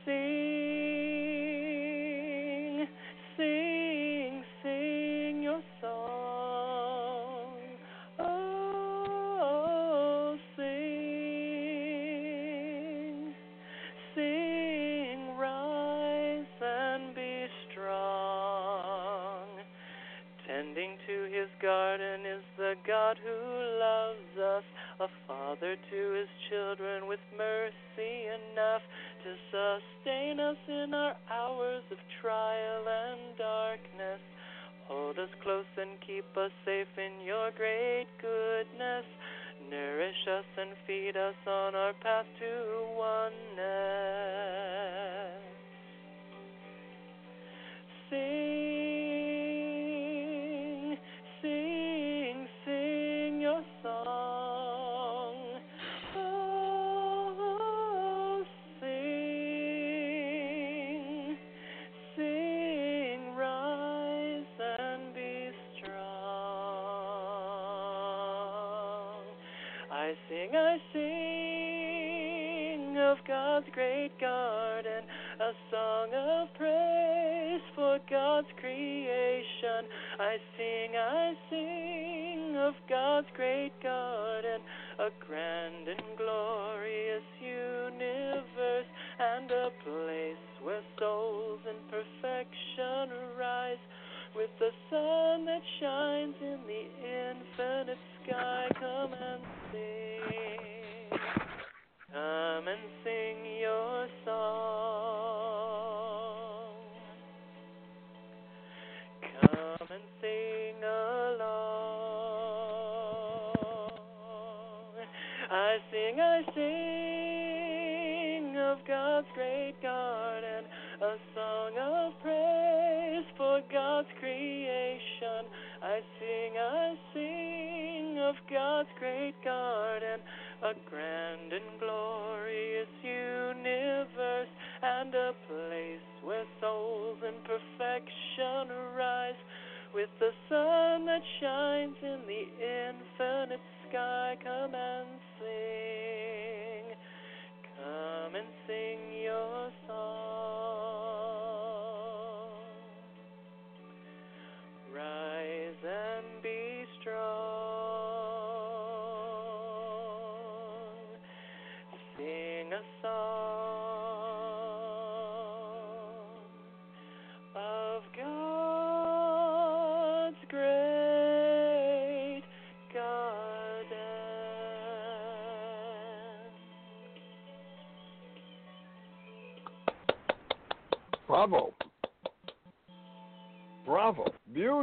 Sing, 0.06 0.47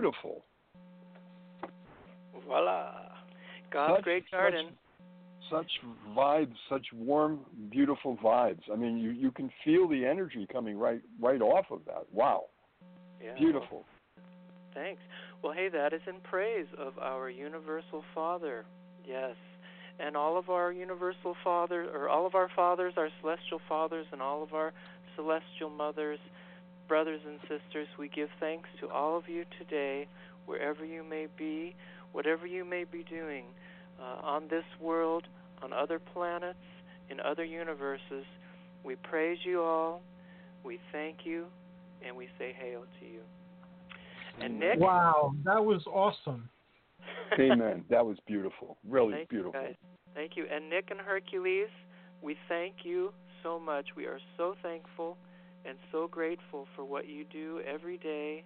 Beautiful. 0.00 0.44
Voila. 2.46 2.92
God's 3.70 3.96
Such- 3.96 4.04
great 4.04 4.30
garden. 4.30 4.76
Such 5.50 5.70
vibes, 6.16 6.56
such 6.68 6.86
warm, 6.92 7.44
beautiful 7.70 8.16
vibes. 8.16 8.62
I 8.72 8.76
mean, 8.76 8.96
you 8.98 9.10
you 9.10 9.30
can 9.30 9.50
feel 9.62 9.86
the 9.86 10.04
energy 10.06 10.46
coming 10.50 10.78
right 10.78 11.02
right 11.20 11.40
off 11.42 11.66
of 11.70 11.84
that. 11.84 12.06
Wow. 12.12 12.46
Yeah. 13.22 13.34
Beautiful. 13.38 13.84
Thanks. 14.72 15.02
Well, 15.42 15.52
hey, 15.52 15.68
that 15.68 15.92
is 15.92 16.00
in 16.08 16.20
praise 16.22 16.66
of 16.78 16.98
our 16.98 17.30
universal 17.30 18.02
Father. 18.14 18.64
Yes. 19.06 19.36
And 20.00 20.16
all 20.16 20.36
of 20.36 20.48
our 20.50 20.72
universal 20.72 21.36
fathers, 21.44 21.88
or 21.94 22.08
all 22.08 22.26
of 22.26 22.34
our 22.34 22.48
fathers, 22.56 22.94
our 22.96 23.10
celestial 23.20 23.60
fathers, 23.68 24.06
and 24.10 24.20
all 24.20 24.42
of 24.42 24.52
our 24.54 24.72
celestial 25.14 25.70
mothers, 25.70 26.18
brothers 26.88 27.20
and 27.26 27.38
sisters, 27.42 27.88
we 27.98 28.08
give 28.08 28.28
thanks 28.40 28.68
to 28.80 28.88
all 28.90 29.16
of 29.16 29.28
you 29.28 29.44
today, 29.58 30.06
wherever 30.46 30.84
you 30.84 31.02
may 31.02 31.26
be, 31.36 31.74
whatever 32.12 32.46
you 32.46 32.64
may 32.64 32.84
be 32.84 33.04
doing 33.04 33.44
uh, 34.00 34.26
on 34.26 34.48
this 34.48 34.64
world, 34.80 35.26
on 35.62 35.72
other 35.72 35.98
planets, 35.98 36.58
in 37.10 37.20
other 37.20 37.44
universes. 37.44 38.24
We 38.84 38.96
praise 38.96 39.38
you 39.44 39.62
all, 39.62 40.02
we 40.64 40.78
thank 40.92 41.18
you, 41.24 41.46
and 42.06 42.16
we 42.16 42.28
say 42.38 42.54
hail 42.58 42.84
to 43.00 43.06
you. 43.06 43.20
And 44.40 44.58
Nick, 44.58 44.78
Wow, 44.80 45.32
that 45.44 45.64
was 45.64 45.82
awesome. 45.86 46.48
Amen. 47.38 47.84
That 47.88 48.04
was 48.04 48.18
beautiful. 48.26 48.76
Really 48.88 49.12
Thank 49.12 49.28
beautiful. 49.28 49.60
You 49.60 49.66
guys. 49.68 49.76
Thank 50.14 50.36
you. 50.36 50.46
And 50.52 50.68
Nick 50.68 50.90
and 50.90 51.00
Hercules, 51.00 51.68
we 52.22 52.36
thank 52.48 52.76
you 52.84 53.12
so 53.42 53.58
much. 53.58 53.86
We 53.96 54.06
are 54.06 54.18
so 54.36 54.54
thankful 54.62 55.16
and 55.64 55.76
so 55.90 56.08
grateful 56.08 56.66
for 56.76 56.84
what 56.84 57.08
you 57.08 57.24
do 57.24 57.60
every 57.66 57.98
day 57.98 58.44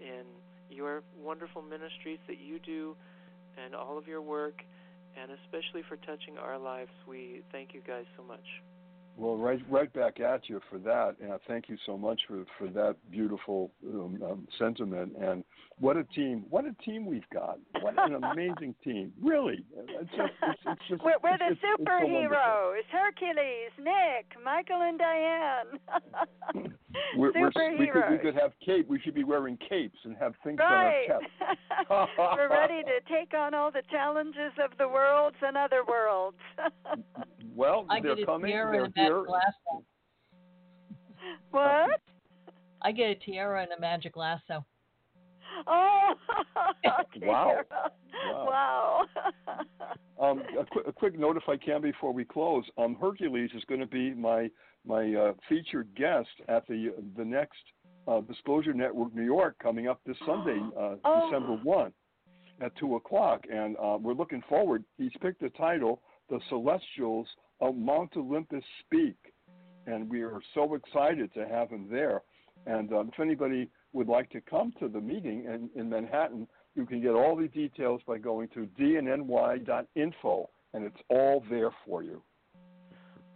in 0.00 0.24
your 0.70 1.02
wonderful 1.22 1.62
ministries 1.62 2.18
that 2.26 2.38
you 2.38 2.58
do 2.58 2.94
and 3.64 3.74
all 3.74 3.98
of 3.98 4.06
your 4.06 4.22
work, 4.22 4.62
and 5.20 5.30
especially 5.44 5.82
for 5.88 5.96
touching 5.96 6.38
our 6.38 6.58
lives. 6.58 6.90
We 7.06 7.42
thank 7.52 7.74
you 7.74 7.80
guys 7.86 8.04
so 8.16 8.22
much. 8.22 8.44
Well, 9.18 9.36
right, 9.36 9.58
right 9.68 9.92
back 9.92 10.20
at 10.20 10.48
you 10.48 10.60
for 10.70 10.78
that, 10.78 11.16
and 11.20 11.32
I 11.32 11.38
thank 11.48 11.68
you 11.68 11.76
so 11.84 11.98
much 11.98 12.20
for 12.28 12.44
for 12.56 12.68
that 12.68 12.94
beautiful 13.10 13.72
um, 13.84 14.22
um, 14.24 14.48
sentiment. 14.60 15.12
And 15.20 15.42
what 15.80 15.96
a 15.96 16.04
team! 16.04 16.44
What 16.50 16.66
a 16.66 16.72
team 16.84 17.04
we've 17.04 17.28
got! 17.34 17.58
What 17.80 17.94
an 17.98 18.22
amazing 18.32 18.76
team! 18.84 19.12
Really, 19.20 19.64
it's 19.76 20.10
just, 20.10 20.32
it's, 20.42 20.60
it's 20.66 20.80
just, 20.88 21.02
We're, 21.02 21.14
we're 21.20 21.36
the 21.36 21.48
it's, 21.50 21.60
it's 21.60 21.82
so 21.82 21.84
superheroes 21.84 22.82
Hercules, 22.92 23.72
Nick, 23.78 24.26
Michael, 24.44 24.82
and 24.82 24.98
Diane. 24.98 26.72
We're, 27.16 27.32
we're, 27.34 27.78
we 27.78 27.86
could 27.86 28.10
we 28.10 28.18
could 28.18 28.34
have 28.34 28.52
cape. 28.64 28.88
We 28.88 28.98
should 29.00 29.14
be 29.14 29.22
wearing 29.24 29.58
capes 29.68 29.98
and 30.04 30.16
have 30.16 30.34
things 30.42 30.58
Right. 30.58 31.06
on 31.10 31.12
our 31.12 32.00
chest. 32.00 32.10
we're 32.18 32.50
ready 32.50 32.82
to 32.82 33.00
take 33.12 33.34
on 33.34 33.54
all 33.54 33.70
the 33.70 33.82
challenges 33.90 34.52
of 34.62 34.76
the 34.78 34.88
worlds 34.88 35.36
and 35.42 35.56
other 35.56 35.84
worlds. 35.86 36.38
Well, 37.58 37.86
I 37.90 38.00
they're 38.00 38.14
get 38.14 38.22
a 38.22 38.26
coming. 38.26 38.52
tiara 38.52 38.70
They're 38.72 38.84
and 38.84 38.94
that 38.94 39.02
here. 39.02 39.24
glass 39.24 39.52
what? 41.50 41.60
I 41.62 41.88
I 42.82 42.92
get 42.92 43.10
a 43.10 43.14
tiara 43.16 43.62
and 43.62 43.72
a 43.72 43.80
magic 43.80 44.16
lasso. 44.16 44.64
Oh, 45.66 46.14
Wow. 47.22 47.62
wow. 48.24 49.04
Um, 50.20 50.42
a, 50.58 50.64
qu- 50.64 50.84
a 50.86 50.92
quick 50.92 51.18
note, 51.18 51.36
if 51.36 51.48
I 51.48 51.56
can, 51.56 51.80
before 51.82 52.12
we 52.12 52.24
close. 52.24 52.64
Um, 52.78 52.96
Hercules 53.00 53.50
is 53.56 53.64
going 53.64 53.80
to 53.80 53.86
be 53.86 54.14
my 54.14 54.48
my 54.86 55.12
uh, 55.14 55.32
featured 55.48 55.88
guest 55.96 56.28
at 56.48 56.64
the 56.68 56.94
the 57.16 57.24
next 57.24 57.58
uh, 58.06 58.20
Disclosure 58.20 58.72
Network 58.72 59.12
New 59.14 59.24
York 59.24 59.56
coming 59.60 59.88
up 59.88 60.00
this 60.06 60.16
Sunday, 60.24 60.60
uh, 60.78 60.94
Oh. 61.04 61.28
December 61.28 61.54
one, 61.64 61.92
at 62.60 62.70
two 62.76 62.94
o'clock, 62.94 63.44
and 63.52 63.76
uh, 63.82 63.98
we're 64.00 64.14
looking 64.14 64.42
forward. 64.48 64.84
He's 64.96 65.12
picked 65.20 65.40
the 65.40 65.50
title, 65.50 66.00
"The 66.28 66.40
Celestials 66.48 67.26
of 67.60 67.76
Mount 67.76 68.16
Olympus 68.16 68.64
Speak," 68.80 69.16
and 69.86 70.08
we 70.10 70.22
are 70.22 70.40
so 70.54 70.74
excited 70.74 71.32
to 71.34 71.46
have 71.48 71.70
him 71.70 71.88
there. 71.90 72.22
And 72.66 72.92
um, 72.92 73.10
if 73.12 73.20
anybody 73.20 73.70
would 73.92 74.08
like 74.08 74.28
to 74.30 74.40
come 74.40 74.72
to 74.80 74.88
the 74.88 75.00
meeting 75.00 75.44
in, 75.44 75.70
in 75.74 75.88
Manhattan, 75.88 76.46
you 76.74 76.84
can 76.84 77.00
get 77.00 77.14
all 77.14 77.34
the 77.34 77.48
details 77.48 78.02
by 78.06 78.18
going 78.18 78.48
to 78.48 78.68
dnny.info, 78.78 80.50
and 80.74 80.84
it's 80.84 81.00
all 81.08 81.42
there 81.48 81.70
for 81.86 82.02
you. 82.02 82.22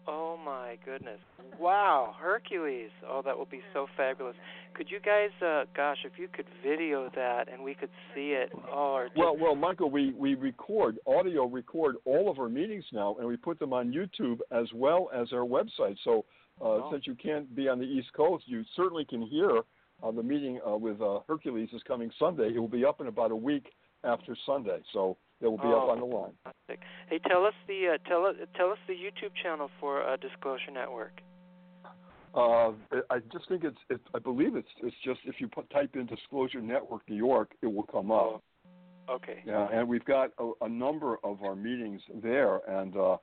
Oh 0.06 0.36
my 0.44 0.76
goodness! 0.84 1.20
Wow, 1.60 2.14
Hercules! 2.20 2.90
Oh, 3.08 3.22
that 3.24 3.36
will 3.36 3.46
be 3.46 3.60
so 3.72 3.86
fabulous. 3.96 4.34
Could 4.74 4.90
you 4.90 4.98
guys, 4.98 5.30
uh, 5.40 5.64
gosh, 5.76 5.98
if 6.04 6.18
you 6.18 6.28
could 6.28 6.46
video 6.62 7.08
that 7.14 7.52
and 7.52 7.62
we 7.62 7.74
could 7.74 7.90
see 8.14 8.30
it, 8.30 8.50
oh, 8.70 9.04
just, 9.06 9.16
Well, 9.16 9.36
well, 9.38 9.54
Michael, 9.54 9.90
we, 9.90 10.12
we 10.14 10.34
record 10.34 10.98
audio, 11.06 11.46
record 11.46 11.96
all 12.04 12.30
of 12.30 12.38
our 12.38 12.48
meetings 12.48 12.84
now, 12.92 13.16
and 13.18 13.28
we 13.28 13.36
put 13.36 13.58
them 13.58 13.72
on 13.72 13.92
YouTube 13.92 14.40
as 14.50 14.66
well 14.74 15.08
as 15.14 15.28
our 15.32 15.46
website. 15.46 15.96
So, 16.04 16.24
uh, 16.60 16.64
Oh. 16.64 16.88
since 16.90 17.06
you 17.06 17.14
can't 17.14 17.54
be 17.54 17.68
on 17.68 17.78
the 17.78 17.84
East 17.84 18.12
Coast, 18.14 18.44
you 18.46 18.64
certainly 18.74 19.04
can 19.04 19.22
hear 19.22 19.60
uh, 20.02 20.10
the 20.10 20.22
meeting 20.22 20.58
uh, 20.66 20.76
with 20.76 21.00
uh, 21.00 21.20
Hercules 21.28 21.68
is 21.72 21.82
coming 21.86 22.10
Sunday. 22.18 22.48
It 22.54 22.58
will 22.58 22.66
be 22.66 22.84
up 22.84 23.00
in 23.00 23.06
about 23.06 23.30
a 23.30 23.36
week 23.36 23.72
after 24.04 24.36
Sunday, 24.46 24.80
so 24.92 25.16
it 25.42 25.48
will 25.48 25.58
be 25.58 25.64
up 25.64 25.84
Oh. 25.84 25.90
on 25.90 25.98
the 26.00 26.06
line. 26.06 26.32
fantastic. 26.44 26.80
Hey, 27.08 27.18
tell 27.28 27.44
us 27.44 27.54
the 27.66 27.88
uh, 27.94 28.08
tell 28.08 28.24
us 28.26 28.36
tell 28.56 28.70
us 28.70 28.78
the 28.86 28.94
YouTube 28.94 29.32
channel 29.42 29.70
for 29.80 30.02
uh, 30.02 30.16
Disclosure 30.16 30.70
Network. 30.72 31.20
Uh, 32.34 32.72
I 33.10 33.18
just 33.30 33.46
think 33.48 33.62
it's, 33.62 33.76
it's. 33.90 34.04
I 34.14 34.18
believe 34.18 34.56
it's. 34.56 34.68
It's 34.82 34.96
just 35.04 35.20
if 35.24 35.34
you 35.38 35.48
put, 35.48 35.68
type 35.68 35.90
in 35.96 36.06
Disclosure 36.06 36.62
Network 36.62 37.02
New 37.08 37.16
York, 37.16 37.50
it 37.60 37.66
will 37.66 37.82
come 37.82 38.10
up. 38.10 38.42
Okay. 39.10 39.42
Yeah, 39.44 39.68
and 39.70 39.86
we've 39.86 40.04
got 40.04 40.30
a, 40.38 40.52
a 40.62 40.68
number 40.68 41.16
of 41.24 41.42
our 41.42 41.54
meetings 41.54 42.00
there, 42.22 42.60
and 42.68 42.96
uh, 42.96 43.16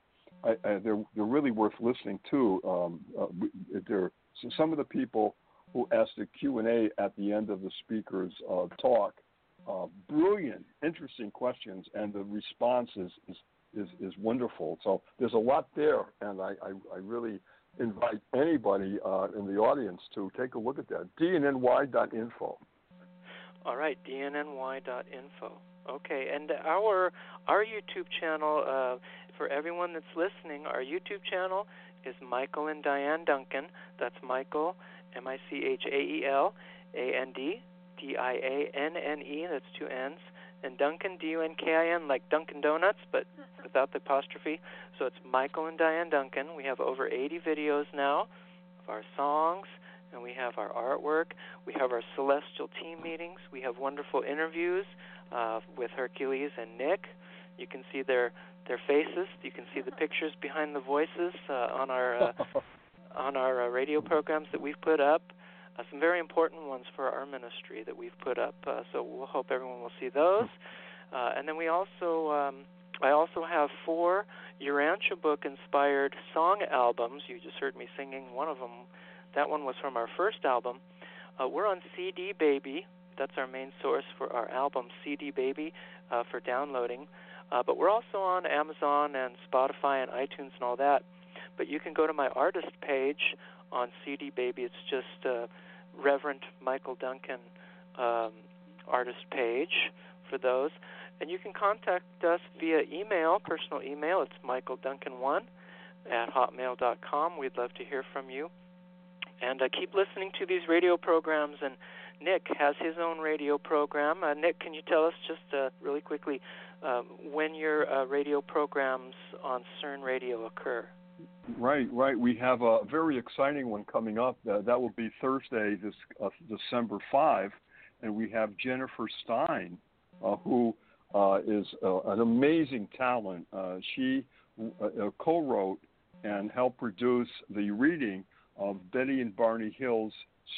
I, 0.43 0.49
I, 0.63 0.77
they're 0.83 1.03
they're 1.15 1.25
really 1.25 1.49
worth 1.51 1.73
listening 1.79 2.19
to. 2.29 2.61
Um, 2.67 2.99
uh, 3.19 3.25
we, 3.39 3.47
they're 3.87 4.11
so 4.41 4.49
some 4.55 4.71
of 4.71 4.77
the 4.77 4.83
people 4.83 5.35
who 5.73 5.87
asked 5.91 6.11
the 6.17 6.27
Q 6.39 6.59
and 6.59 6.67
A 6.67 6.89
at 7.01 7.15
the 7.17 7.31
end 7.31 7.49
of 7.49 7.61
the 7.61 7.71
speaker's 7.83 8.33
uh, 8.47 8.67
talk, 8.79 9.15
uh, 9.69 9.85
brilliant, 10.07 10.65
interesting 10.83 11.31
questions, 11.31 11.85
and 11.93 12.13
the 12.13 12.23
response 12.23 12.89
is 12.95 13.11
is, 13.27 13.35
is 13.77 13.87
is 14.01 14.13
wonderful. 14.17 14.79
So 14.83 15.01
there's 15.19 15.33
a 15.33 15.37
lot 15.37 15.67
there, 15.75 16.05
and 16.21 16.41
I 16.41 16.53
I, 16.61 16.71
I 16.93 16.97
really 17.01 17.39
invite 17.79 18.19
anybody 18.33 18.97
uh, 19.05 19.27
in 19.37 19.45
the 19.45 19.59
audience 19.59 20.01
to 20.15 20.31
take 20.37 20.55
a 20.55 20.59
look 20.59 20.79
at 20.79 20.87
that. 20.89 21.07
dnny.info. 21.19 22.57
All 23.65 23.77
right, 23.77 23.97
dnny.info. 24.07 25.51
Okay, 25.89 26.31
and 26.33 26.51
our 26.65 27.11
our 27.47 27.63
YouTube 27.63 28.07
channel 28.19 28.63
uh, 28.67 28.95
for 29.37 29.47
everyone 29.49 29.93
that's 29.93 30.05
listening, 30.15 30.65
our 30.65 30.81
YouTube 30.81 31.23
channel 31.29 31.67
is 32.05 32.15
Michael 32.27 32.67
and 32.67 32.83
Dianne 32.83 33.25
Dunkin. 33.25 33.67
That's 33.99 34.15
Michael 34.23 34.75
M 35.15 35.27
I 35.27 35.37
C 35.49 35.63
H 35.65 35.83
A 35.91 35.95
E 35.95 36.25
L 36.27 36.53
A 36.95 37.21
N 37.21 37.33
D 37.35 37.61
D 37.99 38.15
I 38.17 38.33
A 38.33 38.71
N 38.73 38.93
N 38.95 39.21
E. 39.21 39.47
That's 39.49 39.65
two 39.77 39.87
N's. 39.87 40.19
And 40.63 40.77
Dunkin 40.77 41.17
D 41.19 41.27
U 41.27 41.41
N 41.41 41.55
K 41.55 41.75
I 41.75 41.95
N 41.95 42.07
like 42.07 42.27
Dunkin' 42.29 42.61
Donuts, 42.61 42.99
but 43.11 43.25
without 43.63 43.91
the 43.91 43.97
apostrophe. 43.97 44.59
So 44.97 45.05
it's 45.05 45.15
Michael 45.29 45.67
and 45.67 45.79
Dianne 45.79 46.11
Dunkin. 46.11 46.47
We 46.55 46.63
have 46.65 46.79
over 46.79 47.07
80 47.07 47.39
videos 47.39 47.85
now 47.95 48.27
of 48.83 48.89
our 48.89 49.03
songs, 49.15 49.67
and 50.11 50.21
we 50.21 50.33
have 50.33 50.57
our 50.57 50.69
artwork. 50.69 51.31
We 51.65 51.73
have 51.79 51.91
our 51.91 52.01
celestial 52.15 52.69
team 52.81 53.01
meetings. 53.01 53.39
We 53.51 53.61
have 53.61 53.77
wonderful 53.77 54.21
interviews 54.21 54.85
uh, 55.31 55.61
with 55.77 55.91
Hercules 55.91 56.51
and 56.59 56.77
Nick. 56.77 57.05
You 57.57 57.67
can 57.67 57.83
see 57.91 58.01
their 58.01 58.31
their 58.67 58.79
faces. 58.85 59.27
You 59.41 59.51
can 59.51 59.65
see 59.73 59.81
the 59.81 59.91
pictures 60.03 60.33
behind 60.41 60.75
the 60.75 60.79
voices 60.79 61.33
uh, 61.49 61.53
on 61.53 61.89
our 61.89 62.23
uh, 62.23 62.33
on 63.15 63.37
our 63.37 63.63
uh, 63.63 63.67
radio 63.67 64.01
programs 64.01 64.47
that 64.51 64.61
we've 64.61 64.79
put 64.81 64.99
up. 64.99 65.21
Uh, 65.79 65.83
some 65.89 65.99
very 65.99 66.19
important 66.19 66.63
ones 66.63 66.83
for 66.93 67.09
our 67.09 67.25
ministry 67.25 67.83
that 67.85 67.97
we've 67.97 68.17
put 68.21 68.37
up. 68.37 68.55
Uh, 68.67 68.81
so 68.91 69.01
we'll 69.01 69.25
hope 69.25 69.47
everyone 69.49 69.79
will 69.79 69.91
see 69.99 70.09
those. 70.09 70.49
Uh, 71.13 71.31
and 71.37 71.47
then 71.47 71.55
we 71.55 71.69
also, 71.69 72.31
um, 72.31 72.55
I 73.01 73.11
also 73.11 73.45
have 73.49 73.69
four 73.85 74.25
Urantia 74.61 75.19
book 75.21 75.45
inspired 75.45 76.15
song 76.33 76.63
albums. 76.69 77.23
You 77.27 77.39
just 77.41 77.55
heard 77.59 77.77
me 77.77 77.87
singing 77.95 78.33
one 78.33 78.49
of 78.49 78.57
them. 78.59 78.87
That 79.35 79.49
one 79.49 79.63
was 79.63 79.75
from 79.81 79.95
our 79.95 80.07
first 80.17 80.43
album. 80.43 80.79
Uh, 81.39 81.47
we're 81.47 81.67
on 81.67 81.79
CD 81.95 82.33
Baby. 82.37 82.85
That's 83.17 83.31
our 83.37 83.47
main 83.47 83.71
source 83.81 84.05
for 84.17 84.31
our 84.33 84.49
album, 84.51 84.87
CD 85.05 85.31
Baby, 85.31 85.71
uh, 86.11 86.23
for 86.29 86.41
downloading. 86.41 87.07
Uh, 87.53 87.63
but 87.65 87.77
we're 87.77 87.89
also 87.89 88.17
on 88.17 88.45
Amazon 88.45 89.15
and 89.15 89.35
Spotify 89.49 90.03
and 90.03 90.11
iTunes 90.11 90.51
and 90.55 90.63
all 90.63 90.75
that. 90.75 91.03
But 91.55 91.69
you 91.69 91.79
can 91.79 91.93
go 91.93 92.05
to 92.05 92.13
my 92.13 92.27
artist 92.35 92.67
page 92.81 93.35
on 93.71 93.89
CD 94.03 94.29
Baby. 94.35 94.63
It's 94.63 94.75
just 94.89 95.25
uh, 95.25 95.47
Reverend 96.03 96.41
Michael 96.63 96.95
Dunkin 96.95 97.39
um, 97.97 98.31
artist 98.87 99.29
page 99.31 99.91
for 100.29 100.37
those. 100.37 100.71
And 101.21 101.29
you 101.29 101.37
can 101.37 101.51
contact 101.53 102.05
us 102.23 102.39
via 102.59 102.81
email, 102.91 103.39
personal 103.39 103.81
email. 103.83 104.21
It's 104.21 104.31
michaeldunkin1 104.45 105.41
at 106.09 106.33
hotmail.com. 106.33 107.37
We'd 107.37 107.57
love 107.57 107.73
to 107.73 107.83
hear 107.83 108.03
from 108.13 108.29
you. 108.29 108.49
And 109.41 109.61
uh, 109.61 109.69
keep 109.69 109.93
listening 109.93 110.31
to 110.39 110.45
these 110.45 110.61
radio 110.67 110.97
programs. 110.97 111.57
And 111.61 111.73
Nick 112.21 112.47
has 112.57 112.75
his 112.79 112.95
own 112.99 113.19
radio 113.19 113.57
program. 113.57 114.23
Uh, 114.23 114.33
Nick, 114.33 114.59
can 114.59 114.73
you 114.73 114.81
tell 114.81 115.05
us 115.05 115.13
just 115.27 115.53
uh, 115.53 115.69
really 115.81 116.01
quickly 116.01 116.41
um, 116.83 117.05
when 117.31 117.53
your 117.55 117.91
uh, 117.91 118.05
radio 118.05 118.41
programs 118.41 119.13
on 119.43 119.61
CERN 119.81 120.03
Radio 120.03 120.45
occur? 120.45 120.85
Right, 121.57 121.87
right. 121.91 122.17
We 122.17 122.35
have 122.35 122.61
a 122.61 122.79
very 122.89 123.17
exciting 123.17 123.69
one 123.69 123.83
coming 123.85 124.17
up. 124.17 124.37
Uh, 124.49 124.61
that 124.61 124.79
will 124.79 124.93
be 124.95 125.09
Thursday, 125.21 125.75
this 125.75 125.93
uh, 126.23 126.29
December 126.47 126.97
five, 127.11 127.51
and 128.01 128.15
we 128.15 128.29
have 128.29 128.55
Jennifer 128.57 129.07
Stein, 129.23 129.77
uh, 130.23 130.35
who 130.37 130.75
uh, 131.13 131.39
is 131.47 131.65
uh, 131.83 132.01
an 132.01 132.21
amazing 132.21 132.87
talent. 132.97 133.47
Uh, 133.51 133.77
she 133.95 134.23
co-wrote 135.17 135.79
and 136.23 136.51
helped 136.51 136.77
produce 136.77 137.29
the 137.55 137.71
reading 137.71 138.23
of 138.57 138.77
Betty 138.91 139.21
and 139.21 139.35
Barney 139.35 139.73
Hill's 139.77 140.13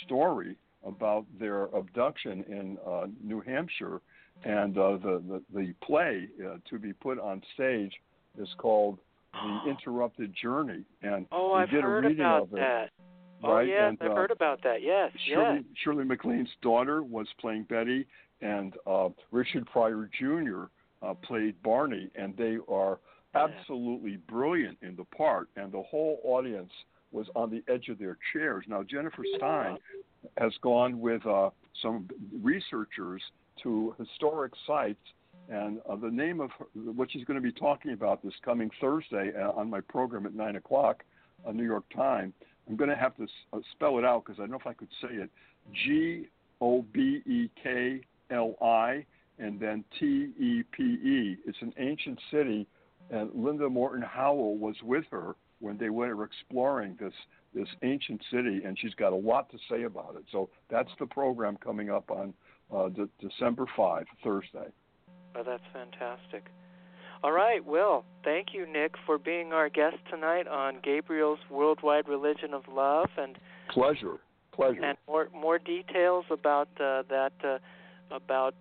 story 0.05 0.55
about 0.85 1.25
their 1.39 1.65
abduction 1.65 2.43
in 2.49 2.77
New 3.23 3.41
Hampshire, 3.41 4.01
and 4.43 4.73
the, 4.73 5.21
the 5.23 5.41
the 5.53 5.73
play 5.83 6.27
to 6.69 6.79
be 6.79 6.93
put 6.93 7.19
on 7.19 7.41
stage 7.53 7.93
is 8.39 8.49
called 8.57 8.97
the 9.33 9.69
interrupted 9.69 10.33
journey 10.39 10.83
and 11.01 11.25
Oh, 11.31 11.53
I've 11.53 11.69
did 11.69 11.79
a 11.79 11.81
heard 11.83 12.05
reading 12.05 12.19
about 12.19 12.43
of 12.43 12.53
it 12.53 12.55
that. 12.57 12.89
Oh, 13.43 13.53
right 13.55 13.67
yes, 13.67 13.89
and 13.89 13.97
I've 14.01 14.11
uh, 14.11 14.15
heard 14.15 14.31
about 14.31 14.61
that. 14.63 14.81
Yes, 14.83 15.11
Shirley, 15.27 15.55
yes. 15.57 15.63
Shirley 15.83 16.05
MacLaine's 16.05 16.49
daughter 16.61 17.01
was 17.01 17.27
playing 17.39 17.63
Betty 17.63 18.05
and 18.41 18.73
uh, 18.85 19.09
Richard 19.31 19.65
Pryor 19.67 20.09
Jr. 20.19 20.65
Uh, 21.01 21.13
played 21.15 21.61
Barney 21.63 22.09
and 22.15 22.35
they 22.37 22.57
are 22.67 22.99
absolutely 23.33 24.17
brilliant 24.29 24.77
in 24.81 24.95
the 24.95 25.05
part 25.05 25.47
and 25.55 25.71
the 25.71 25.81
whole 25.81 26.19
audience 26.23 26.71
was 27.11 27.25
on 27.35 27.49
the 27.49 27.63
edge 27.73 27.87
of 27.89 27.97
their 27.97 28.17
chairs 28.33 28.65
now 28.67 28.83
Jennifer 28.83 29.23
Stein 29.37 29.77
has 30.37 30.51
gone 30.61 30.99
with 30.99 31.25
uh, 31.25 31.49
some 31.81 32.07
researchers 32.41 33.21
to 33.63 33.95
historic 33.97 34.51
sites 34.67 34.99
and 35.51 35.79
uh, 35.87 35.95
the 35.95 36.09
name 36.09 36.39
of 36.41 36.49
her, 36.57 36.65
what 36.73 37.11
she's 37.11 37.25
going 37.25 37.35
to 37.35 37.41
be 37.41 37.51
talking 37.51 37.91
about 37.93 38.23
this 38.23 38.33
coming 38.43 38.71
Thursday 38.79 39.31
uh, 39.37 39.51
on 39.51 39.69
my 39.69 39.81
program 39.81 40.25
at 40.25 40.33
9 40.33 40.55
o'clock, 40.55 41.03
uh, 41.47 41.51
New 41.51 41.65
York 41.65 41.83
time, 41.95 42.33
I'm 42.69 42.75
going 42.77 42.89
to 42.89 42.95
have 42.95 43.15
to 43.17 43.23
s- 43.23 43.29
uh, 43.53 43.59
spell 43.73 43.97
it 43.99 44.05
out 44.05 44.23
because 44.25 44.39
I 44.39 44.43
don't 44.43 44.51
know 44.51 44.57
if 44.59 44.67
I 44.67 44.73
could 44.73 44.87
say 45.01 45.09
it. 45.13 45.29
G 45.85 46.27
O 46.61 46.83
B 46.93 47.21
E 47.25 47.49
K 47.61 48.01
L 48.31 48.55
I 48.61 49.05
and 49.39 49.59
then 49.59 49.83
T 49.99 50.31
E 50.39 50.63
P 50.71 50.83
E. 50.83 51.37
It's 51.45 51.57
an 51.61 51.73
ancient 51.77 52.19
city, 52.31 52.65
and 53.09 53.29
Linda 53.35 53.69
Moulton 53.69 54.01
Howe 54.03 54.33
was 54.33 54.75
with 54.83 55.05
her 55.11 55.35
when 55.59 55.77
they 55.77 55.89
were 55.89 56.23
exploring 56.23 56.97
this 56.99 57.13
this 57.53 57.67
ancient 57.83 58.21
city, 58.31 58.61
and 58.63 58.79
she's 58.79 58.93
got 58.93 59.11
a 59.11 59.15
lot 59.15 59.49
to 59.51 59.57
say 59.69 59.83
about 59.83 60.15
it. 60.15 60.23
So 60.31 60.49
that's 60.69 60.89
the 60.99 61.05
program 61.05 61.57
coming 61.57 61.89
up 61.89 62.09
on 62.09 62.33
uh, 62.73 62.87
de- 62.89 63.09
December 63.19 63.65
5, 63.75 64.05
Thursday. 64.23 64.69
Oh, 65.35 65.43
that's 65.45 65.63
fantastic. 65.73 66.45
All 67.23 67.31
right, 67.31 67.63
well, 67.63 68.03
thank 68.23 68.47
you, 68.51 68.65
Nick, 68.71 68.95
for 69.05 69.19
being 69.19 69.53
our 69.53 69.69
guest 69.69 69.97
tonight 70.09 70.47
on 70.47 70.77
Gabriel's 70.83 71.39
Worldwide 71.51 72.07
Religion 72.07 72.53
of 72.53 72.63
Love, 72.67 73.09
and 73.17 73.37
Pleasure. 73.69 74.17
Pleasure. 74.51 74.83
And 74.83 74.97
more 75.07 75.29
more 75.33 75.59
details 75.59 76.25
about 76.29 76.67
uh, 76.79 77.03
that 77.09 77.33
uh, 77.43 77.59
about 78.13 78.55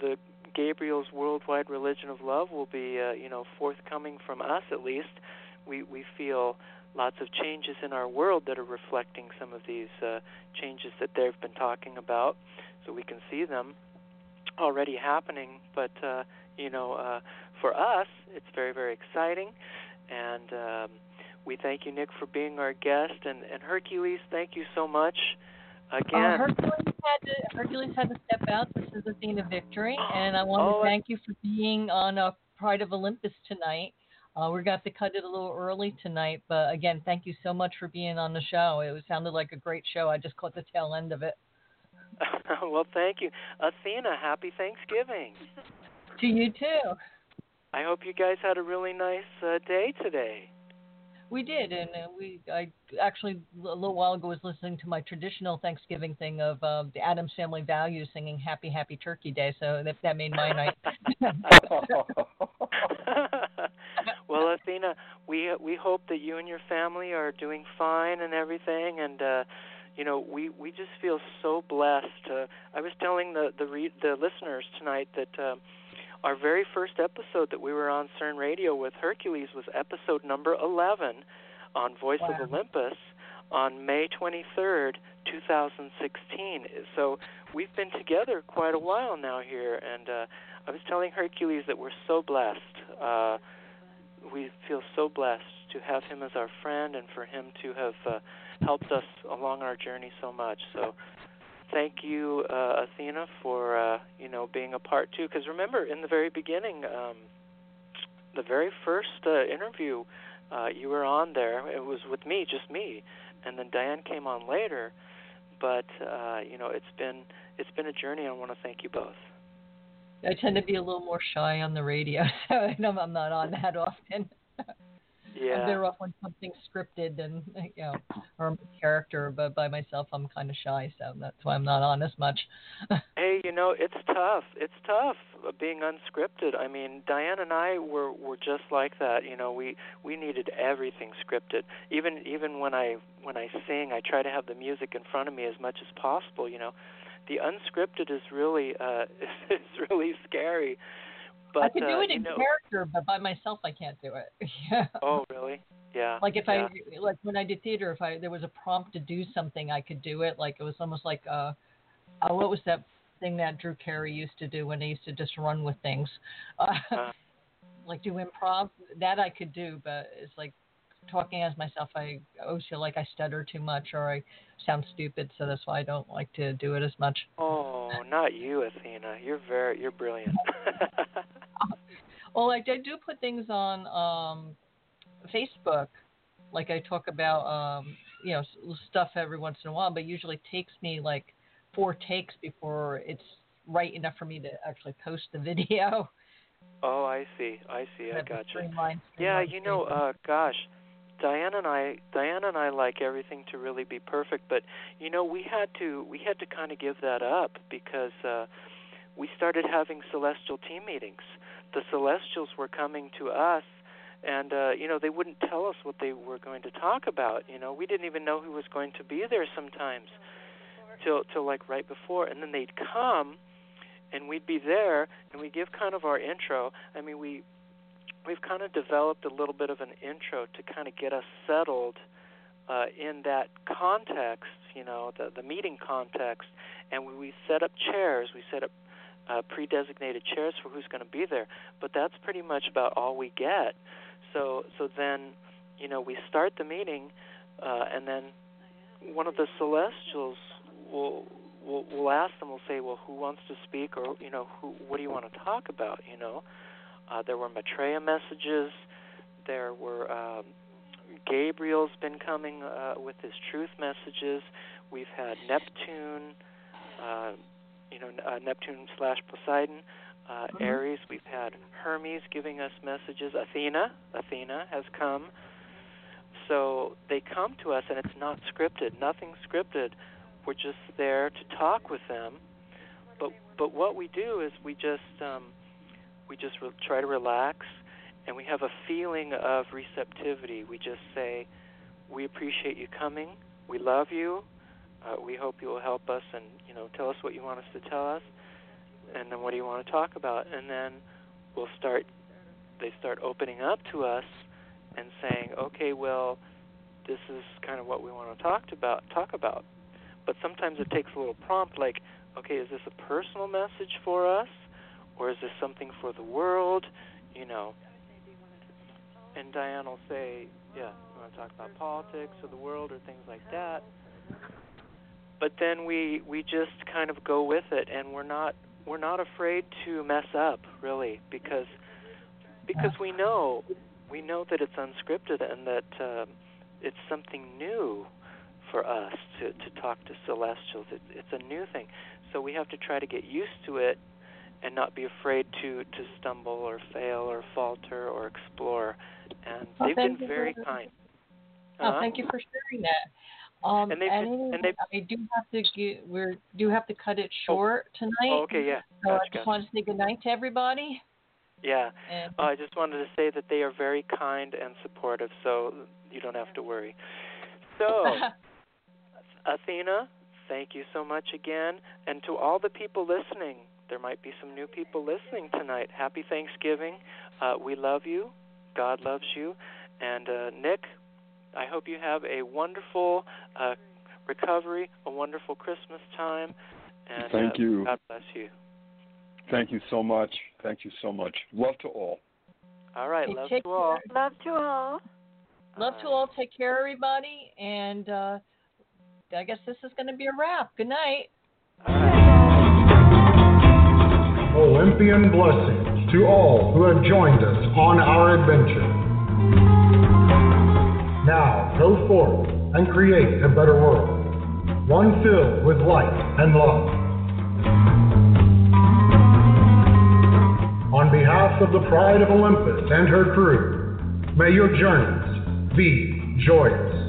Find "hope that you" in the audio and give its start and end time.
65.76-66.38